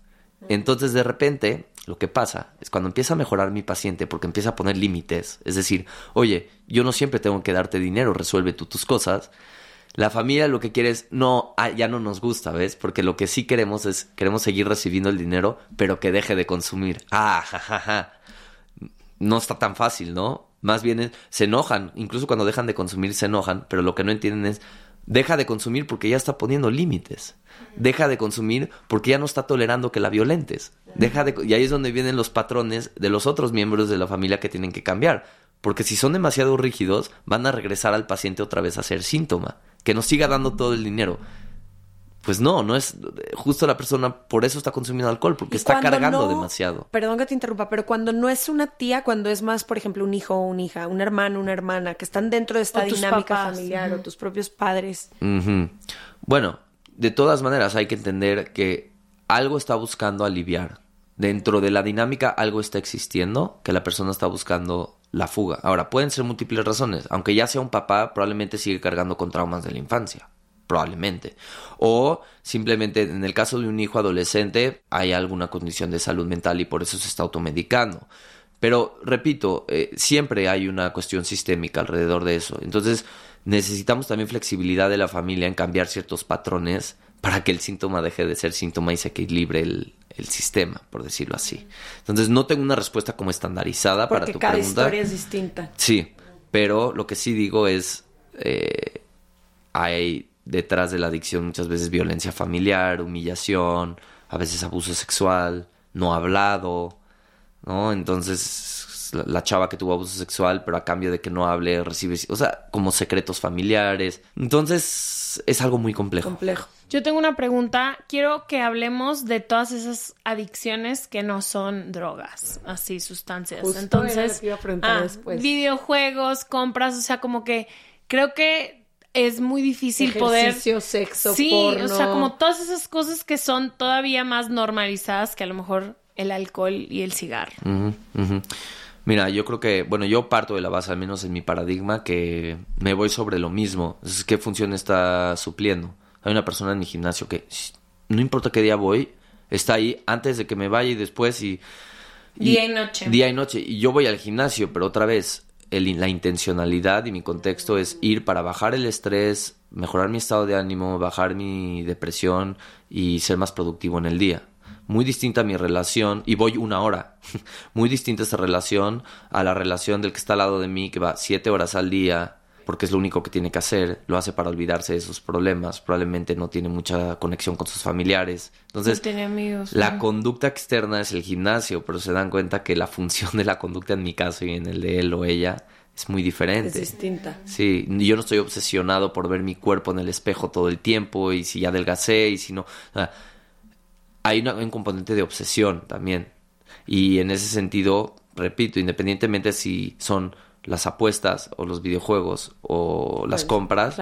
Entonces 0.48 0.92
de 0.92 1.02
repente 1.02 1.68
lo 1.86 1.98
que 1.98 2.06
pasa 2.06 2.52
es 2.60 2.70
cuando 2.70 2.88
empieza 2.88 3.14
a 3.14 3.16
mejorar 3.16 3.50
mi 3.50 3.62
paciente 3.62 4.06
porque 4.06 4.26
empieza 4.26 4.50
a 4.50 4.56
poner 4.56 4.76
límites, 4.76 5.40
es 5.44 5.54
decir, 5.54 5.86
oye, 6.12 6.50
yo 6.66 6.84
no 6.84 6.92
siempre 6.92 7.18
tengo 7.18 7.42
que 7.42 7.54
darte 7.54 7.78
dinero, 7.78 8.12
resuelve 8.12 8.52
tú 8.52 8.66
tus 8.66 8.84
cosas. 8.84 9.30
La 9.94 10.10
familia 10.10 10.46
lo 10.48 10.60
que 10.60 10.70
quiere 10.70 10.90
es, 10.90 11.06
no, 11.10 11.54
ah, 11.56 11.70
ya 11.70 11.88
no 11.88 11.98
nos 11.98 12.20
gusta, 12.20 12.52
¿ves? 12.52 12.76
Porque 12.76 13.02
lo 13.02 13.16
que 13.16 13.26
sí 13.26 13.44
queremos 13.44 13.86
es, 13.86 14.04
queremos 14.16 14.42
seguir 14.42 14.68
recibiendo 14.68 15.08
el 15.08 15.16
dinero, 15.16 15.58
pero 15.76 15.98
que 15.98 16.12
deje 16.12 16.36
de 16.36 16.46
consumir. 16.46 17.04
Ah, 17.10 17.42
jajaja. 17.44 18.12
No 19.18 19.38
está 19.38 19.58
tan 19.58 19.74
fácil, 19.74 20.14
¿no? 20.14 20.46
Más 20.60 20.82
bien 20.82 21.10
se 21.30 21.44
enojan, 21.44 21.90
incluso 21.94 22.26
cuando 22.26 22.44
dejan 22.44 22.66
de 22.66 22.74
consumir 22.74 23.14
se 23.14 23.26
enojan, 23.26 23.66
pero 23.70 23.80
lo 23.82 23.94
que 23.94 24.04
no 24.04 24.12
entienden 24.12 24.44
es, 24.44 24.60
Deja 25.08 25.38
de 25.38 25.46
consumir 25.46 25.86
porque 25.86 26.10
ya 26.10 26.18
está 26.18 26.36
poniendo 26.36 26.70
límites. 26.70 27.34
Deja 27.76 28.08
de 28.08 28.18
consumir 28.18 28.68
porque 28.88 29.12
ya 29.12 29.18
no 29.18 29.24
está 29.24 29.44
tolerando 29.44 29.90
que 29.90 30.00
la 30.00 30.10
violentes. 30.10 30.72
Deja 30.96 31.24
de, 31.24 31.34
y 31.46 31.54
ahí 31.54 31.64
es 31.64 31.70
donde 31.70 31.92
vienen 31.92 32.14
los 32.14 32.28
patrones 32.28 32.90
de 32.94 33.08
los 33.08 33.26
otros 33.26 33.50
miembros 33.50 33.88
de 33.88 33.96
la 33.96 34.06
familia 34.06 34.38
que 34.38 34.50
tienen 34.50 34.70
que 34.70 34.82
cambiar. 34.82 35.24
Porque 35.62 35.82
si 35.82 35.96
son 35.96 36.12
demasiado 36.12 36.58
rígidos, 36.58 37.10
van 37.24 37.46
a 37.46 37.52
regresar 37.52 37.94
al 37.94 38.06
paciente 38.06 38.42
otra 38.42 38.60
vez 38.60 38.76
a 38.76 38.82
ser 38.82 39.02
síntoma. 39.02 39.56
Que 39.82 39.94
nos 39.94 40.04
siga 40.04 40.28
dando 40.28 40.52
todo 40.52 40.74
el 40.74 40.84
dinero. 40.84 41.18
Pues 42.22 42.40
no, 42.40 42.62
no 42.62 42.76
es 42.76 42.96
justo 43.34 43.66
la 43.66 43.76
persona 43.76 44.14
por 44.14 44.44
eso 44.44 44.58
está 44.58 44.70
consumiendo 44.70 45.08
alcohol, 45.08 45.36
porque 45.36 45.56
está 45.56 45.80
cargando 45.80 46.28
demasiado. 46.28 46.88
Perdón 46.90 47.16
que 47.16 47.26
te 47.26 47.34
interrumpa, 47.34 47.68
pero 47.68 47.86
cuando 47.86 48.12
no 48.12 48.28
es 48.28 48.48
una 48.48 48.66
tía, 48.66 49.04
cuando 49.04 49.30
es 49.30 49.42
más, 49.42 49.64
por 49.64 49.78
ejemplo, 49.78 50.04
un 50.04 50.14
hijo 50.14 50.34
o 50.34 50.46
una 50.46 50.62
hija, 50.62 50.88
un 50.88 51.00
hermano, 51.00 51.40
una 51.40 51.52
hermana, 51.52 51.94
que 51.94 52.04
están 52.04 52.28
dentro 52.28 52.56
de 52.56 52.62
esta 52.62 52.82
dinámica 52.82 53.36
familiar 53.36 53.92
o 53.92 54.00
tus 54.00 54.16
propios 54.16 54.50
padres. 54.50 55.10
Bueno, 56.20 56.58
de 56.96 57.10
todas 57.10 57.42
maneras 57.42 57.76
hay 57.76 57.86
que 57.86 57.94
entender 57.94 58.52
que 58.52 58.92
algo 59.28 59.56
está 59.56 59.76
buscando 59.76 60.24
aliviar. 60.24 60.80
Dentro 61.16 61.60
de 61.60 61.70
la 61.70 61.82
dinámica 61.82 62.28
algo 62.28 62.60
está 62.60 62.78
existiendo 62.78 63.60
que 63.64 63.72
la 63.72 63.82
persona 63.82 64.10
está 64.10 64.26
buscando 64.26 64.98
la 65.10 65.26
fuga. 65.26 65.58
Ahora, 65.62 65.90
pueden 65.90 66.10
ser 66.10 66.24
múltiples 66.24 66.64
razones. 66.64 67.08
Aunque 67.10 67.34
ya 67.34 67.46
sea 67.46 67.60
un 67.60 67.70
papá, 67.70 68.12
probablemente 68.14 68.58
sigue 68.58 68.80
cargando 68.80 69.16
con 69.16 69.30
traumas 69.30 69.64
de 69.64 69.72
la 69.72 69.78
infancia 69.78 70.28
probablemente. 70.68 71.34
O 71.78 72.20
simplemente 72.42 73.02
en 73.02 73.24
el 73.24 73.34
caso 73.34 73.58
de 73.58 73.66
un 73.66 73.80
hijo 73.80 73.98
adolescente 73.98 74.82
hay 74.90 75.12
alguna 75.12 75.48
condición 75.48 75.90
de 75.90 75.98
salud 75.98 76.26
mental 76.26 76.60
y 76.60 76.66
por 76.66 76.82
eso 76.84 76.96
se 76.96 77.08
está 77.08 77.24
automedicando. 77.24 78.06
Pero 78.60 79.00
repito, 79.02 79.64
eh, 79.68 79.90
siempre 79.96 80.48
hay 80.48 80.68
una 80.68 80.92
cuestión 80.92 81.24
sistémica 81.24 81.80
alrededor 81.80 82.24
de 82.24 82.36
eso. 82.36 82.58
Entonces 82.62 83.04
necesitamos 83.44 84.06
también 84.06 84.28
flexibilidad 84.28 84.90
de 84.90 84.98
la 84.98 85.08
familia 85.08 85.48
en 85.48 85.54
cambiar 85.54 85.88
ciertos 85.88 86.22
patrones 86.22 86.96
para 87.20 87.42
que 87.42 87.50
el 87.50 87.58
síntoma 87.58 88.02
deje 88.02 88.26
de 88.26 88.36
ser 88.36 88.52
síntoma 88.52 88.92
y 88.92 88.96
se 88.96 89.08
equilibre 89.08 89.60
el, 89.60 89.94
el 90.10 90.26
sistema, 90.26 90.82
por 90.90 91.02
decirlo 91.02 91.36
así. 91.36 91.66
Entonces 91.98 92.28
no 92.28 92.46
tengo 92.46 92.62
una 92.62 92.76
respuesta 92.76 93.16
como 93.16 93.30
estandarizada 93.30 94.08
para 94.08 94.26
tu 94.26 94.38
cada 94.38 94.54
pregunta. 94.54 94.82
historia 94.82 95.02
es 95.02 95.10
distinta. 95.10 95.72
Sí, 95.76 96.12
pero 96.50 96.92
lo 96.92 97.06
que 97.06 97.14
sí 97.14 97.32
digo 97.32 97.66
es 97.68 98.04
eh, 98.34 99.02
hay 99.72 100.27
detrás 100.48 100.90
de 100.90 100.98
la 100.98 101.08
adicción 101.08 101.46
muchas 101.46 101.68
veces 101.68 101.90
violencia 101.90 102.32
familiar, 102.32 103.02
humillación, 103.02 104.00
a 104.28 104.38
veces 104.38 104.62
abuso 104.64 104.94
sexual, 104.94 105.68
no 105.92 106.14
hablado, 106.14 106.98
¿no? 107.64 107.92
Entonces 107.92 109.12
la, 109.12 109.42
chava 109.42 109.68
que 109.68 109.76
tuvo 109.76 109.92
abuso 109.92 110.18
sexual, 110.18 110.64
pero 110.64 110.76
a 110.76 110.84
cambio 110.84 111.10
de 111.10 111.20
que 111.20 111.30
no 111.30 111.46
hable, 111.46 111.84
recibe, 111.84 112.16
o 112.28 112.36
sea, 112.36 112.66
como 112.70 112.92
secretos 112.92 113.40
familiares. 113.40 114.22
Entonces 114.36 115.42
es 115.46 115.60
algo 115.60 115.78
muy 115.78 115.92
complejo. 115.92 116.30
Complejo. 116.30 116.68
Yo 116.88 117.02
tengo 117.02 117.18
una 117.18 117.36
pregunta. 117.36 117.98
Quiero 118.08 118.46
que 118.46 118.62
hablemos 118.62 119.26
de 119.26 119.40
todas 119.40 119.72
esas 119.72 120.14
adicciones 120.24 121.06
que 121.06 121.22
no 121.22 121.42
son 121.42 121.92
drogas, 121.92 122.60
así 122.64 123.00
sustancias. 123.00 123.76
Entonces, 123.76 124.42
ah, 124.82 125.06
videojuegos, 125.38 126.46
compras, 126.46 126.96
o 126.96 127.02
sea, 127.02 127.20
como 127.20 127.44
que 127.44 127.68
creo 128.06 128.32
que 128.32 128.77
es 129.26 129.40
muy 129.40 129.62
difícil 129.62 130.10
Ejercicio, 130.10 130.74
poder. 130.74 130.82
sexo, 130.82 131.34
sí, 131.34 131.50
o 131.52 131.88
sea, 131.88 132.08
como 132.08 132.34
todas 132.34 132.60
esas 132.60 132.88
cosas 132.88 133.24
que 133.24 133.38
son 133.38 133.72
todavía 133.76 134.24
más 134.24 134.50
normalizadas 134.50 135.34
que 135.34 135.44
a 135.44 135.46
lo 135.46 135.54
mejor 135.54 135.96
el 136.16 136.30
alcohol 136.30 136.74
y 136.74 137.02
el 137.02 137.12
cigarro. 137.12 137.54
Mira, 139.04 139.30
yo 139.30 139.44
creo 139.46 139.58
que, 139.58 139.84
bueno, 139.84 140.04
yo 140.04 140.28
parto 140.28 140.54
de 140.54 140.60
la 140.60 140.68
base, 140.68 140.92
al 140.92 140.98
menos 140.98 141.24
en 141.24 141.32
mi 141.32 141.40
paradigma, 141.40 142.04
que 142.04 142.58
me 142.78 142.92
voy 142.92 143.08
sobre 143.08 143.38
lo 143.38 143.48
mismo. 143.48 143.98
Es 144.04 144.22
¿Qué 144.24 144.36
función 144.36 144.74
está 144.74 145.34
supliendo? 145.36 145.94
Hay 146.22 146.32
una 146.32 146.44
persona 146.44 146.72
en 146.72 146.78
mi 146.78 146.84
gimnasio 146.84 147.26
que, 147.26 147.46
no 148.08 148.20
importa 148.20 148.50
qué 148.50 148.60
día 148.60 148.76
voy, 148.76 149.08
está 149.48 149.74
ahí 149.74 150.02
antes 150.04 150.36
de 150.36 150.46
que 150.46 150.56
me 150.56 150.68
vaya 150.68 150.90
y 150.90 150.94
después 150.94 151.42
y 151.42 151.58
día 152.34 152.64
y 152.64 152.68
noche. 152.68 153.08
Día 153.08 153.28
y 153.28 153.32
noche. 153.32 153.60
Y 153.60 153.78
yo 153.80 153.92
voy 153.92 154.06
al 154.06 154.18
gimnasio, 154.18 154.72
pero 154.72 154.86
otra 154.86 155.06
vez, 155.06 155.46
la 155.70 156.08
intencionalidad 156.08 157.04
y 157.06 157.12
mi 157.12 157.22
contexto 157.22 157.78
es 157.78 157.98
ir 158.00 158.24
para 158.24 158.42
bajar 158.42 158.74
el 158.74 158.86
estrés, 158.86 159.60
mejorar 159.70 160.08
mi 160.08 160.18
estado 160.18 160.46
de 160.46 160.56
ánimo, 160.56 160.98
bajar 160.98 161.34
mi 161.34 161.82
depresión 161.82 162.56
y 162.88 163.20
ser 163.20 163.36
más 163.36 163.52
productivo 163.52 163.98
en 163.98 164.06
el 164.06 164.18
día. 164.18 164.48
Muy 164.86 165.04
distinta 165.04 165.44
mi 165.44 165.56
relación, 165.56 166.22
y 166.24 166.34
voy 166.34 166.56
una 166.56 166.80
hora, 166.80 167.18
muy 167.74 167.90
distinta 167.90 168.22
esta 168.22 168.38
relación 168.38 169.02
a 169.30 169.44
la 169.44 169.52
relación 169.52 170.00
del 170.00 170.12
que 170.12 170.18
está 170.18 170.32
al 170.32 170.38
lado 170.38 170.60
de 170.60 170.68
mí, 170.68 170.90
que 170.90 170.98
va 170.98 171.16
siete 171.16 171.50
horas 171.50 171.74
al 171.74 171.90
día, 171.90 172.37
porque 172.68 172.84
es 172.84 172.92
lo 172.92 172.98
único 172.98 173.22
que 173.22 173.30
tiene 173.30 173.50
que 173.50 173.58
hacer, 173.58 174.02
lo 174.08 174.18
hace 174.18 174.34
para 174.34 174.50
olvidarse 174.50 174.92
de 174.92 175.00
sus 175.00 175.22
problemas, 175.22 175.80
probablemente 175.80 176.36
no 176.36 176.50
tiene 176.50 176.68
mucha 176.68 177.18
conexión 177.18 177.56
con 177.56 177.66
sus 177.66 177.80
familiares. 177.80 178.52
Entonces, 178.66 179.00
tiene 179.00 179.24
amigos, 179.24 179.72
la 179.72 179.96
conducta 179.96 180.48
externa 180.48 181.00
es 181.00 181.12
el 181.12 181.22
gimnasio, 181.22 181.82
pero 181.86 181.98
se 181.98 182.12
dan 182.12 182.28
cuenta 182.28 182.62
que 182.62 182.76
la 182.76 182.86
función 182.86 183.30
de 183.32 183.46
la 183.46 183.58
conducta 183.58 183.94
en 183.94 184.02
mi 184.02 184.12
caso 184.12 184.44
y 184.44 184.52
en 184.52 184.66
el 184.66 184.82
de 184.82 184.98
él 184.98 185.14
o 185.14 185.24
ella 185.24 185.64
es 185.96 186.10
muy 186.10 186.22
diferente. 186.22 186.68
Es 186.68 186.90
distinta. 186.90 187.38
Sí, 187.46 187.86
yo 187.88 188.16
no 188.16 188.20
estoy 188.20 188.36
obsesionado 188.36 189.14
por 189.14 189.30
ver 189.30 189.42
mi 189.42 189.54
cuerpo 189.54 189.92
en 189.92 190.00
el 190.00 190.10
espejo 190.10 190.50
todo 190.50 190.68
el 190.68 190.78
tiempo 190.78 191.32
y 191.32 191.44
si 191.44 191.60
ya 191.60 191.70
adelgacé 191.70 192.28
y 192.28 192.36
si 192.36 192.52
no. 192.52 192.66
hay 194.22 194.46
un 194.46 194.70
componente 194.70 195.14
de 195.14 195.22
obsesión 195.22 195.84
también. 195.86 196.28
Y 196.86 197.20
en 197.20 197.30
ese 197.30 197.46
sentido, 197.46 198.14
repito, 198.36 198.78
independientemente 198.78 199.54
si 199.54 199.96
son 199.98 200.36
las 200.68 200.86
apuestas 200.86 201.50
o 201.56 201.64
los 201.64 201.82
videojuegos 201.82 202.54
o 202.60 203.26
las 203.26 203.44
pues, 203.44 203.48
compras, 203.48 203.98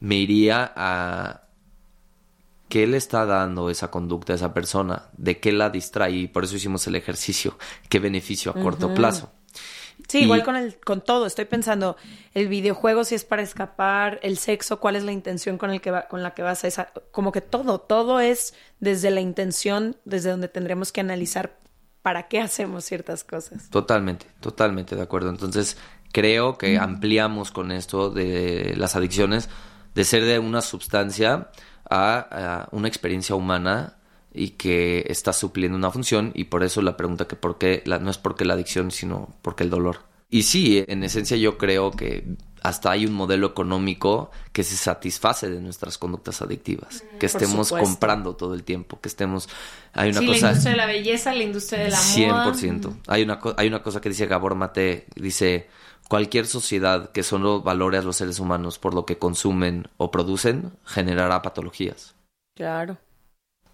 me 0.00 0.16
iría 0.16 0.72
a 0.76 1.44
qué 2.68 2.86
le 2.86 2.98
está 2.98 3.26
dando 3.26 3.70
esa 3.70 3.90
conducta 3.90 4.32
a 4.32 4.36
esa 4.36 4.54
persona, 4.54 5.08
de 5.16 5.40
qué 5.40 5.52
la 5.52 5.70
distrae 5.70 6.12
y 6.12 6.28
por 6.28 6.44
eso 6.44 6.56
hicimos 6.56 6.86
el 6.86 6.94
ejercicio, 6.94 7.58
qué 7.88 7.98
beneficio 7.98 8.52
a 8.52 8.54
corto 8.54 8.94
plazo. 8.94 9.32
Sí, 10.08 10.20
igual 10.20 10.44
con 10.44 10.56
el 10.56 10.78
con 10.80 11.02
todo, 11.02 11.26
estoy 11.26 11.44
pensando 11.44 11.96
el 12.34 12.48
videojuego 12.48 13.04
si 13.04 13.14
es 13.14 13.24
para 13.24 13.42
escapar, 13.42 14.18
el 14.22 14.38
sexo, 14.38 14.80
cuál 14.80 14.96
es 14.96 15.04
la 15.04 15.12
intención 15.12 15.58
con 15.58 15.70
el 15.70 15.80
que 15.80 15.90
va, 15.90 16.08
con 16.08 16.22
la 16.22 16.34
que 16.34 16.42
vas 16.42 16.64
a 16.64 16.68
esa 16.68 16.92
como 17.10 17.32
que 17.32 17.40
todo, 17.40 17.80
todo 17.80 18.20
es 18.20 18.54
desde 18.78 19.10
la 19.10 19.20
intención, 19.20 19.96
desde 20.04 20.30
donde 20.30 20.48
tendremos 20.48 20.90
que 20.92 21.00
analizar 21.00 21.58
para 22.02 22.28
qué 22.28 22.40
hacemos 22.40 22.84
ciertas 22.84 23.24
cosas. 23.24 23.68
Totalmente, 23.70 24.26
totalmente 24.40 24.96
de 24.96 25.02
acuerdo. 25.02 25.30
Entonces, 25.30 25.76
creo 26.12 26.58
que 26.58 26.78
ampliamos 26.78 27.50
con 27.50 27.72
esto 27.72 28.10
de 28.10 28.74
las 28.76 28.96
adicciones 28.96 29.48
de 29.94 30.04
ser 30.04 30.24
de 30.24 30.38
una 30.38 30.60
sustancia 30.60 31.50
a, 31.88 32.68
una 32.72 32.88
experiencia 32.88 33.34
humana 33.34 33.96
y 34.32 34.50
que 34.50 35.04
está 35.08 35.32
supliendo 35.32 35.76
una 35.76 35.90
función 35.90 36.30
y 36.34 36.44
por 36.44 36.62
eso 36.62 36.82
la 36.82 36.96
pregunta 36.96 37.26
que 37.26 37.36
por 37.36 37.58
qué 37.58 37.82
la, 37.84 37.98
no 37.98 38.10
es 38.10 38.18
porque 38.18 38.44
la 38.44 38.54
adicción 38.54 38.90
sino 38.92 39.34
porque 39.42 39.64
el 39.64 39.70
dolor 39.70 40.02
y 40.30 40.44
sí 40.44 40.84
en 40.86 41.02
esencia 41.02 41.36
yo 41.36 41.58
creo 41.58 41.90
que 41.90 42.36
hasta 42.62 42.90
hay 42.90 43.06
un 43.06 43.12
modelo 43.12 43.48
económico 43.48 44.30
que 44.52 44.62
se 44.62 44.76
satisface 44.76 45.48
de 45.48 45.60
nuestras 45.60 45.98
conductas 45.98 46.42
adictivas, 46.42 47.04
que 47.18 47.26
estemos 47.26 47.70
comprando 47.70 48.36
todo 48.36 48.54
el 48.54 48.64
tiempo, 48.64 49.00
que 49.00 49.08
estemos 49.08 49.48
hay 49.92 50.10
una 50.10 50.20
sí, 50.20 50.26
cosa 50.26 50.40
la 50.40 50.48
industria 50.50 50.70
de 50.72 50.76
la 50.76 50.86
belleza, 50.86 51.34
la 51.34 51.42
industria 51.42 51.78
de 51.84 51.90
la 51.90 51.96
moda. 51.96 52.54
100%. 52.54 52.96
Hay 53.06 53.22
una, 53.22 53.40
hay 53.56 53.66
una 53.66 53.82
cosa 53.82 54.00
que 54.00 54.10
dice 54.10 54.26
Gabor 54.26 54.54
Mate, 54.54 55.06
dice, 55.16 55.68
cualquier 56.10 56.46
sociedad 56.48 57.12
que 57.12 57.22
solo 57.22 57.62
valore 57.62 57.96
a 57.98 58.02
los 58.02 58.16
seres 58.16 58.40
humanos 58.40 58.80
por 58.80 58.94
lo 58.94 59.06
que 59.06 59.16
consumen 59.16 59.86
o 59.96 60.10
producen, 60.10 60.72
generará 60.84 61.40
patologías. 61.40 62.16
Claro. 62.56 62.98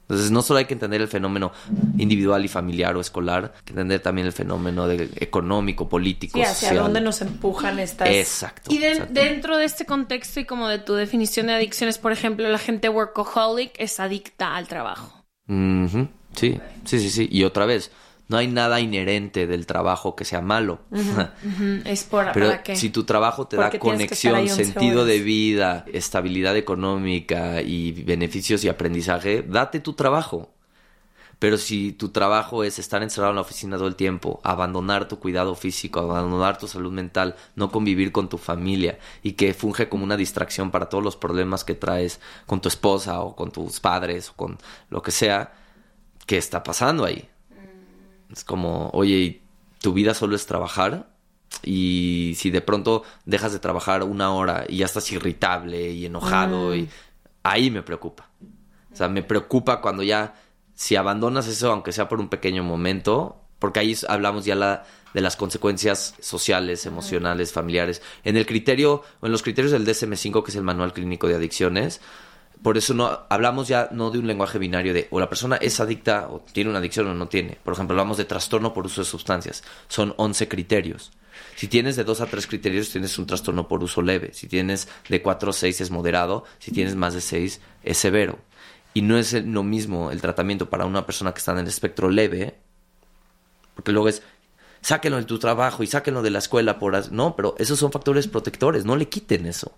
Entonces, 0.03 0.31
no 0.31 0.43
solo 0.43 0.59
hay 0.59 0.67
que 0.67 0.75
entender 0.75 1.01
el 1.01 1.09
fenómeno 1.09 1.51
individual 1.97 2.45
y 2.45 2.49
familiar 2.49 2.95
o 2.95 3.01
escolar, 3.01 3.53
hay 3.57 3.63
que 3.65 3.71
entender 3.73 4.01
también 4.01 4.27
el 4.27 4.35
fenómeno 4.35 4.87
de- 4.87 5.09
económico, 5.17 5.89
político, 5.89 6.39
Sí, 6.39 6.43
hacia 6.45 6.69
social. 6.69 6.85
dónde 6.85 7.01
nos 7.01 7.23
empujan 7.23 7.79
estas... 7.79 8.11
Exacto. 8.11 8.71
Y 8.73 8.79
de- 8.79 8.93
exacto. 8.93 9.15
dentro 9.15 9.57
de 9.57 9.65
este 9.65 9.87
contexto 9.87 10.39
y 10.39 10.45
como 10.45 10.69
de 10.69 10.79
tu 10.79 10.93
definición 10.95 11.47
de 11.47 11.55
adicciones, 11.55 11.97
por 11.99 12.13
ejemplo, 12.13 12.47
la 12.49 12.59
gente 12.59 12.89
workaholic 12.91 13.73
es 13.79 13.99
adicta 13.99 14.55
al 14.55 14.69
trabajo. 14.69 15.25
Sí, 15.49 16.61
sí, 16.85 17.01
sí, 17.01 17.11
sí. 17.11 17.29
Y 17.33 17.45
otra 17.45 17.65
vez, 17.67 17.91
no 18.29 18.37
hay 18.37 18.49
nada 18.49 18.81
inherente 18.81 19.47
del 19.47 19.67
trabajo 19.67 20.17
que 20.17 20.25
sea 20.25 20.41
malo. 20.41 20.81
Es 21.85 22.05
por, 22.05 22.33
Pero 22.33 22.47
para 22.47 22.63
qué. 22.63 22.77
si 22.77 22.91
tu 22.91 23.05
trabajo 23.05 23.47
te 23.47 23.57
da 23.57 23.71
conexión, 23.79 24.35
ahí 24.35 24.49
11 24.51 24.65
sentido 24.65 25.05
de 25.05 25.21
vida, 25.21 25.85
estabilidad 25.93 26.57
económica 26.57 27.63
y 27.63 27.93
beneficios 27.93 28.65
y 28.65 28.69
aprendizaje, 28.69 29.43
date 29.43 29.81
tu 29.81 29.93
trabajo. 29.93 30.51
Pero 31.39 31.59
si 31.59 31.93
tu 31.93 32.09
trabajo 32.09 32.65
es 32.65 32.79
estar 32.79 33.03
encerrado 33.03 33.33
en 33.33 33.37
la 33.37 33.43
oficina 33.43 33.77
todo 33.77 33.89
el 33.89 33.95
tiempo, 33.95 34.41
abandonar 34.43 35.07
tu 35.07 35.19
cuidado 35.19 35.55
físico, 35.55 36.01
abandonar 36.01 36.57
tu 36.57 36.67
salud 36.67 36.91
mental, 36.91 37.37
no 37.55 37.71
convivir 37.71 38.11
con 38.11 38.31
tu 38.31 38.39
familia 38.39 38.99
y 39.23 39.33
que 39.33 39.53
funge 39.53 39.91
como 39.91 40.03
una 40.05 40.17
distracción 40.17 40.71
para 40.71 40.89
todos 40.89 41.05
los 41.05 41.17
problemas 41.17 41.63
que 41.63 41.75
traes 41.75 42.21
con 42.47 42.63
tu 42.63 42.69
esposa 42.69 43.21
o 43.21 43.37
con 43.37 43.51
tus 43.51 43.81
padres 43.81 44.31
o 44.31 44.33
con 44.35 44.57
lo 44.89 45.03
que 45.03 45.11
sea, 45.11 45.53
¿qué 46.27 46.39
está 46.39 46.63
pasando 46.63 47.05
ahí? 47.05 47.29
Es 48.33 48.45
como, 48.45 48.91
oye, 48.93 49.43
tu 49.81 49.93
vida 49.93 50.15
solo 50.15 50.37
es 50.37 50.47
trabajar 50.47 51.09
y 51.63 52.35
si 52.37 52.51
de 52.51 52.61
pronto 52.61 53.05
dejas 53.25 53.53
de 53.53 53.59
trabajar 53.59 54.03
una 54.03 54.33
hora 54.33 54.65
y 54.69 54.79
ya 54.79 54.87
estás 54.87 55.11
irritable 55.13 55.91
y 55.91 56.07
enojado, 56.07 56.75
y 56.75 56.89
ahí 57.43 57.71
me 57.71 57.83
preocupa. 57.83 58.29
O 58.93 58.97
sea, 58.97 59.09
me 59.09 59.23
preocupa 59.23 59.81
cuando 59.81 60.03
ya, 60.03 60.35
si 60.75 60.97
abandonas 60.97 61.47
eso, 61.47 61.71
aunque 61.71 61.93
sea 61.93 62.09
por 62.09 62.21
un 62.21 62.29
pequeño 62.29 62.63
momento, 62.63 63.41
porque 63.59 63.81
ahí 63.81 63.97
hablamos 64.09 64.45
ya 64.45 64.55
la, 64.55 64.85
de 65.15 65.21
las 65.21 65.37
consecuencias 65.37 66.15
sociales, 66.21 66.87
emocionales, 66.87 67.53
familiares. 67.53 68.03
En 68.25 68.37
el 68.37 68.47
criterio, 68.47 69.03
o 69.21 69.27
en 69.27 69.33
los 69.33 69.43
criterios 69.43 69.73
del 69.73 69.87
DSM-5, 69.87 70.43
que 70.43 70.51
es 70.51 70.57
el 70.57 70.63
Manual 70.63 70.93
Clínico 70.93 71.27
de 71.27 71.37
Adicciones, 71.37 72.01
por 72.63 72.77
eso 72.77 72.95
no 72.95 73.21
hablamos 73.29 73.69
ya 73.69 73.89
no 73.93 74.11
de 74.11 74.19
un 74.19 74.27
lenguaje 74.27 74.59
binario 74.59 74.93
de 74.95 75.09
o 75.11 75.21
la 75.21 75.29
persona 75.29 75.57
es 75.57 75.79
adicta 75.81 76.29
o 76.31 76.41
tiene 76.53 76.71
una 76.71 76.79
adicción 76.81 77.07
o 77.09 77.15
no 77.15 77.29
tiene. 77.29 77.59
Por 77.63 77.75
ejemplo, 77.75 77.95
hablamos 77.95 78.17
de 78.17 78.25
trastorno 78.25 78.73
por 78.75 78.87
uso 78.87 79.01
de 79.03 79.05
sustancias. 79.07 79.63
Son 79.89 80.15
11 80.17 80.49
criterios. 80.49 81.13
Si 81.55 81.69
tienes 81.69 81.97
de 81.97 82.05
2 82.05 82.21
a 82.23 82.27
3 82.27 82.47
criterios, 82.47 82.91
tienes 82.91 83.19
un 83.19 83.27
trastorno 83.27 83.69
por 83.69 83.83
uso 83.83 84.03
leve. 84.03 84.31
Si 84.33 84.47
tienes 84.47 84.89
de 85.09 85.23
4 85.23 85.51
a 85.51 85.53
6 85.53 85.81
es 85.83 85.91
moderado. 85.91 86.45
Si 86.59 86.71
tienes 86.73 86.97
más 86.97 87.15
de 87.15 87.21
6 87.21 87.61
es 87.83 87.99
severo. 87.99 88.39
Y 88.95 89.03
no 89.03 89.19
es 89.19 89.33
lo 89.35 89.63
mismo 89.63 90.11
el 90.11 90.21
tratamiento 90.23 90.71
para 90.71 90.87
una 90.87 91.05
persona 91.05 91.33
que 91.33 91.39
está 91.39 91.53
en 91.53 91.59
el 91.59 91.67
espectro 91.67 92.09
leve, 92.09 92.55
porque 93.75 93.93
luego 93.93 94.09
es 94.09 94.23
sáquenlo 94.81 95.19
de 95.19 95.25
tu 95.25 95.39
trabajo 95.39 95.83
y 95.83 95.87
sáquenlo 95.87 96.23
de 96.23 96.31
la 96.31 96.39
escuela 96.39 96.79
por 96.79 96.97
as-". 96.97 97.11
no, 97.13 97.37
pero 97.37 97.55
esos 97.59 97.79
son 97.79 97.93
factores 97.93 98.27
protectores, 98.29 98.85
no 98.87 98.97
le 98.97 99.09
quiten 99.09 99.45
eso. 99.47 99.73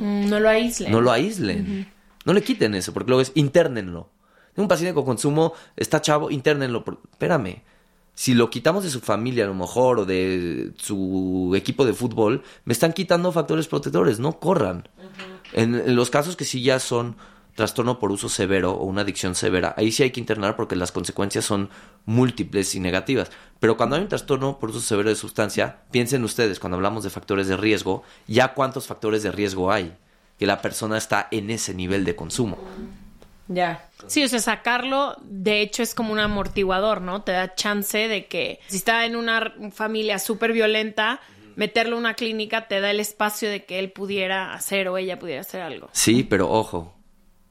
Mm, 0.00 0.28
No 0.28 0.40
lo 0.40 0.48
aíslen. 0.48 0.90
No 0.90 1.00
lo 1.00 1.12
aíslen. 1.12 1.88
No 2.24 2.32
le 2.32 2.42
quiten 2.42 2.74
eso, 2.74 2.92
porque 2.92 3.08
luego 3.10 3.20
es 3.22 3.32
internenlo. 3.34 4.08
Un 4.56 4.68
paciente 4.68 4.94
con 4.94 5.04
consumo 5.04 5.52
está 5.76 6.00
chavo, 6.00 6.30
internenlo. 6.30 6.84
por- 6.84 7.00
Espérame. 7.12 7.62
Si 8.16 8.34
lo 8.34 8.48
quitamos 8.48 8.84
de 8.84 8.90
su 8.90 9.00
familia 9.00 9.44
a 9.44 9.48
lo 9.48 9.54
mejor 9.54 9.98
o 9.98 10.04
de 10.04 10.70
su 10.76 11.52
equipo 11.56 11.84
de 11.84 11.92
fútbol, 11.94 12.42
me 12.64 12.72
están 12.72 12.92
quitando 12.92 13.32
factores 13.32 13.66
protectores, 13.66 14.20
no 14.20 14.38
corran. 14.38 14.88
en, 15.52 15.74
en 15.74 15.96
los 15.96 16.10
casos 16.10 16.36
que 16.36 16.44
sí 16.44 16.62
ya 16.62 16.78
son 16.78 17.16
trastorno 17.56 17.98
por 18.00 18.10
uso 18.12 18.28
severo 18.28 18.72
o 18.72 18.84
una 18.84 19.02
adicción 19.02 19.34
severa, 19.36 19.74
ahí 19.76 19.92
sí 19.92 20.02
hay 20.02 20.10
que 20.10 20.18
internar 20.18 20.56
porque 20.56 20.74
las 20.74 20.90
consecuencias 20.90 21.44
son 21.44 21.70
múltiples 22.04 22.74
y 22.74 22.80
negativas. 22.80 23.30
Pero 23.60 23.76
cuando 23.76 23.94
hay 23.96 24.02
un 24.02 24.08
trastorno 24.08 24.58
por 24.58 24.70
uso 24.70 24.80
severo 24.80 25.08
de 25.08 25.14
sustancia, 25.16 25.80
piensen 25.92 26.24
ustedes, 26.24 26.58
cuando 26.60 26.76
hablamos 26.76 27.04
de 27.04 27.10
factores 27.10 27.46
de 27.48 27.56
riesgo, 27.56 28.02
ya 28.26 28.54
cuántos 28.54 28.86
factores 28.88 29.22
de 29.22 29.30
riesgo 29.32 29.70
hay 29.72 29.96
que 30.38 30.46
la 30.46 30.60
persona 30.62 30.98
está 30.98 31.28
en 31.30 31.50
ese 31.50 31.74
nivel 31.74 32.04
de 32.04 32.16
consumo. 32.16 32.58
Ya. 33.48 33.88
Sí, 34.06 34.24
o 34.24 34.28
sea, 34.28 34.38
sacarlo, 34.40 35.16
de 35.22 35.60
hecho, 35.60 35.82
es 35.82 35.94
como 35.94 36.12
un 36.12 36.18
amortiguador, 36.18 37.00
¿no? 37.00 37.22
Te 37.22 37.32
da 37.32 37.54
chance 37.54 38.08
de 38.08 38.26
que 38.26 38.60
si 38.68 38.76
está 38.78 39.04
en 39.04 39.16
una 39.16 39.52
familia 39.72 40.18
súper 40.18 40.52
violenta, 40.52 41.20
meterlo 41.56 41.96
en 41.96 42.00
una 42.00 42.14
clínica 42.14 42.68
te 42.68 42.80
da 42.80 42.90
el 42.90 43.00
espacio 43.00 43.50
de 43.50 43.64
que 43.64 43.78
él 43.78 43.92
pudiera 43.92 44.54
hacer 44.54 44.88
o 44.88 44.96
ella 44.98 45.18
pudiera 45.18 45.42
hacer 45.42 45.60
algo. 45.62 45.88
Sí, 45.92 46.22
pero 46.24 46.50
ojo, 46.50 46.94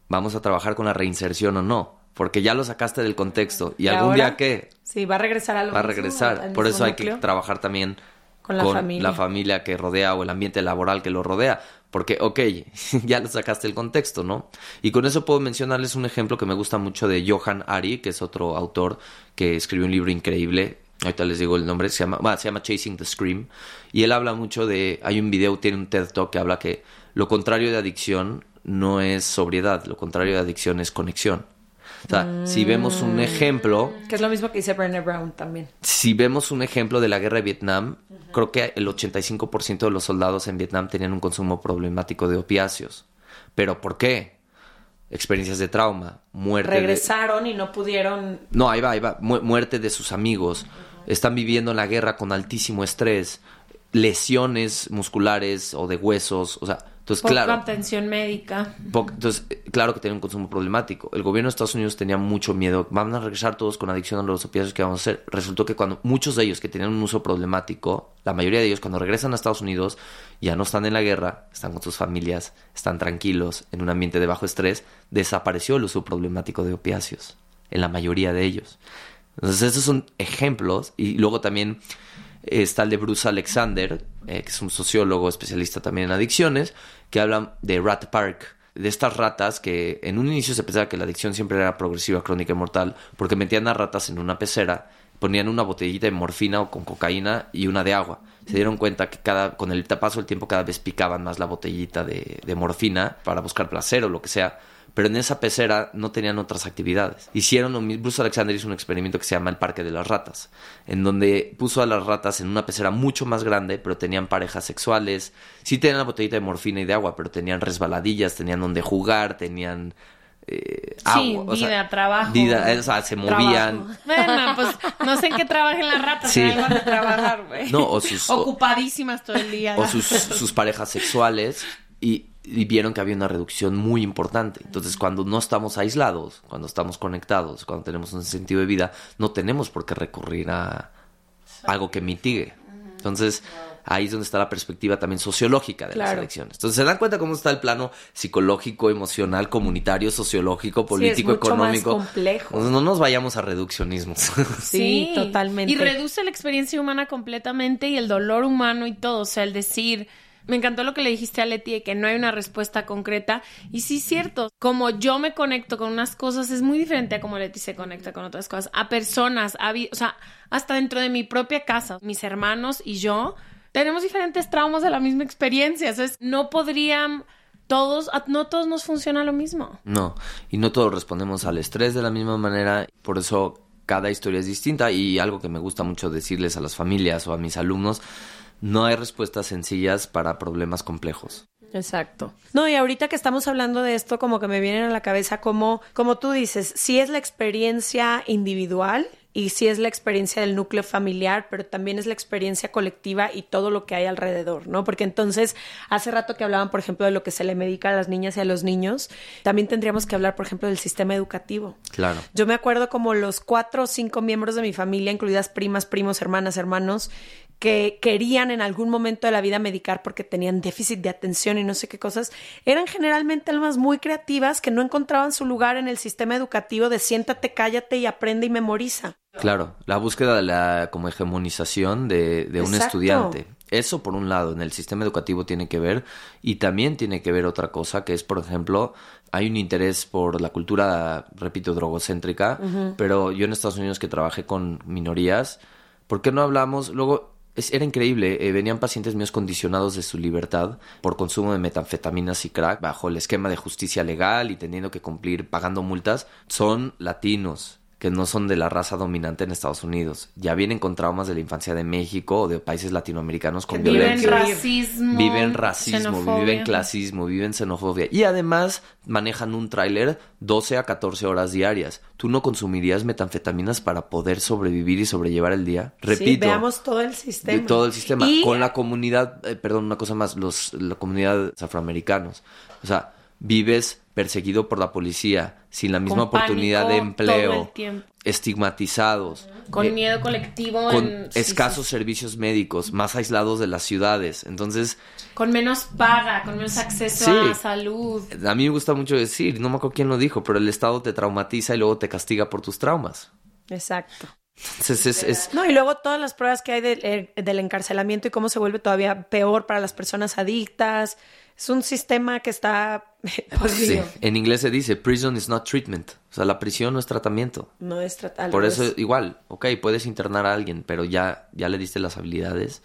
vamos 0.09 0.35
a 0.35 0.41
trabajar 0.41 0.75
con 0.75 0.85
la 0.85 0.93
reinserción 0.93 1.57
o 1.57 1.61
no, 1.61 1.95
porque 2.15 2.41
ya 2.41 2.53
lo 2.55 2.63
sacaste 2.63 3.03
del 3.03 3.15
contexto 3.15 3.75
y, 3.77 3.85
¿Y 3.85 3.87
algún 3.87 4.03
ahora? 4.11 4.15
día 4.15 4.35
qué 4.35 4.69
Sí, 4.83 5.05
va 5.05 5.15
a 5.15 5.19
regresar 5.19 5.57
a 5.57 5.63
lo 5.63 5.73
va 5.73 5.79
a 5.79 5.83
regresar. 5.83 6.53
Por 6.53 6.67
eso 6.67 6.83
hay 6.83 6.93
que 6.93 7.05
trabajar 7.17 7.59
también 7.59 7.97
Con 8.41 8.57
la 8.57 8.65
familia. 8.65 9.09
la 9.09 9.13
familia 9.15 9.63
que 9.63 9.77
rodea 9.77 10.13
o 10.15 10.23
el 10.23 10.29
ambiente 10.29 10.61
laboral 10.61 11.01
que 11.01 11.09
lo 11.11 11.23
rodea. 11.23 11.61
Porque, 11.93 12.17
ok, 12.19 12.39
ya 13.05 13.19
lo 13.19 13.27
sacaste 13.27 13.67
el 13.67 13.75
contexto, 13.75 14.23
¿no? 14.23 14.49
Y 14.81 14.89
con 14.89 15.05
eso 15.05 15.25
puedo 15.25 15.39
mencionarles 15.39 15.93
un 15.93 16.05
ejemplo 16.05 16.39
que 16.39 16.47
me 16.47 16.55
gusta 16.55 16.79
mucho 16.79 17.07
de 17.07 17.23
Johan 17.25 17.63
Ari, 17.67 17.99
que 17.99 18.09
es 18.09 18.23
otro 18.23 18.57
autor 18.57 18.97
que 19.35 19.55
escribió 19.55 19.85
un 19.85 19.91
libro 19.91 20.09
increíble. 20.09 20.79
Ahorita 21.03 21.23
les 21.23 21.37
digo 21.37 21.55
el 21.55 21.67
nombre, 21.67 21.89
se 21.89 21.99
llama, 21.99 22.17
bueno, 22.19 22.35
se 22.39 22.45
llama 22.45 22.63
Chasing 22.63 22.97
the 22.97 23.05
Scream. 23.05 23.47
Y 23.91 24.01
él 24.01 24.11
habla 24.11 24.33
mucho 24.33 24.65
de, 24.65 24.99
hay 25.03 25.19
un 25.19 25.29
video, 25.29 25.59
tiene 25.59 25.77
un 25.77 25.85
TED 25.85 26.07
Talk 26.07 26.31
que 26.31 26.39
habla 26.39 26.57
que 26.57 26.83
lo 27.13 27.27
contrario 27.27 27.69
de 27.69 27.77
adicción 27.77 28.43
no 28.63 28.99
es 28.99 29.23
sobriedad, 29.23 29.85
lo 29.85 29.95
contrario 29.95 30.33
de 30.33 30.39
adicción 30.39 30.79
es 30.79 30.89
conexión. 30.89 31.45
O 32.05 32.09
sea, 32.09 32.45
si 32.45 32.65
vemos 32.65 33.01
un 33.01 33.19
ejemplo, 33.19 33.93
Que 34.09 34.15
es 34.15 34.21
lo 34.21 34.29
mismo 34.29 34.51
que 34.51 34.57
dice 34.59 34.73
Brené 34.73 34.99
Brown 35.01 35.31
también. 35.31 35.69
si 35.81 36.13
vemos 36.13 36.51
un 36.51 36.61
ejemplo 36.61 36.99
de 36.99 37.07
la 37.07 37.19
guerra 37.19 37.37
de 37.37 37.41
Vietnam, 37.43 37.95
creo 38.33 38.51
que 38.51 38.73
el 38.75 38.87
85% 38.87 39.85
de 39.85 39.91
los 39.91 40.03
soldados 40.03 40.47
en 40.47 40.57
Vietnam 40.57 40.87
tenían 40.89 41.13
un 41.13 41.19
consumo 41.19 41.61
problemático 41.61 42.27
de 42.27 42.37
opiáceos. 42.37 43.05
¿Pero 43.55 43.79
por 43.81 43.97
qué? 43.97 44.37
Experiencias 45.11 45.59
de 45.59 45.67
trauma, 45.67 46.21
muerte. 46.33 46.71
de- 46.71 46.77
Regresaron 46.79 47.45
y 47.47 47.53
no 47.53 47.71
pudieron... 47.71 48.39
No, 48.51 48.69
ahí 48.69 48.81
va, 48.81 48.91
ahí 48.91 48.99
va. 48.99 49.17
Mu- 49.21 49.41
muerte 49.41 49.77
de 49.79 49.89
sus 49.91 50.11
amigos. 50.11 50.65
Están 51.05 51.35
viviendo 51.35 51.73
la 51.73 51.85
guerra 51.87 52.15
con 52.17 52.31
altísimo 52.31 52.83
estrés, 52.83 53.39
lesiones 53.91 54.89
musculares 54.91 55.73
o 55.73 55.87
de 55.87 55.95
huesos. 55.97 56.57
O 56.61 56.65
sea, 56.65 56.79
entonces, 57.03 57.21
Poca 57.21 57.33
claro. 57.33 57.51
atención 57.51 58.07
médica. 58.07 58.75
Entonces, 58.85 59.45
eh, 59.49 59.61
claro 59.71 59.93
que 59.93 59.99
tiene 59.99 60.15
un 60.15 60.21
consumo 60.21 60.49
problemático. 60.49 61.09
El 61.11 61.21
gobierno 61.21 61.47
de 61.47 61.49
Estados 61.49 61.75
Unidos 61.75 61.97
tenía 61.97 62.15
mucho 62.15 62.53
miedo. 62.53 62.87
Van 62.91 63.13
a 63.13 63.19
regresar 63.19 63.57
todos 63.57 63.77
con 63.77 63.89
adicción 63.89 64.21
a 64.21 64.23
los 64.23 64.45
opiáceos 64.45 64.73
que 64.73 64.83
vamos 64.83 65.01
a 65.01 65.11
hacer. 65.11 65.23
Resultó 65.27 65.65
que 65.65 65.75
cuando 65.75 65.99
muchos 66.03 66.37
de 66.37 66.45
ellos 66.45 66.61
que 66.61 66.69
tenían 66.69 66.93
un 66.93 67.03
uso 67.03 67.21
problemático, 67.21 68.13
la 68.23 68.31
mayoría 68.31 68.61
de 68.61 68.67
ellos 68.67 68.79
cuando 68.79 68.99
regresan 68.99 69.33
a 69.33 69.35
Estados 69.35 69.59
Unidos 69.59 69.97
ya 70.39 70.55
no 70.55 70.63
están 70.63 70.85
en 70.85 70.93
la 70.93 71.01
guerra, 71.01 71.49
están 71.51 71.73
con 71.73 71.81
sus 71.81 71.97
familias, 71.97 72.53
están 72.73 72.99
tranquilos, 72.99 73.65
en 73.73 73.81
un 73.81 73.89
ambiente 73.89 74.21
de 74.21 74.25
bajo 74.25 74.45
estrés, 74.45 74.85
desapareció 75.11 75.75
el 75.75 75.83
uso 75.83 76.05
problemático 76.05 76.63
de 76.63 76.71
opiáceos 76.71 77.35
en 77.69 77.81
la 77.81 77.89
mayoría 77.89 78.31
de 78.31 78.43
ellos. 78.43 78.79
Entonces, 79.35 79.61
estos 79.63 79.83
son 79.83 80.05
ejemplos. 80.17 80.93
Y 80.95 81.17
luego 81.17 81.41
también 81.41 81.79
eh, 82.43 82.61
está 82.61 82.83
el 82.83 82.89
de 82.89 82.97
Bruce 82.97 83.27
Alexander, 83.27 84.05
eh, 84.27 84.41
que 84.43 84.49
es 84.49 84.61
un 84.61 84.69
sociólogo 84.69 85.29
especialista 85.29 85.81
también 85.81 86.05
en 86.05 86.11
adicciones, 86.13 86.73
que 87.09 87.19
habla 87.19 87.55
de 87.61 87.79
Rat 87.79 88.07
Park, 88.07 88.55
de 88.75 88.89
estas 88.89 89.17
ratas 89.17 89.59
que 89.59 89.99
en 90.03 90.17
un 90.17 90.27
inicio 90.27 90.55
se 90.55 90.63
pensaba 90.63 90.89
que 90.89 90.97
la 90.97 91.03
adicción 91.03 91.33
siempre 91.33 91.57
era 91.57 91.77
progresiva, 91.77 92.23
crónica 92.23 92.53
y 92.53 92.55
mortal, 92.55 92.95
porque 93.17 93.35
metían 93.35 93.67
a 93.67 93.73
ratas 93.73 94.09
en 94.09 94.19
una 94.19 94.39
pecera, 94.39 94.89
ponían 95.19 95.47
una 95.47 95.63
botellita 95.63 96.07
de 96.07 96.11
morfina 96.11 96.61
o 96.61 96.71
con 96.71 96.83
cocaína 96.83 97.47
y 97.53 97.67
una 97.67 97.83
de 97.83 97.93
agua. 97.93 98.19
Se 98.45 98.55
dieron 98.55 98.77
cuenta 98.77 99.09
que 99.09 99.19
cada, 99.19 99.55
con 99.55 99.71
el 99.71 99.85
paso 99.85 100.19
del 100.19 100.25
tiempo 100.25 100.47
cada 100.47 100.63
vez 100.63 100.79
picaban 100.79 101.23
más 101.23 101.39
la 101.39 101.45
botellita 101.45 102.03
de, 102.03 102.39
de 102.45 102.55
morfina 102.55 103.17
para 103.23 103.41
buscar 103.41 103.69
placer 103.69 104.03
o 104.03 104.09
lo 104.09 104.21
que 104.21 104.29
sea 104.29 104.59
pero 104.93 105.07
en 105.07 105.15
esa 105.15 105.39
pecera 105.39 105.89
no 105.93 106.11
tenían 106.11 106.37
otras 106.37 106.65
actividades. 106.65 107.29
Hicieron 107.33 107.73
lo 107.73 107.81
mismo, 107.81 108.03
Bruce 108.03 108.21
Alexander 108.21 108.55
hizo 108.55 108.67
un 108.67 108.73
experimento 108.73 109.17
que 109.17 109.25
se 109.25 109.35
llama 109.35 109.49
el 109.49 109.57
Parque 109.57 109.83
de 109.83 109.89
las 109.91 110.05
Ratas, 110.07 110.49
en 110.85 111.03
donde 111.03 111.55
puso 111.57 111.81
a 111.81 111.85
las 111.85 112.05
ratas 112.05 112.41
en 112.41 112.47
una 112.47 112.65
pecera 112.65 112.91
mucho 112.91 113.25
más 113.25 113.43
grande, 113.43 113.79
pero 113.79 113.97
tenían 113.97 114.27
parejas 114.27 114.63
sexuales, 114.65 115.33
sí 115.63 115.77
tenían 115.79 115.97
la 115.97 116.03
botellita 116.03 116.35
de 116.35 116.41
morfina 116.41 116.81
y 116.81 116.85
de 116.85 116.93
agua, 116.93 117.15
pero 117.15 117.31
tenían 117.31 117.59
resbaladillas, 117.61 118.35
tenían 118.35 118.59
donde 118.59 118.81
jugar, 118.81 119.35
tenían 119.37 119.93
eh, 120.45 120.97
Sí, 120.97 121.35
agua, 121.37 121.53
o 121.53 121.55
vida, 121.55 121.67
sea, 121.69 121.89
trabajo. 121.89 122.31
vida, 122.33 122.71
eh, 122.73 122.77
o 122.79 122.83
sea, 122.83 123.01
se 123.01 123.15
movían. 123.15 123.97
Bueno, 124.05 124.53
pues 124.55 124.67
no 125.05 125.15
sé 125.17 125.27
en 125.27 125.35
qué 125.37 125.45
trabajen 125.45 125.87
las 125.87 126.01
ratas, 126.03 126.31
Sí. 126.31 126.41
pero 126.41 126.53
ahí 126.53 126.61
van 126.61 126.73
a 126.73 126.83
trabajar, 126.83 127.45
güey. 127.47 127.71
No, 127.71 127.87
o 127.89 128.01
sus- 128.01 128.29
Ocupadísimas 128.29 129.23
todo 129.23 129.37
el 129.37 129.49
día. 129.49 129.75
o 129.77 129.87
sus, 129.87 130.05
sus 130.05 130.51
parejas 130.51 130.89
sexuales 130.89 131.65
y, 132.01 132.27
y 132.43 132.65
vieron 132.65 132.93
que 132.93 133.01
había 133.01 133.15
una 133.15 133.27
reducción 133.27 133.75
muy 133.77 134.01
importante. 134.03 134.61
Entonces, 134.65 134.97
cuando 134.97 135.23
no 135.23 135.37
estamos 135.37 135.77
aislados, 135.77 136.41
cuando 136.47 136.67
estamos 136.67 136.97
conectados, 136.97 137.65
cuando 137.65 137.85
tenemos 137.85 138.11
un 138.13 138.23
sentido 138.23 138.59
de 138.59 138.65
vida, 138.65 138.91
no 139.17 139.31
tenemos 139.31 139.69
por 139.69 139.85
qué 139.85 139.95
recurrir 139.95 140.49
a 140.51 140.91
algo 141.63 141.89
que 141.89 142.01
mitigue. 142.01 142.53
Entonces, 142.97 143.43
ahí 143.85 144.05
es 144.05 144.11
donde 144.11 144.23
está 144.23 144.37
la 144.37 144.49
perspectiva 144.49 144.97
también 144.97 145.19
sociológica 145.19 145.87
de 145.87 145.95
las 145.95 146.13
elecciones. 146.13 146.55
Entonces, 146.57 146.75
se 146.75 146.83
dan 146.83 146.97
cuenta 146.97 147.17
cómo 147.17 147.33
está 147.33 147.49
el 147.49 147.59
plano 147.59 147.91
psicológico, 148.13 148.89
emocional, 148.89 149.49
comunitario, 149.49 150.11
sociológico, 150.11 150.81
Sí, 150.81 150.85
es 150.85 150.89
político, 150.89 151.29
más 151.31 151.37
económico. 151.37 151.91
complejo. 151.97 152.59
No 152.59 152.81
nos 152.81 152.99
vayamos 152.99 153.37
a 153.37 153.41
reduccionismos. 153.41 154.31
Sí, 154.61 155.11
totalmente. 155.15 155.71
Y 155.71 155.75
reduce 155.75 156.23
la 156.23 156.29
experiencia 156.29 156.79
humana 156.79 157.05
completamente 157.07 157.87
y 157.87 157.97
el 157.97 158.07
dolor 158.07 158.43
humano 158.43 158.87
y 158.87 158.93
todo. 158.93 159.21
O 159.21 159.25
sea, 159.25 159.43
el 159.43 159.53
decir. 159.53 160.07
Me 160.47 160.55
encantó 160.55 160.83
lo 160.83 160.93
que 160.93 161.01
le 161.01 161.09
dijiste 161.09 161.41
a 161.41 161.45
Leti 161.45 161.81
que 161.81 161.95
no 161.95 162.07
hay 162.07 162.15
una 162.15 162.31
respuesta 162.31 162.85
concreta. 162.85 163.41
Y 163.71 163.81
sí, 163.81 163.99
cierto. 163.99 164.49
Como 164.59 164.89
yo 164.89 165.19
me 165.19 165.33
conecto 165.33 165.77
con 165.77 165.91
unas 165.91 166.15
cosas, 166.15 166.51
es 166.51 166.61
muy 166.61 166.77
diferente 166.77 167.15
a 167.15 167.21
como 167.21 167.37
Leti 167.37 167.59
se 167.59 167.75
conecta 167.75 168.13
con 168.13 168.25
otras 168.25 168.49
cosas. 168.49 168.71
A 168.73 168.89
personas, 168.89 169.57
a 169.59 169.73
o 169.91 169.95
sea, 169.95 170.17
hasta 170.49 170.75
dentro 170.75 170.99
de 170.99 171.09
mi 171.09 171.23
propia 171.23 171.65
casa, 171.65 171.99
mis 172.01 172.23
hermanos 172.23 172.81
y 172.83 172.95
yo 172.95 173.35
tenemos 173.71 174.03
diferentes 174.03 174.49
traumas 174.49 174.83
de 174.83 174.89
la 174.89 174.99
misma 174.99 175.23
experiencia. 175.23 175.89
Entonces, 175.89 176.17
no 176.21 176.49
podrían 176.49 177.25
todos, 177.67 178.09
no 178.27 178.47
todos 178.47 178.67
nos 178.67 178.83
funciona 178.83 179.23
lo 179.23 179.33
mismo. 179.33 179.79
No, 179.83 180.15
y 180.49 180.57
no 180.57 180.71
todos 180.71 180.93
respondemos 180.93 181.45
al 181.45 181.57
estrés 181.57 181.93
de 181.93 182.01
la 182.01 182.11
misma 182.11 182.37
manera, 182.37 182.87
por 183.01 183.17
eso 183.17 183.59
cada 183.85 184.09
historia 184.11 184.39
es 184.39 184.45
distinta 184.45 184.91
y 184.91 185.19
algo 185.19 185.41
que 185.41 185.49
me 185.49 185.59
gusta 185.59 185.83
mucho 185.83 186.09
decirles 186.09 186.55
a 186.55 186.61
las 186.61 186.75
familias 186.75 187.27
o 187.27 187.33
a 187.33 187.37
mis 187.37 187.57
alumnos, 187.57 188.01
no 188.63 188.85
hay 188.85 188.95
respuestas 188.95 189.47
sencillas 189.47 190.07
para 190.07 190.39
problemas 190.39 190.83
complejos. 190.83 191.49
Exacto. 191.73 192.31
No, 192.53 192.65
y 192.69 192.75
ahorita 192.75 193.09
que 193.09 193.15
estamos 193.17 193.49
hablando 193.49 193.81
de 193.81 193.93
esto, 193.93 194.19
como 194.19 194.39
que 194.39 194.47
me 194.47 194.61
vienen 194.61 194.83
a 194.83 194.89
la 194.89 195.01
cabeza 195.01 195.41
como, 195.41 195.81
como 195.91 196.17
tú 196.17 196.31
dices, 196.31 196.71
sí 196.77 196.97
es 197.01 197.09
la 197.09 197.17
experiencia 197.17 198.23
individual 198.25 199.05
y 199.33 199.49
sí 199.49 199.67
es 199.67 199.79
la 199.79 199.87
experiencia 199.87 200.41
del 200.41 200.55
núcleo 200.55 200.83
familiar, 200.83 201.47
pero 201.49 201.65
también 201.65 201.97
es 201.97 202.05
la 202.05 202.13
experiencia 202.13 202.71
colectiva 202.71 203.31
y 203.33 203.41
todo 203.41 203.71
lo 203.71 203.85
que 203.85 203.95
hay 203.95 204.05
alrededor, 204.05 204.67
¿no? 204.67 204.83
Porque 204.83 205.03
entonces, 205.03 205.55
hace 205.89 206.11
rato 206.11 206.35
que 206.35 206.43
hablaban, 206.43 206.69
por 206.69 206.79
ejemplo, 206.79 207.05
de 207.05 207.11
lo 207.11 207.23
que 207.23 207.31
se 207.31 207.43
le 207.43 207.55
medica 207.55 207.89
a 207.89 207.93
las 207.93 208.07
niñas 208.07 208.37
y 208.37 208.41
a 208.41 208.45
los 208.45 208.63
niños, 208.63 209.09
también 209.41 209.67
tendríamos 209.67 210.05
que 210.05 210.15
hablar, 210.15 210.35
por 210.35 210.45
ejemplo, 210.45 210.67
del 210.67 210.77
sistema 210.77 211.15
educativo. 211.15 211.75
Claro. 211.91 212.21
Yo 212.33 212.45
me 212.45 212.53
acuerdo 212.53 212.89
como 212.89 213.15
los 213.15 213.39
cuatro 213.39 213.83
o 213.83 213.87
cinco 213.87 214.21
miembros 214.21 214.53
de 214.55 214.61
mi 214.61 214.71
familia, 214.71 215.11
incluidas 215.11 215.49
primas, 215.49 215.87
primos, 215.87 216.21
hermanas, 216.21 216.55
hermanos, 216.57 217.09
que 217.63 217.97
querían 218.01 218.51
en 218.51 218.61
algún 218.61 218.89
momento 218.89 219.25
de 219.25 219.31
la 219.31 219.39
vida 219.39 219.57
medicar 219.57 220.03
porque 220.03 220.25
tenían 220.25 220.59
déficit 220.59 220.99
de 220.99 221.07
atención 221.07 221.57
y 221.57 221.63
no 221.63 221.73
sé 221.73 221.87
qué 221.87 221.97
cosas, 221.97 222.33
eran 222.65 222.87
generalmente 222.87 223.51
almas 223.51 223.77
muy 223.77 223.99
creativas 223.99 224.59
que 224.59 224.69
no 224.69 224.81
encontraban 224.81 225.31
su 225.31 225.45
lugar 225.45 225.77
en 225.77 225.87
el 225.87 225.97
sistema 225.97 226.35
educativo 226.35 226.89
de 226.89 226.99
siéntate, 226.99 227.53
cállate 227.53 227.95
y 227.95 228.05
aprende 228.05 228.47
y 228.47 228.49
memoriza. 228.49 229.15
Claro, 229.31 229.77
la 229.85 229.95
búsqueda 229.95 230.35
de 230.35 230.41
la 230.41 230.89
como 230.91 231.07
hegemonización 231.07 232.09
de, 232.09 232.43
de 232.47 232.61
un 232.61 232.73
estudiante. 232.73 233.47
Eso 233.71 234.03
por 234.03 234.13
un 234.13 234.27
lado, 234.27 234.51
en 234.51 234.61
el 234.61 234.73
sistema 234.73 235.05
educativo 235.05 235.45
tiene 235.45 235.69
que 235.69 235.79
ver 235.79 236.03
y 236.41 236.55
también 236.55 236.97
tiene 236.97 237.21
que 237.21 237.31
ver 237.31 237.45
otra 237.45 237.71
cosa 237.71 238.03
que 238.03 238.13
es, 238.13 238.25
por 238.25 238.39
ejemplo, 238.39 238.93
hay 239.31 239.47
un 239.47 239.55
interés 239.55 240.05
por 240.05 240.41
la 240.41 240.49
cultura, 240.49 241.27
repito, 241.33 241.73
drogocéntrica, 241.73 242.59
pero 242.97 243.31
yo 243.31 243.45
en 243.45 243.53
Estados 243.53 243.77
Unidos 243.77 243.99
que 243.99 244.09
trabajé 244.09 244.45
con 244.45 244.79
minorías, 244.85 245.61
¿por 246.07 246.21
qué 246.21 246.33
no 246.33 246.41
hablamos? 246.41 246.89
Luego, 246.89 247.32
era 247.55 247.85
increíble, 247.85 248.47
eh, 248.47 248.51
venían 248.51 248.79
pacientes 248.79 249.15
míos 249.15 249.31
condicionados 249.31 249.95
de 249.95 250.01
su 250.01 250.17
libertad 250.17 250.79
por 251.01 251.17
consumo 251.17 251.53
de 251.53 251.59
metanfetaminas 251.59 252.45
y 252.45 252.49
crack 252.49 252.81
bajo 252.81 253.09
el 253.09 253.17
esquema 253.17 253.49
de 253.49 253.55
justicia 253.55 254.03
legal 254.03 254.49
y 254.49 254.55
teniendo 254.55 254.89
que 254.89 255.01
cumplir 255.01 255.49
pagando 255.49 255.83
multas, 255.83 256.27
son 256.47 256.95
latinos 256.97 257.82
que 258.03 258.11
no 258.11 258.25
son 258.25 258.49
de 258.49 258.57
la 258.57 258.67
raza 258.67 258.97
dominante 258.97 259.45
en 259.45 259.51
Estados 259.51 259.85
Unidos. 259.85 260.27
Ya 260.35 260.55
vienen 260.55 260.77
con 260.77 260.93
traumas 260.93 261.25
de 261.29 261.35
la 261.35 261.39
infancia 261.39 261.73
de 261.73 261.85
México 261.85 262.41
o 262.41 262.47
de 262.49 262.59
países 262.59 262.91
latinoamericanos 262.91 263.65
con 263.65 263.81
viven 263.81 263.93
violencia. 263.97 264.29
racismo. 264.29 265.17
Viven 265.17 265.53
racismo, 265.53 265.99
xenofobia. 265.99 266.43
viven 266.43 266.63
clasismo, 266.65 267.25
viven 267.27 267.53
xenofobia. 267.53 268.09
Y 268.11 268.25
además 268.25 268.83
manejan 269.07 269.55
un 269.55 269.69
tráiler 269.69 270.19
12 270.41 270.79
a 270.79 270.83
14 270.83 271.27
horas 271.27 271.53
diarias. 271.53 272.01
¿Tú 272.17 272.27
no 272.27 272.41
consumirías 272.41 273.05
metanfetaminas 273.05 273.79
para 273.79 274.09
poder 274.09 274.41
sobrevivir 274.41 274.99
y 274.99 275.05
sobrellevar 275.05 275.53
el 275.53 275.63
día? 275.63 275.93
Sí, 276.01 276.07
Repito. 276.07 276.45
veamos 276.45 276.83
todo 276.83 276.99
el 276.99 277.11
de 277.11 277.15
sistema. 277.15 277.65
todo 277.65 277.85
el 277.85 277.93
sistema. 277.93 278.27
Y 278.27 278.43
Con 278.43 278.59
la 278.59 278.73
comunidad, 278.73 279.39
eh, 279.47 279.55
perdón, 279.55 279.85
una 279.85 279.97
cosa 279.97 280.13
más, 280.13 280.35
los, 280.35 280.73
la 280.73 280.95
comunidad 280.95 281.53
afroamericanos. 281.57 282.43
O 282.83 282.87
sea, 282.87 283.13
vives 283.39 284.01
perseguido 284.13 284.69
por 284.69 284.79
la 284.79 284.91
policía, 284.91 285.62
sin 285.73 285.91
la 285.91 285.99
misma 285.99 286.17
Con 286.17 286.27
oportunidad 286.27 286.81
de 286.87 286.99
pánico 286.99 287.05
empleo, 287.07 287.71
estigmatizados. 288.23 289.49
Con 289.71 289.87
eh, 289.87 289.91
miedo 289.91 290.21
colectivo. 290.21 290.89
con 290.91 291.07
en- 291.07 291.29
escasos 291.33 291.85
sí, 291.87 291.91
servicios 291.91 292.37
médicos, 292.37 292.91
más 292.93 293.15
aislados 293.15 293.59
de 293.59 293.65
las 293.67 293.81
ciudades. 293.81 294.43
Entonces. 294.43 294.97
Con 295.33 295.51
menos 295.51 295.87
paga, 295.97 296.43
con 296.43 296.57
menos 296.57 296.77
acceso 296.77 297.25
Sí. 297.25 297.49
a 297.51 297.55
salud. 297.55 298.21
a 298.45 298.53
mí 298.55 298.65
me 298.65 298.69
gusta 298.69 298.93
mucho 298.93 299.15
decir, 299.15 299.59
no 299.59 299.69
me 299.69 299.77
acuerdo 299.77 299.95
quién 299.95 300.09
lo 300.09 300.17
dijo, 300.17 300.43
pero 300.43 300.59
el 300.59 300.69
Estado 300.69 301.01
te 301.01 301.11
traumatiza 301.11 301.73
y 301.73 301.79
luego 301.79 301.97
te 301.97 302.07
castiga 302.07 302.49
por 302.49 302.61
tus 302.61 302.77
traumas. 302.77 303.31
Exacto. 303.69 304.27
Entonces, 304.55 305.05
es, 305.07 305.23
es- 305.23 305.53
No, 305.53 305.65
y 305.65 305.73
luego 305.73 305.95
todas 305.97 306.19
las 306.21 306.35
pruebas 306.35 306.61
que 306.61 306.73
hay 306.73 306.81
de- 306.81 307.33
eh, 307.35 307.41
del 307.41 307.57
encarcelamiento 307.57 308.27
y 308.27 308.31
cómo 308.31 308.49
se 308.49 308.59
vuelve 308.59 308.77
todavía 308.77 309.23
peor 309.29 309.65
para 309.65 309.79
las 309.79 309.93
personas 309.93 310.37
adictas. 310.37 311.17
Es 311.57 311.69
un 311.69 311.83
sistema 311.83 312.39
que 312.39 312.49
está 312.49 313.05
sí, 313.67 313.99
en 314.21 314.35
inglés 314.35 314.61
se 314.61 314.69
dice, 314.71 314.95
prison 314.95 315.37
is 315.37 315.47
not 315.49 315.67
treatment. 315.69 316.11
O 316.31 316.33
sea, 316.33 316.45
la 316.45 316.59
prisión 316.59 316.93
no 316.93 316.99
es 316.99 317.05
tratamiento. 317.05 317.69
No 317.79 318.01
es 318.01 318.17
tratar. 318.17 318.49
Por 318.49 318.65
eso, 318.65 318.93
igual, 318.97 319.39
ok, 319.47 319.67
puedes 319.81 320.05
internar 320.05 320.45
a 320.45 320.53
alguien, 320.53 320.83
pero 320.85 321.03
ya, 321.05 321.47
ya 321.53 321.69
le 321.69 321.77
diste 321.77 321.99
las 321.99 322.17
habilidades, 322.17 322.81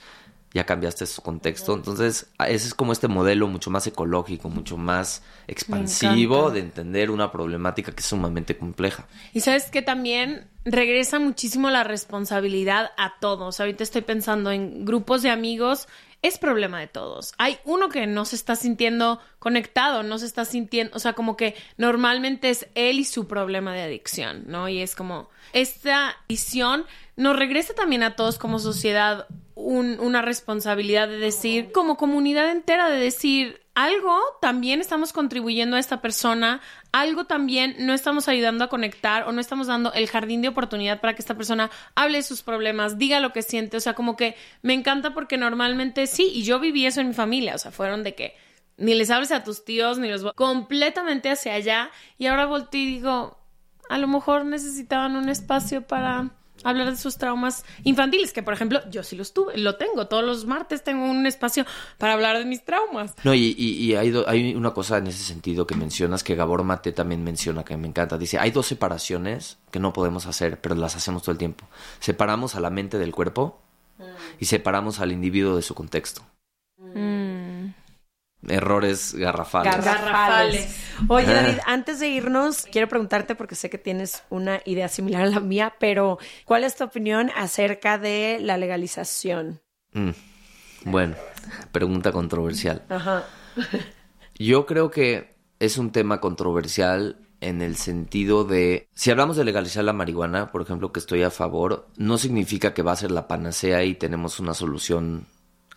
ya 0.54 0.64
cambiaste 0.64 1.06
su 1.06 1.22
contexto. 1.22 1.74
Entonces, 1.74 2.26
a- 2.38 2.48
ese 2.48 2.68
es 2.68 2.74
como 2.74 2.92
este 2.92 3.08
modelo 3.08 3.48
mucho 3.48 3.70
más 3.70 3.86
ecológico, 3.86 4.48
mucho 4.48 4.76
más 4.76 5.22
expansivo 5.48 6.50
de 6.50 6.60
entender 6.60 7.10
una 7.10 7.30
problemática 7.32 7.92
que 7.92 8.00
es 8.00 8.06
sumamente 8.06 8.56
compleja. 8.56 9.06
Y 9.32 9.40
sabes 9.40 9.64
que 9.70 9.82
también 9.82 10.48
regresa 10.64 11.18
muchísimo 11.18 11.70
la 11.70 11.84
responsabilidad 11.84 12.90
a 12.96 13.14
todos. 13.20 13.60
Ahorita 13.60 13.82
estoy 13.82 14.02
pensando 14.02 14.50
en 14.50 14.84
grupos 14.84 15.22
de 15.22 15.30
amigos. 15.30 15.88
Es 16.20 16.36
problema 16.38 16.80
de 16.80 16.88
todos. 16.88 17.32
Hay 17.38 17.58
uno 17.64 17.88
que 17.88 18.06
no 18.08 18.24
se 18.24 18.34
está 18.34 18.56
sintiendo 18.56 19.20
conectado, 19.38 20.02
no 20.02 20.18
se 20.18 20.26
está 20.26 20.44
sintiendo, 20.44 20.96
o 20.96 20.98
sea, 20.98 21.12
como 21.12 21.36
que 21.36 21.54
normalmente 21.76 22.50
es 22.50 22.66
él 22.74 22.98
y 22.98 23.04
su 23.04 23.28
problema 23.28 23.72
de 23.72 23.82
adicción, 23.82 24.42
¿no? 24.46 24.68
Y 24.68 24.80
es 24.82 24.96
como 24.96 25.30
esta 25.52 26.16
visión 26.28 26.84
nos 27.16 27.36
regresa 27.36 27.72
también 27.74 28.02
a 28.02 28.16
todos 28.16 28.38
como 28.38 28.58
sociedad 28.58 29.26
un- 29.54 29.98
una 30.00 30.22
responsabilidad 30.22 31.08
de 31.08 31.18
decir, 31.18 31.70
como 31.72 31.96
comunidad 31.96 32.50
entera, 32.50 32.88
de 32.90 32.98
decir, 32.98 33.60
algo 33.78 34.20
también 34.40 34.80
estamos 34.80 35.12
contribuyendo 35.12 35.76
a 35.76 35.78
esta 35.78 36.00
persona, 36.00 36.60
algo 36.90 37.26
también 37.26 37.76
no 37.78 37.94
estamos 37.94 38.26
ayudando 38.26 38.64
a 38.64 38.68
conectar 38.68 39.22
o 39.28 39.30
no 39.30 39.40
estamos 39.40 39.68
dando 39.68 39.92
el 39.92 40.08
jardín 40.08 40.42
de 40.42 40.48
oportunidad 40.48 41.00
para 41.00 41.14
que 41.14 41.22
esta 41.22 41.36
persona 41.36 41.70
hable 41.94 42.18
de 42.18 42.24
sus 42.24 42.42
problemas, 42.42 42.98
diga 42.98 43.20
lo 43.20 43.32
que 43.32 43.42
siente, 43.42 43.76
o 43.76 43.80
sea, 43.80 43.94
como 43.94 44.16
que 44.16 44.34
me 44.62 44.74
encanta 44.74 45.14
porque 45.14 45.38
normalmente 45.38 46.08
sí, 46.08 46.28
y 46.34 46.42
yo 46.42 46.58
viví 46.58 46.86
eso 46.86 47.00
en 47.00 47.06
mi 47.06 47.14
familia, 47.14 47.54
o 47.54 47.58
sea, 47.58 47.70
fueron 47.70 48.02
de 48.02 48.16
que 48.16 48.36
ni 48.78 48.96
les 48.96 49.10
hables 49.10 49.30
a 49.30 49.44
tus 49.44 49.64
tíos, 49.64 49.98
ni 49.98 50.08
los... 50.08 50.24
completamente 50.32 51.30
hacia 51.30 51.54
allá, 51.54 51.92
y 52.18 52.26
ahora 52.26 52.46
volteo 52.46 52.80
y 52.80 52.86
digo, 52.86 53.38
a 53.88 53.98
lo 53.98 54.08
mejor 54.08 54.44
necesitaban 54.44 55.14
un 55.14 55.28
espacio 55.28 55.86
para 55.86 56.30
hablar 56.64 56.90
de 56.90 56.96
sus 56.96 57.16
traumas 57.18 57.64
infantiles, 57.84 58.32
que 58.32 58.42
por 58.42 58.54
ejemplo 58.54 58.80
yo 58.90 59.02
sí 59.02 59.16
los 59.16 59.32
tuve, 59.32 59.56
lo 59.58 59.76
tengo, 59.76 60.06
todos 60.08 60.24
los 60.24 60.44
martes 60.46 60.82
tengo 60.84 61.04
un 61.04 61.26
espacio 61.26 61.64
para 61.98 62.14
hablar 62.14 62.38
de 62.38 62.44
mis 62.44 62.64
traumas. 62.64 63.14
No, 63.24 63.34
y, 63.34 63.54
y- 63.58 63.84
y 63.84 63.94
hay, 63.94 64.10
do- 64.10 64.28
hay 64.28 64.54
una 64.54 64.72
cosa 64.72 64.98
en 64.98 65.06
ese 65.06 65.22
sentido 65.24 65.66
que 65.66 65.74
mencionas, 65.74 66.22
que 66.24 66.34
Gabor 66.34 66.64
Mate 66.64 66.92
también 66.92 67.22
menciona, 67.24 67.64
que 67.64 67.76
me 67.76 67.88
encanta. 67.88 68.18
Dice, 68.18 68.38
hay 68.38 68.50
dos 68.50 68.66
separaciones 68.66 69.58
que 69.70 69.78
no 69.78 69.92
podemos 69.92 70.26
hacer, 70.26 70.60
pero 70.60 70.74
las 70.74 70.96
hacemos 70.96 71.22
todo 71.22 71.32
el 71.32 71.38
tiempo. 71.38 71.66
Separamos 72.00 72.54
a 72.54 72.60
la 72.60 72.70
mente 72.70 72.98
del 72.98 73.12
cuerpo 73.14 73.60
y 74.38 74.44
separamos 74.46 75.00
al 75.00 75.12
individuo 75.12 75.56
de 75.56 75.62
su 75.62 75.74
contexto. 75.74 76.22
Errores 78.46 79.14
garrafales. 79.14 79.84
Garrafales. 79.84 80.76
Oye. 81.08 81.26
David, 81.26 81.58
antes 81.66 81.98
de 81.98 82.08
irnos, 82.08 82.66
quiero 82.70 82.88
preguntarte, 82.88 83.34
porque 83.34 83.54
sé 83.56 83.68
que 83.68 83.78
tienes 83.78 84.22
una 84.30 84.60
idea 84.64 84.88
similar 84.88 85.22
a 85.22 85.26
la 85.26 85.40
mía, 85.40 85.74
pero 85.80 86.18
¿cuál 86.44 86.62
es 86.64 86.76
tu 86.76 86.84
opinión 86.84 87.30
acerca 87.34 87.98
de 87.98 88.38
la 88.40 88.56
legalización? 88.56 89.60
Mm, 89.92 90.10
Bueno, 90.84 91.16
pregunta 91.72 92.12
controversial. 92.12 92.84
Ajá. 92.88 93.24
Yo 94.36 94.66
creo 94.66 94.90
que 94.90 95.34
es 95.58 95.78
un 95.78 95.90
tema 95.90 96.20
controversial 96.20 97.18
en 97.40 97.62
el 97.62 97.76
sentido 97.76 98.44
de, 98.44 98.88
si 98.94 99.10
hablamos 99.10 99.36
de 99.36 99.44
legalizar 99.44 99.84
la 99.84 99.92
marihuana, 99.92 100.50
por 100.50 100.62
ejemplo, 100.62 100.92
que 100.92 101.00
estoy 101.00 101.22
a 101.22 101.30
favor, 101.30 101.88
no 101.96 102.18
significa 102.18 102.74
que 102.74 102.82
va 102.82 102.92
a 102.92 102.96
ser 102.96 103.10
la 103.10 103.28
panacea 103.28 103.84
y 103.84 103.94
tenemos 103.94 104.40
una 104.40 104.54
solución 104.54 105.26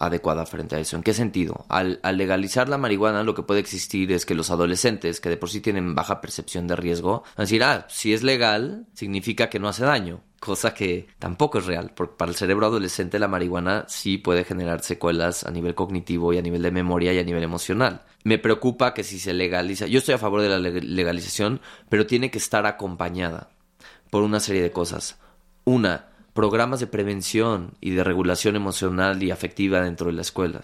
adecuada 0.01 0.45
frente 0.45 0.75
a 0.75 0.79
eso. 0.79 0.95
¿En 0.95 1.03
qué 1.03 1.13
sentido? 1.13 1.65
Al, 1.69 1.99
legalizar 2.13 2.67
la 2.67 2.77
marihuana 2.77 3.23
lo 3.23 3.35
que 3.35 3.43
puede 3.43 3.59
existir 3.59 4.11
es 4.11 4.25
que 4.25 4.35
los 4.35 4.49
adolescentes, 4.49 5.21
que 5.21 5.29
de 5.29 5.37
por 5.37 5.49
sí 5.49 5.61
tienen 5.61 5.93
baja 5.95 6.21
percepción 6.21 6.67
de 6.67 6.75
riesgo, 6.75 7.21
van 7.21 7.33
a 7.37 7.41
decir, 7.41 7.63
ah, 7.63 7.85
si 7.87 8.13
es 8.13 8.23
legal, 8.23 8.87
significa 8.93 9.49
que 9.49 9.59
no 9.59 9.69
hace 9.69 9.85
daño. 9.85 10.21
Cosa 10.39 10.73
que 10.73 11.07
tampoco 11.19 11.59
es 11.59 11.67
real, 11.67 11.91
porque 11.95 12.15
para 12.17 12.31
el 12.31 12.35
cerebro 12.35 12.65
adolescente 12.65 13.19
la 13.19 13.27
marihuana 13.27 13.85
sí 13.87 14.17
puede 14.17 14.43
generar 14.43 14.81
secuelas 14.81 15.43
a 15.43 15.51
nivel 15.51 15.75
cognitivo 15.75 16.33
y 16.33 16.39
a 16.39 16.41
nivel 16.41 16.63
de 16.63 16.71
memoria 16.71 17.13
y 17.13 17.19
a 17.19 17.23
nivel 17.23 17.43
emocional. 17.43 18.01
Me 18.23 18.39
preocupa 18.39 18.95
que 18.95 19.03
si 19.03 19.19
se 19.19 19.33
legaliza, 19.33 19.85
yo 19.85 19.99
estoy 19.99 20.15
a 20.15 20.17
favor 20.17 20.41
de 20.41 20.49
la 20.49 20.57
legalización, 20.57 21.61
pero 21.89 22.07
tiene 22.07 22.31
que 22.31 22.39
estar 22.39 22.65
acompañada 22.65 23.51
por 24.09 24.23
una 24.23 24.39
serie 24.39 24.63
de 24.63 24.71
cosas. 24.71 25.19
Una, 25.63 26.10
programas 26.33 26.79
de 26.79 26.87
prevención 26.87 27.73
y 27.81 27.91
de 27.91 28.03
regulación 28.03 28.55
emocional 28.55 29.21
y 29.21 29.31
afectiva 29.31 29.81
dentro 29.81 30.07
de 30.07 30.13
la 30.13 30.21
escuela, 30.21 30.63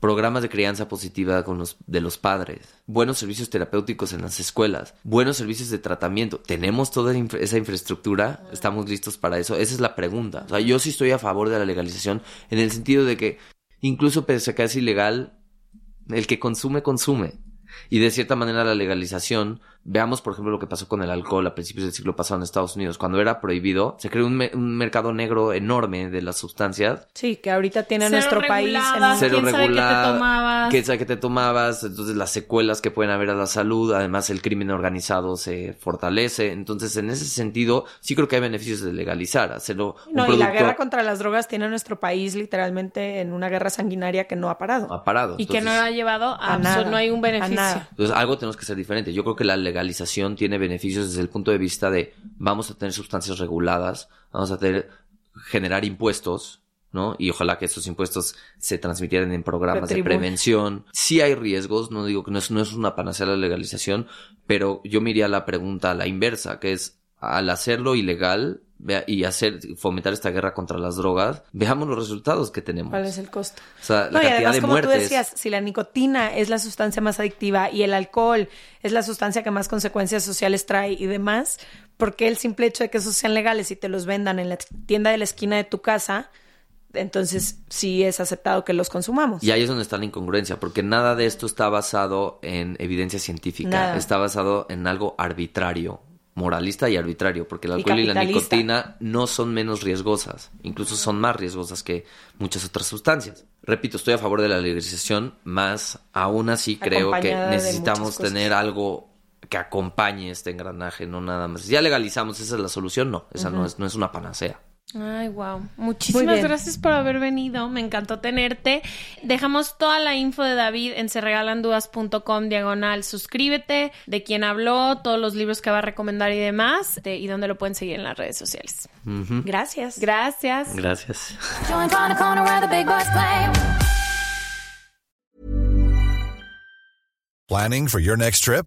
programas 0.00 0.42
de 0.42 0.48
crianza 0.48 0.88
positiva 0.88 1.44
con 1.44 1.58
los, 1.58 1.76
de 1.86 2.00
los 2.00 2.18
padres, 2.18 2.60
buenos 2.86 3.18
servicios 3.18 3.50
terapéuticos 3.50 4.12
en 4.12 4.22
las 4.22 4.38
escuelas, 4.38 4.94
buenos 5.02 5.36
servicios 5.36 5.70
de 5.70 5.78
tratamiento. 5.78 6.38
¿Tenemos 6.38 6.90
toda 6.90 7.14
esa 7.40 7.58
infraestructura? 7.58 8.44
¿Estamos 8.52 8.88
listos 8.88 9.16
para 9.16 9.38
eso? 9.38 9.56
Esa 9.56 9.74
es 9.74 9.80
la 9.80 9.96
pregunta. 9.96 10.44
O 10.46 10.48
sea, 10.50 10.60
yo 10.60 10.78
sí 10.78 10.90
estoy 10.90 11.10
a 11.10 11.18
favor 11.18 11.48
de 11.48 11.58
la 11.58 11.64
legalización 11.64 12.22
en 12.50 12.58
el 12.58 12.70
sentido 12.70 13.04
de 13.04 13.16
que 13.16 13.38
incluso 13.80 14.26
pese 14.26 14.52
a 14.52 14.54
que 14.54 14.64
es 14.64 14.76
ilegal, 14.76 15.38
el 16.08 16.26
que 16.26 16.38
consume, 16.38 16.82
consume. 16.82 17.34
Y 17.90 17.98
de 17.98 18.10
cierta 18.10 18.36
manera 18.36 18.64
la 18.64 18.74
legalización 18.74 19.60
Veamos, 19.84 20.20
por 20.20 20.34
ejemplo, 20.34 20.52
lo 20.52 20.58
que 20.58 20.66
pasó 20.66 20.86
con 20.86 21.02
el 21.02 21.10
alcohol 21.10 21.46
a 21.46 21.54
principios 21.54 21.84
del 21.84 21.94
siglo 21.94 22.14
pasado 22.14 22.38
en 22.38 22.42
Estados 22.42 22.76
Unidos. 22.76 22.98
Cuando 22.98 23.20
era 23.20 23.40
prohibido, 23.40 23.96
se 23.98 24.10
creó 24.10 24.26
un, 24.26 24.36
mercado 24.76 25.14
negro 25.14 25.54
enorme 25.54 26.10
de 26.10 26.20
las 26.20 26.36
sustancias. 26.36 27.06
Sí, 27.14 27.36
que 27.36 27.50
ahorita 27.50 27.84
tiene 27.84 28.10
nuestro 28.10 28.42
país. 28.46 28.78
Cero 29.18 29.40
regulado. 29.42 30.68
¿Quién 30.70 30.84
sabe 30.84 30.98
que 30.98 31.06
te 31.06 31.16
tomabas? 31.16 31.84
Entonces, 31.84 32.16
las 32.16 32.30
secuelas 32.30 32.82
que 32.82 32.90
pueden 32.90 33.10
haber 33.10 33.30
a 33.30 33.34
la 33.34 33.46
salud. 33.46 33.94
Además, 33.94 34.28
el 34.28 34.42
crimen 34.42 34.70
organizado 34.70 35.36
se 35.36 35.72
fortalece. 35.72 36.52
Entonces, 36.52 36.96
en 36.96 37.08
ese 37.08 37.24
sentido, 37.24 37.86
sí 38.00 38.14
creo 38.14 38.28
que 38.28 38.36
hay 38.36 38.42
beneficios 38.42 38.82
de 38.82 38.92
legalizar, 38.92 39.52
hacerlo. 39.52 39.96
No, 40.12 40.32
y 40.32 40.36
la 40.36 40.50
guerra 40.50 40.76
contra 40.76 41.02
las 41.02 41.18
drogas 41.18 41.48
tiene 41.48 41.64
a 41.64 41.68
nuestro 41.68 41.98
país 41.98 42.34
literalmente 42.34 43.20
en 43.20 43.32
una 43.32 43.48
guerra 43.48 43.70
sanguinaria 43.70 44.26
que 44.26 44.36
no 44.36 44.50
ha 44.50 44.58
parado. 44.58 44.92
Ha 44.92 45.04
parado. 45.04 45.36
Y 45.38 45.46
que 45.46 45.62
no 45.62 45.70
ha 45.70 45.90
llevado 45.90 46.36
a, 46.38 46.58
nada. 46.58 46.84
No 46.84 46.96
hay 46.96 47.10
un 47.10 47.22
beneficio. 47.22 47.86
Entonces, 47.90 48.14
algo 48.14 48.36
tenemos 48.36 48.56
que 48.56 48.66
ser 48.66 48.76
diferente. 48.76 49.12
Yo 49.12 49.22
creo 49.24 49.36
que 49.36 49.44
la 49.44 49.56
legalización 49.68 50.36
tiene 50.36 50.58
beneficios 50.58 51.08
desde 51.08 51.20
el 51.20 51.28
punto 51.28 51.50
de 51.50 51.58
vista 51.58 51.90
de 51.90 52.14
vamos 52.36 52.70
a 52.70 52.74
tener 52.74 52.92
sustancias 52.92 53.38
reguladas, 53.38 54.08
vamos 54.32 54.50
a 54.50 54.58
tener 54.58 54.88
generar 55.46 55.84
impuestos, 55.84 56.62
¿no? 56.92 57.14
Y 57.18 57.30
ojalá 57.30 57.58
que 57.58 57.66
esos 57.66 57.86
impuestos 57.86 58.34
se 58.58 58.78
transmitieran 58.78 59.32
en 59.32 59.42
programas 59.42 59.88
de 59.88 60.02
prevención. 60.02 60.84
Sí 60.92 61.20
hay 61.20 61.34
riesgos, 61.34 61.90
no 61.90 62.04
digo 62.04 62.24
que 62.24 62.30
no 62.30 62.38
es, 62.38 62.50
no 62.50 62.60
es 62.60 62.72
una 62.72 62.94
panacea 62.94 63.26
la 63.26 63.36
legalización, 63.36 64.06
pero 64.46 64.80
yo 64.84 65.00
me 65.00 65.10
iría 65.10 65.26
a 65.26 65.28
la 65.28 65.44
pregunta 65.44 65.90
a 65.90 65.94
la 65.94 66.06
inversa, 66.06 66.58
que 66.60 66.72
es 66.72 66.98
al 67.18 67.50
hacerlo 67.50 67.94
ilegal, 67.94 68.62
y 69.06 69.24
hacer 69.24 69.58
fomentar 69.76 70.12
esta 70.12 70.30
guerra 70.30 70.54
contra 70.54 70.78
las 70.78 70.96
drogas, 70.96 71.42
veamos 71.52 71.88
los 71.88 71.98
resultados 71.98 72.50
que 72.50 72.62
tenemos. 72.62 72.90
¿Cuál 72.90 73.06
es 73.06 73.18
el 73.18 73.30
costo? 73.30 73.60
O 73.80 73.84
sea, 73.84 74.08
la 74.10 74.20
cantidad 74.20 74.52
de 74.52 74.60
como 74.60 74.80
tú 74.80 74.88
decías, 74.88 75.32
si 75.34 75.50
la 75.50 75.60
nicotina 75.60 76.34
es 76.36 76.48
la 76.48 76.58
sustancia 76.58 77.02
más 77.02 77.18
adictiva 77.18 77.70
y 77.70 77.82
el 77.82 77.92
alcohol 77.92 78.48
es 78.82 78.92
la 78.92 79.02
sustancia 79.02 79.42
que 79.42 79.50
más 79.50 79.68
consecuencias 79.68 80.22
sociales 80.22 80.66
trae 80.66 80.92
y 80.92 81.06
demás, 81.06 81.58
¿por 81.96 82.14
qué 82.14 82.28
el 82.28 82.36
simple 82.36 82.66
hecho 82.66 82.84
de 82.84 82.90
que 82.90 82.98
esos 82.98 83.14
sean 83.14 83.34
legales 83.34 83.70
y 83.70 83.76
te 83.76 83.88
los 83.88 84.06
vendan 84.06 84.38
en 84.38 84.48
la 84.48 84.58
tienda 84.86 85.10
de 85.10 85.18
la 85.18 85.24
esquina 85.24 85.56
de 85.56 85.64
tu 85.64 85.80
casa? 85.80 86.30
Entonces 86.94 87.60
sí 87.68 88.02
es 88.02 88.18
aceptado 88.20 88.64
que 88.64 88.72
los 88.72 88.88
consumamos. 88.88 89.42
Y 89.42 89.50
ahí 89.50 89.62
es 89.62 89.68
donde 89.68 89.82
está 89.82 89.98
la 89.98 90.06
incongruencia, 90.06 90.58
porque 90.58 90.82
nada 90.82 91.14
de 91.14 91.26
esto 91.26 91.46
está 91.46 91.68
basado 91.68 92.38
en 92.42 92.76
evidencia 92.78 93.18
científica, 93.18 93.96
está 93.96 94.16
basado 94.16 94.66
en 94.70 94.86
algo 94.86 95.14
arbitrario, 95.18 96.00
moralista 96.38 96.88
y 96.88 96.96
arbitrario, 96.96 97.46
porque 97.46 97.66
el 97.66 97.74
alcohol 97.74 97.98
y, 97.98 98.06
la 98.06 98.24
nicotina 98.24 98.96
no 99.00 99.26
son 99.26 99.52
menos 99.52 99.82
riesgosas, 99.82 100.50
incluso 100.62 100.96
son 100.96 101.20
más 101.20 101.36
riesgosas 101.36 101.82
que 101.82 102.06
muchas 102.38 102.64
otras 102.64 102.86
sustancias. 102.86 103.44
Repito, 103.62 103.96
estoy 103.96 104.14
a 104.14 104.18
favor 104.18 104.40
de 104.40 104.48
la 104.48 104.58
legalización, 104.58 105.34
más 105.44 105.98
aún 106.12 106.48
así 106.48 106.76
creo 106.76 107.10
que 107.20 107.34
necesitamos 107.34 108.16
tener 108.16 108.52
algo 108.52 109.08
que 109.48 109.58
acompañe 109.58 110.30
este 110.30 110.50
engranaje, 110.50 111.06
no 111.06 111.20
nada 111.20 111.48
más. 111.48 111.66
Ya 111.66 111.82
legalizamos, 111.82 112.38
esa 112.40 112.54
es 112.54 112.60
la 112.60 112.68
solución, 112.68 113.10
no, 113.10 113.26
esa 113.32 113.50
no, 113.50 113.66
es, 113.66 113.78
no 113.78 113.86
es 113.86 113.94
una 113.94 114.12
panacea. 114.12 114.60
Ay, 114.94 115.28
wow. 115.28 115.68
Muchísimas 115.76 116.42
gracias 116.42 116.78
por 116.78 116.92
haber 116.92 117.18
venido. 117.20 117.68
Me 117.68 117.80
encantó 117.80 118.20
tenerte. 118.20 118.82
Dejamos 119.22 119.76
toda 119.76 119.98
la 119.98 120.14
info 120.14 120.42
de 120.42 120.54
David 120.54 120.92
en 120.96 121.10
serregalandudas.com 121.10 122.48
diagonal. 122.48 123.04
Suscríbete, 123.04 123.92
de 124.06 124.22
quién 124.22 124.44
habló, 124.44 124.98
todos 124.98 125.20
los 125.20 125.34
libros 125.34 125.60
que 125.60 125.70
va 125.70 125.78
a 125.78 125.82
recomendar 125.82 126.32
y 126.32 126.38
demás, 126.38 127.00
y 127.04 127.26
dónde 127.26 127.48
lo 127.48 127.58
pueden 127.58 127.74
seguir 127.74 127.96
en 127.96 128.04
las 128.04 128.16
redes 128.16 128.38
sociales. 128.38 128.88
Gracias. 129.04 129.98
Gracias. 129.98 130.74
Gracias. 130.74 131.34
Planning 137.46 137.88
for 137.88 138.00
your 138.00 138.16
next 138.16 138.44
trip? 138.44 138.66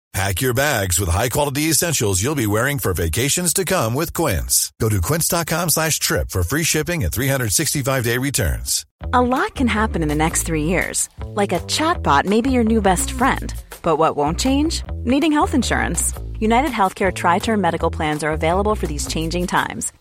Pack 0.13 0.41
your 0.41 0.53
bags 0.53 0.99
with 0.99 1.07
high-quality 1.07 1.69
essentials 1.69 2.21
you'll 2.21 2.35
be 2.35 2.45
wearing 2.45 2.79
for 2.79 2.93
vacations 2.93 3.53
to 3.53 3.63
come 3.63 3.93
with 3.93 4.13
Quince. 4.13 4.73
Go 4.79 4.89
to 4.89 4.99
quince.com 4.99 5.69
slash 5.69 5.99
trip 5.99 6.29
for 6.29 6.43
free 6.43 6.63
shipping 6.63 7.03
and 7.05 7.13
365-day 7.13 8.17
returns. 8.17 8.85
A 9.13 9.21
lot 9.21 9.55
can 9.55 9.67
happen 9.67 10.03
in 10.03 10.09
the 10.09 10.15
next 10.15 10.43
three 10.43 10.65
years. 10.65 11.09
Like 11.23 11.53
a 11.53 11.59
chatbot 11.59 12.25
may 12.25 12.41
be 12.41 12.51
your 12.51 12.65
new 12.65 12.81
best 12.81 13.11
friend. 13.11 13.53
But 13.81 13.95
what 13.95 14.17
won't 14.17 14.37
change? 14.37 14.83
Needing 15.05 15.31
health 15.31 15.55
insurance. 15.55 16.13
United 16.39 16.71
Healthcare 16.71 17.15
Tri-Term 17.15 17.61
Medical 17.61 17.89
Plans 17.89 18.23
are 18.23 18.31
available 18.31 18.75
for 18.75 18.87
these 18.87 19.07
changing 19.07 19.47
times 19.47 19.93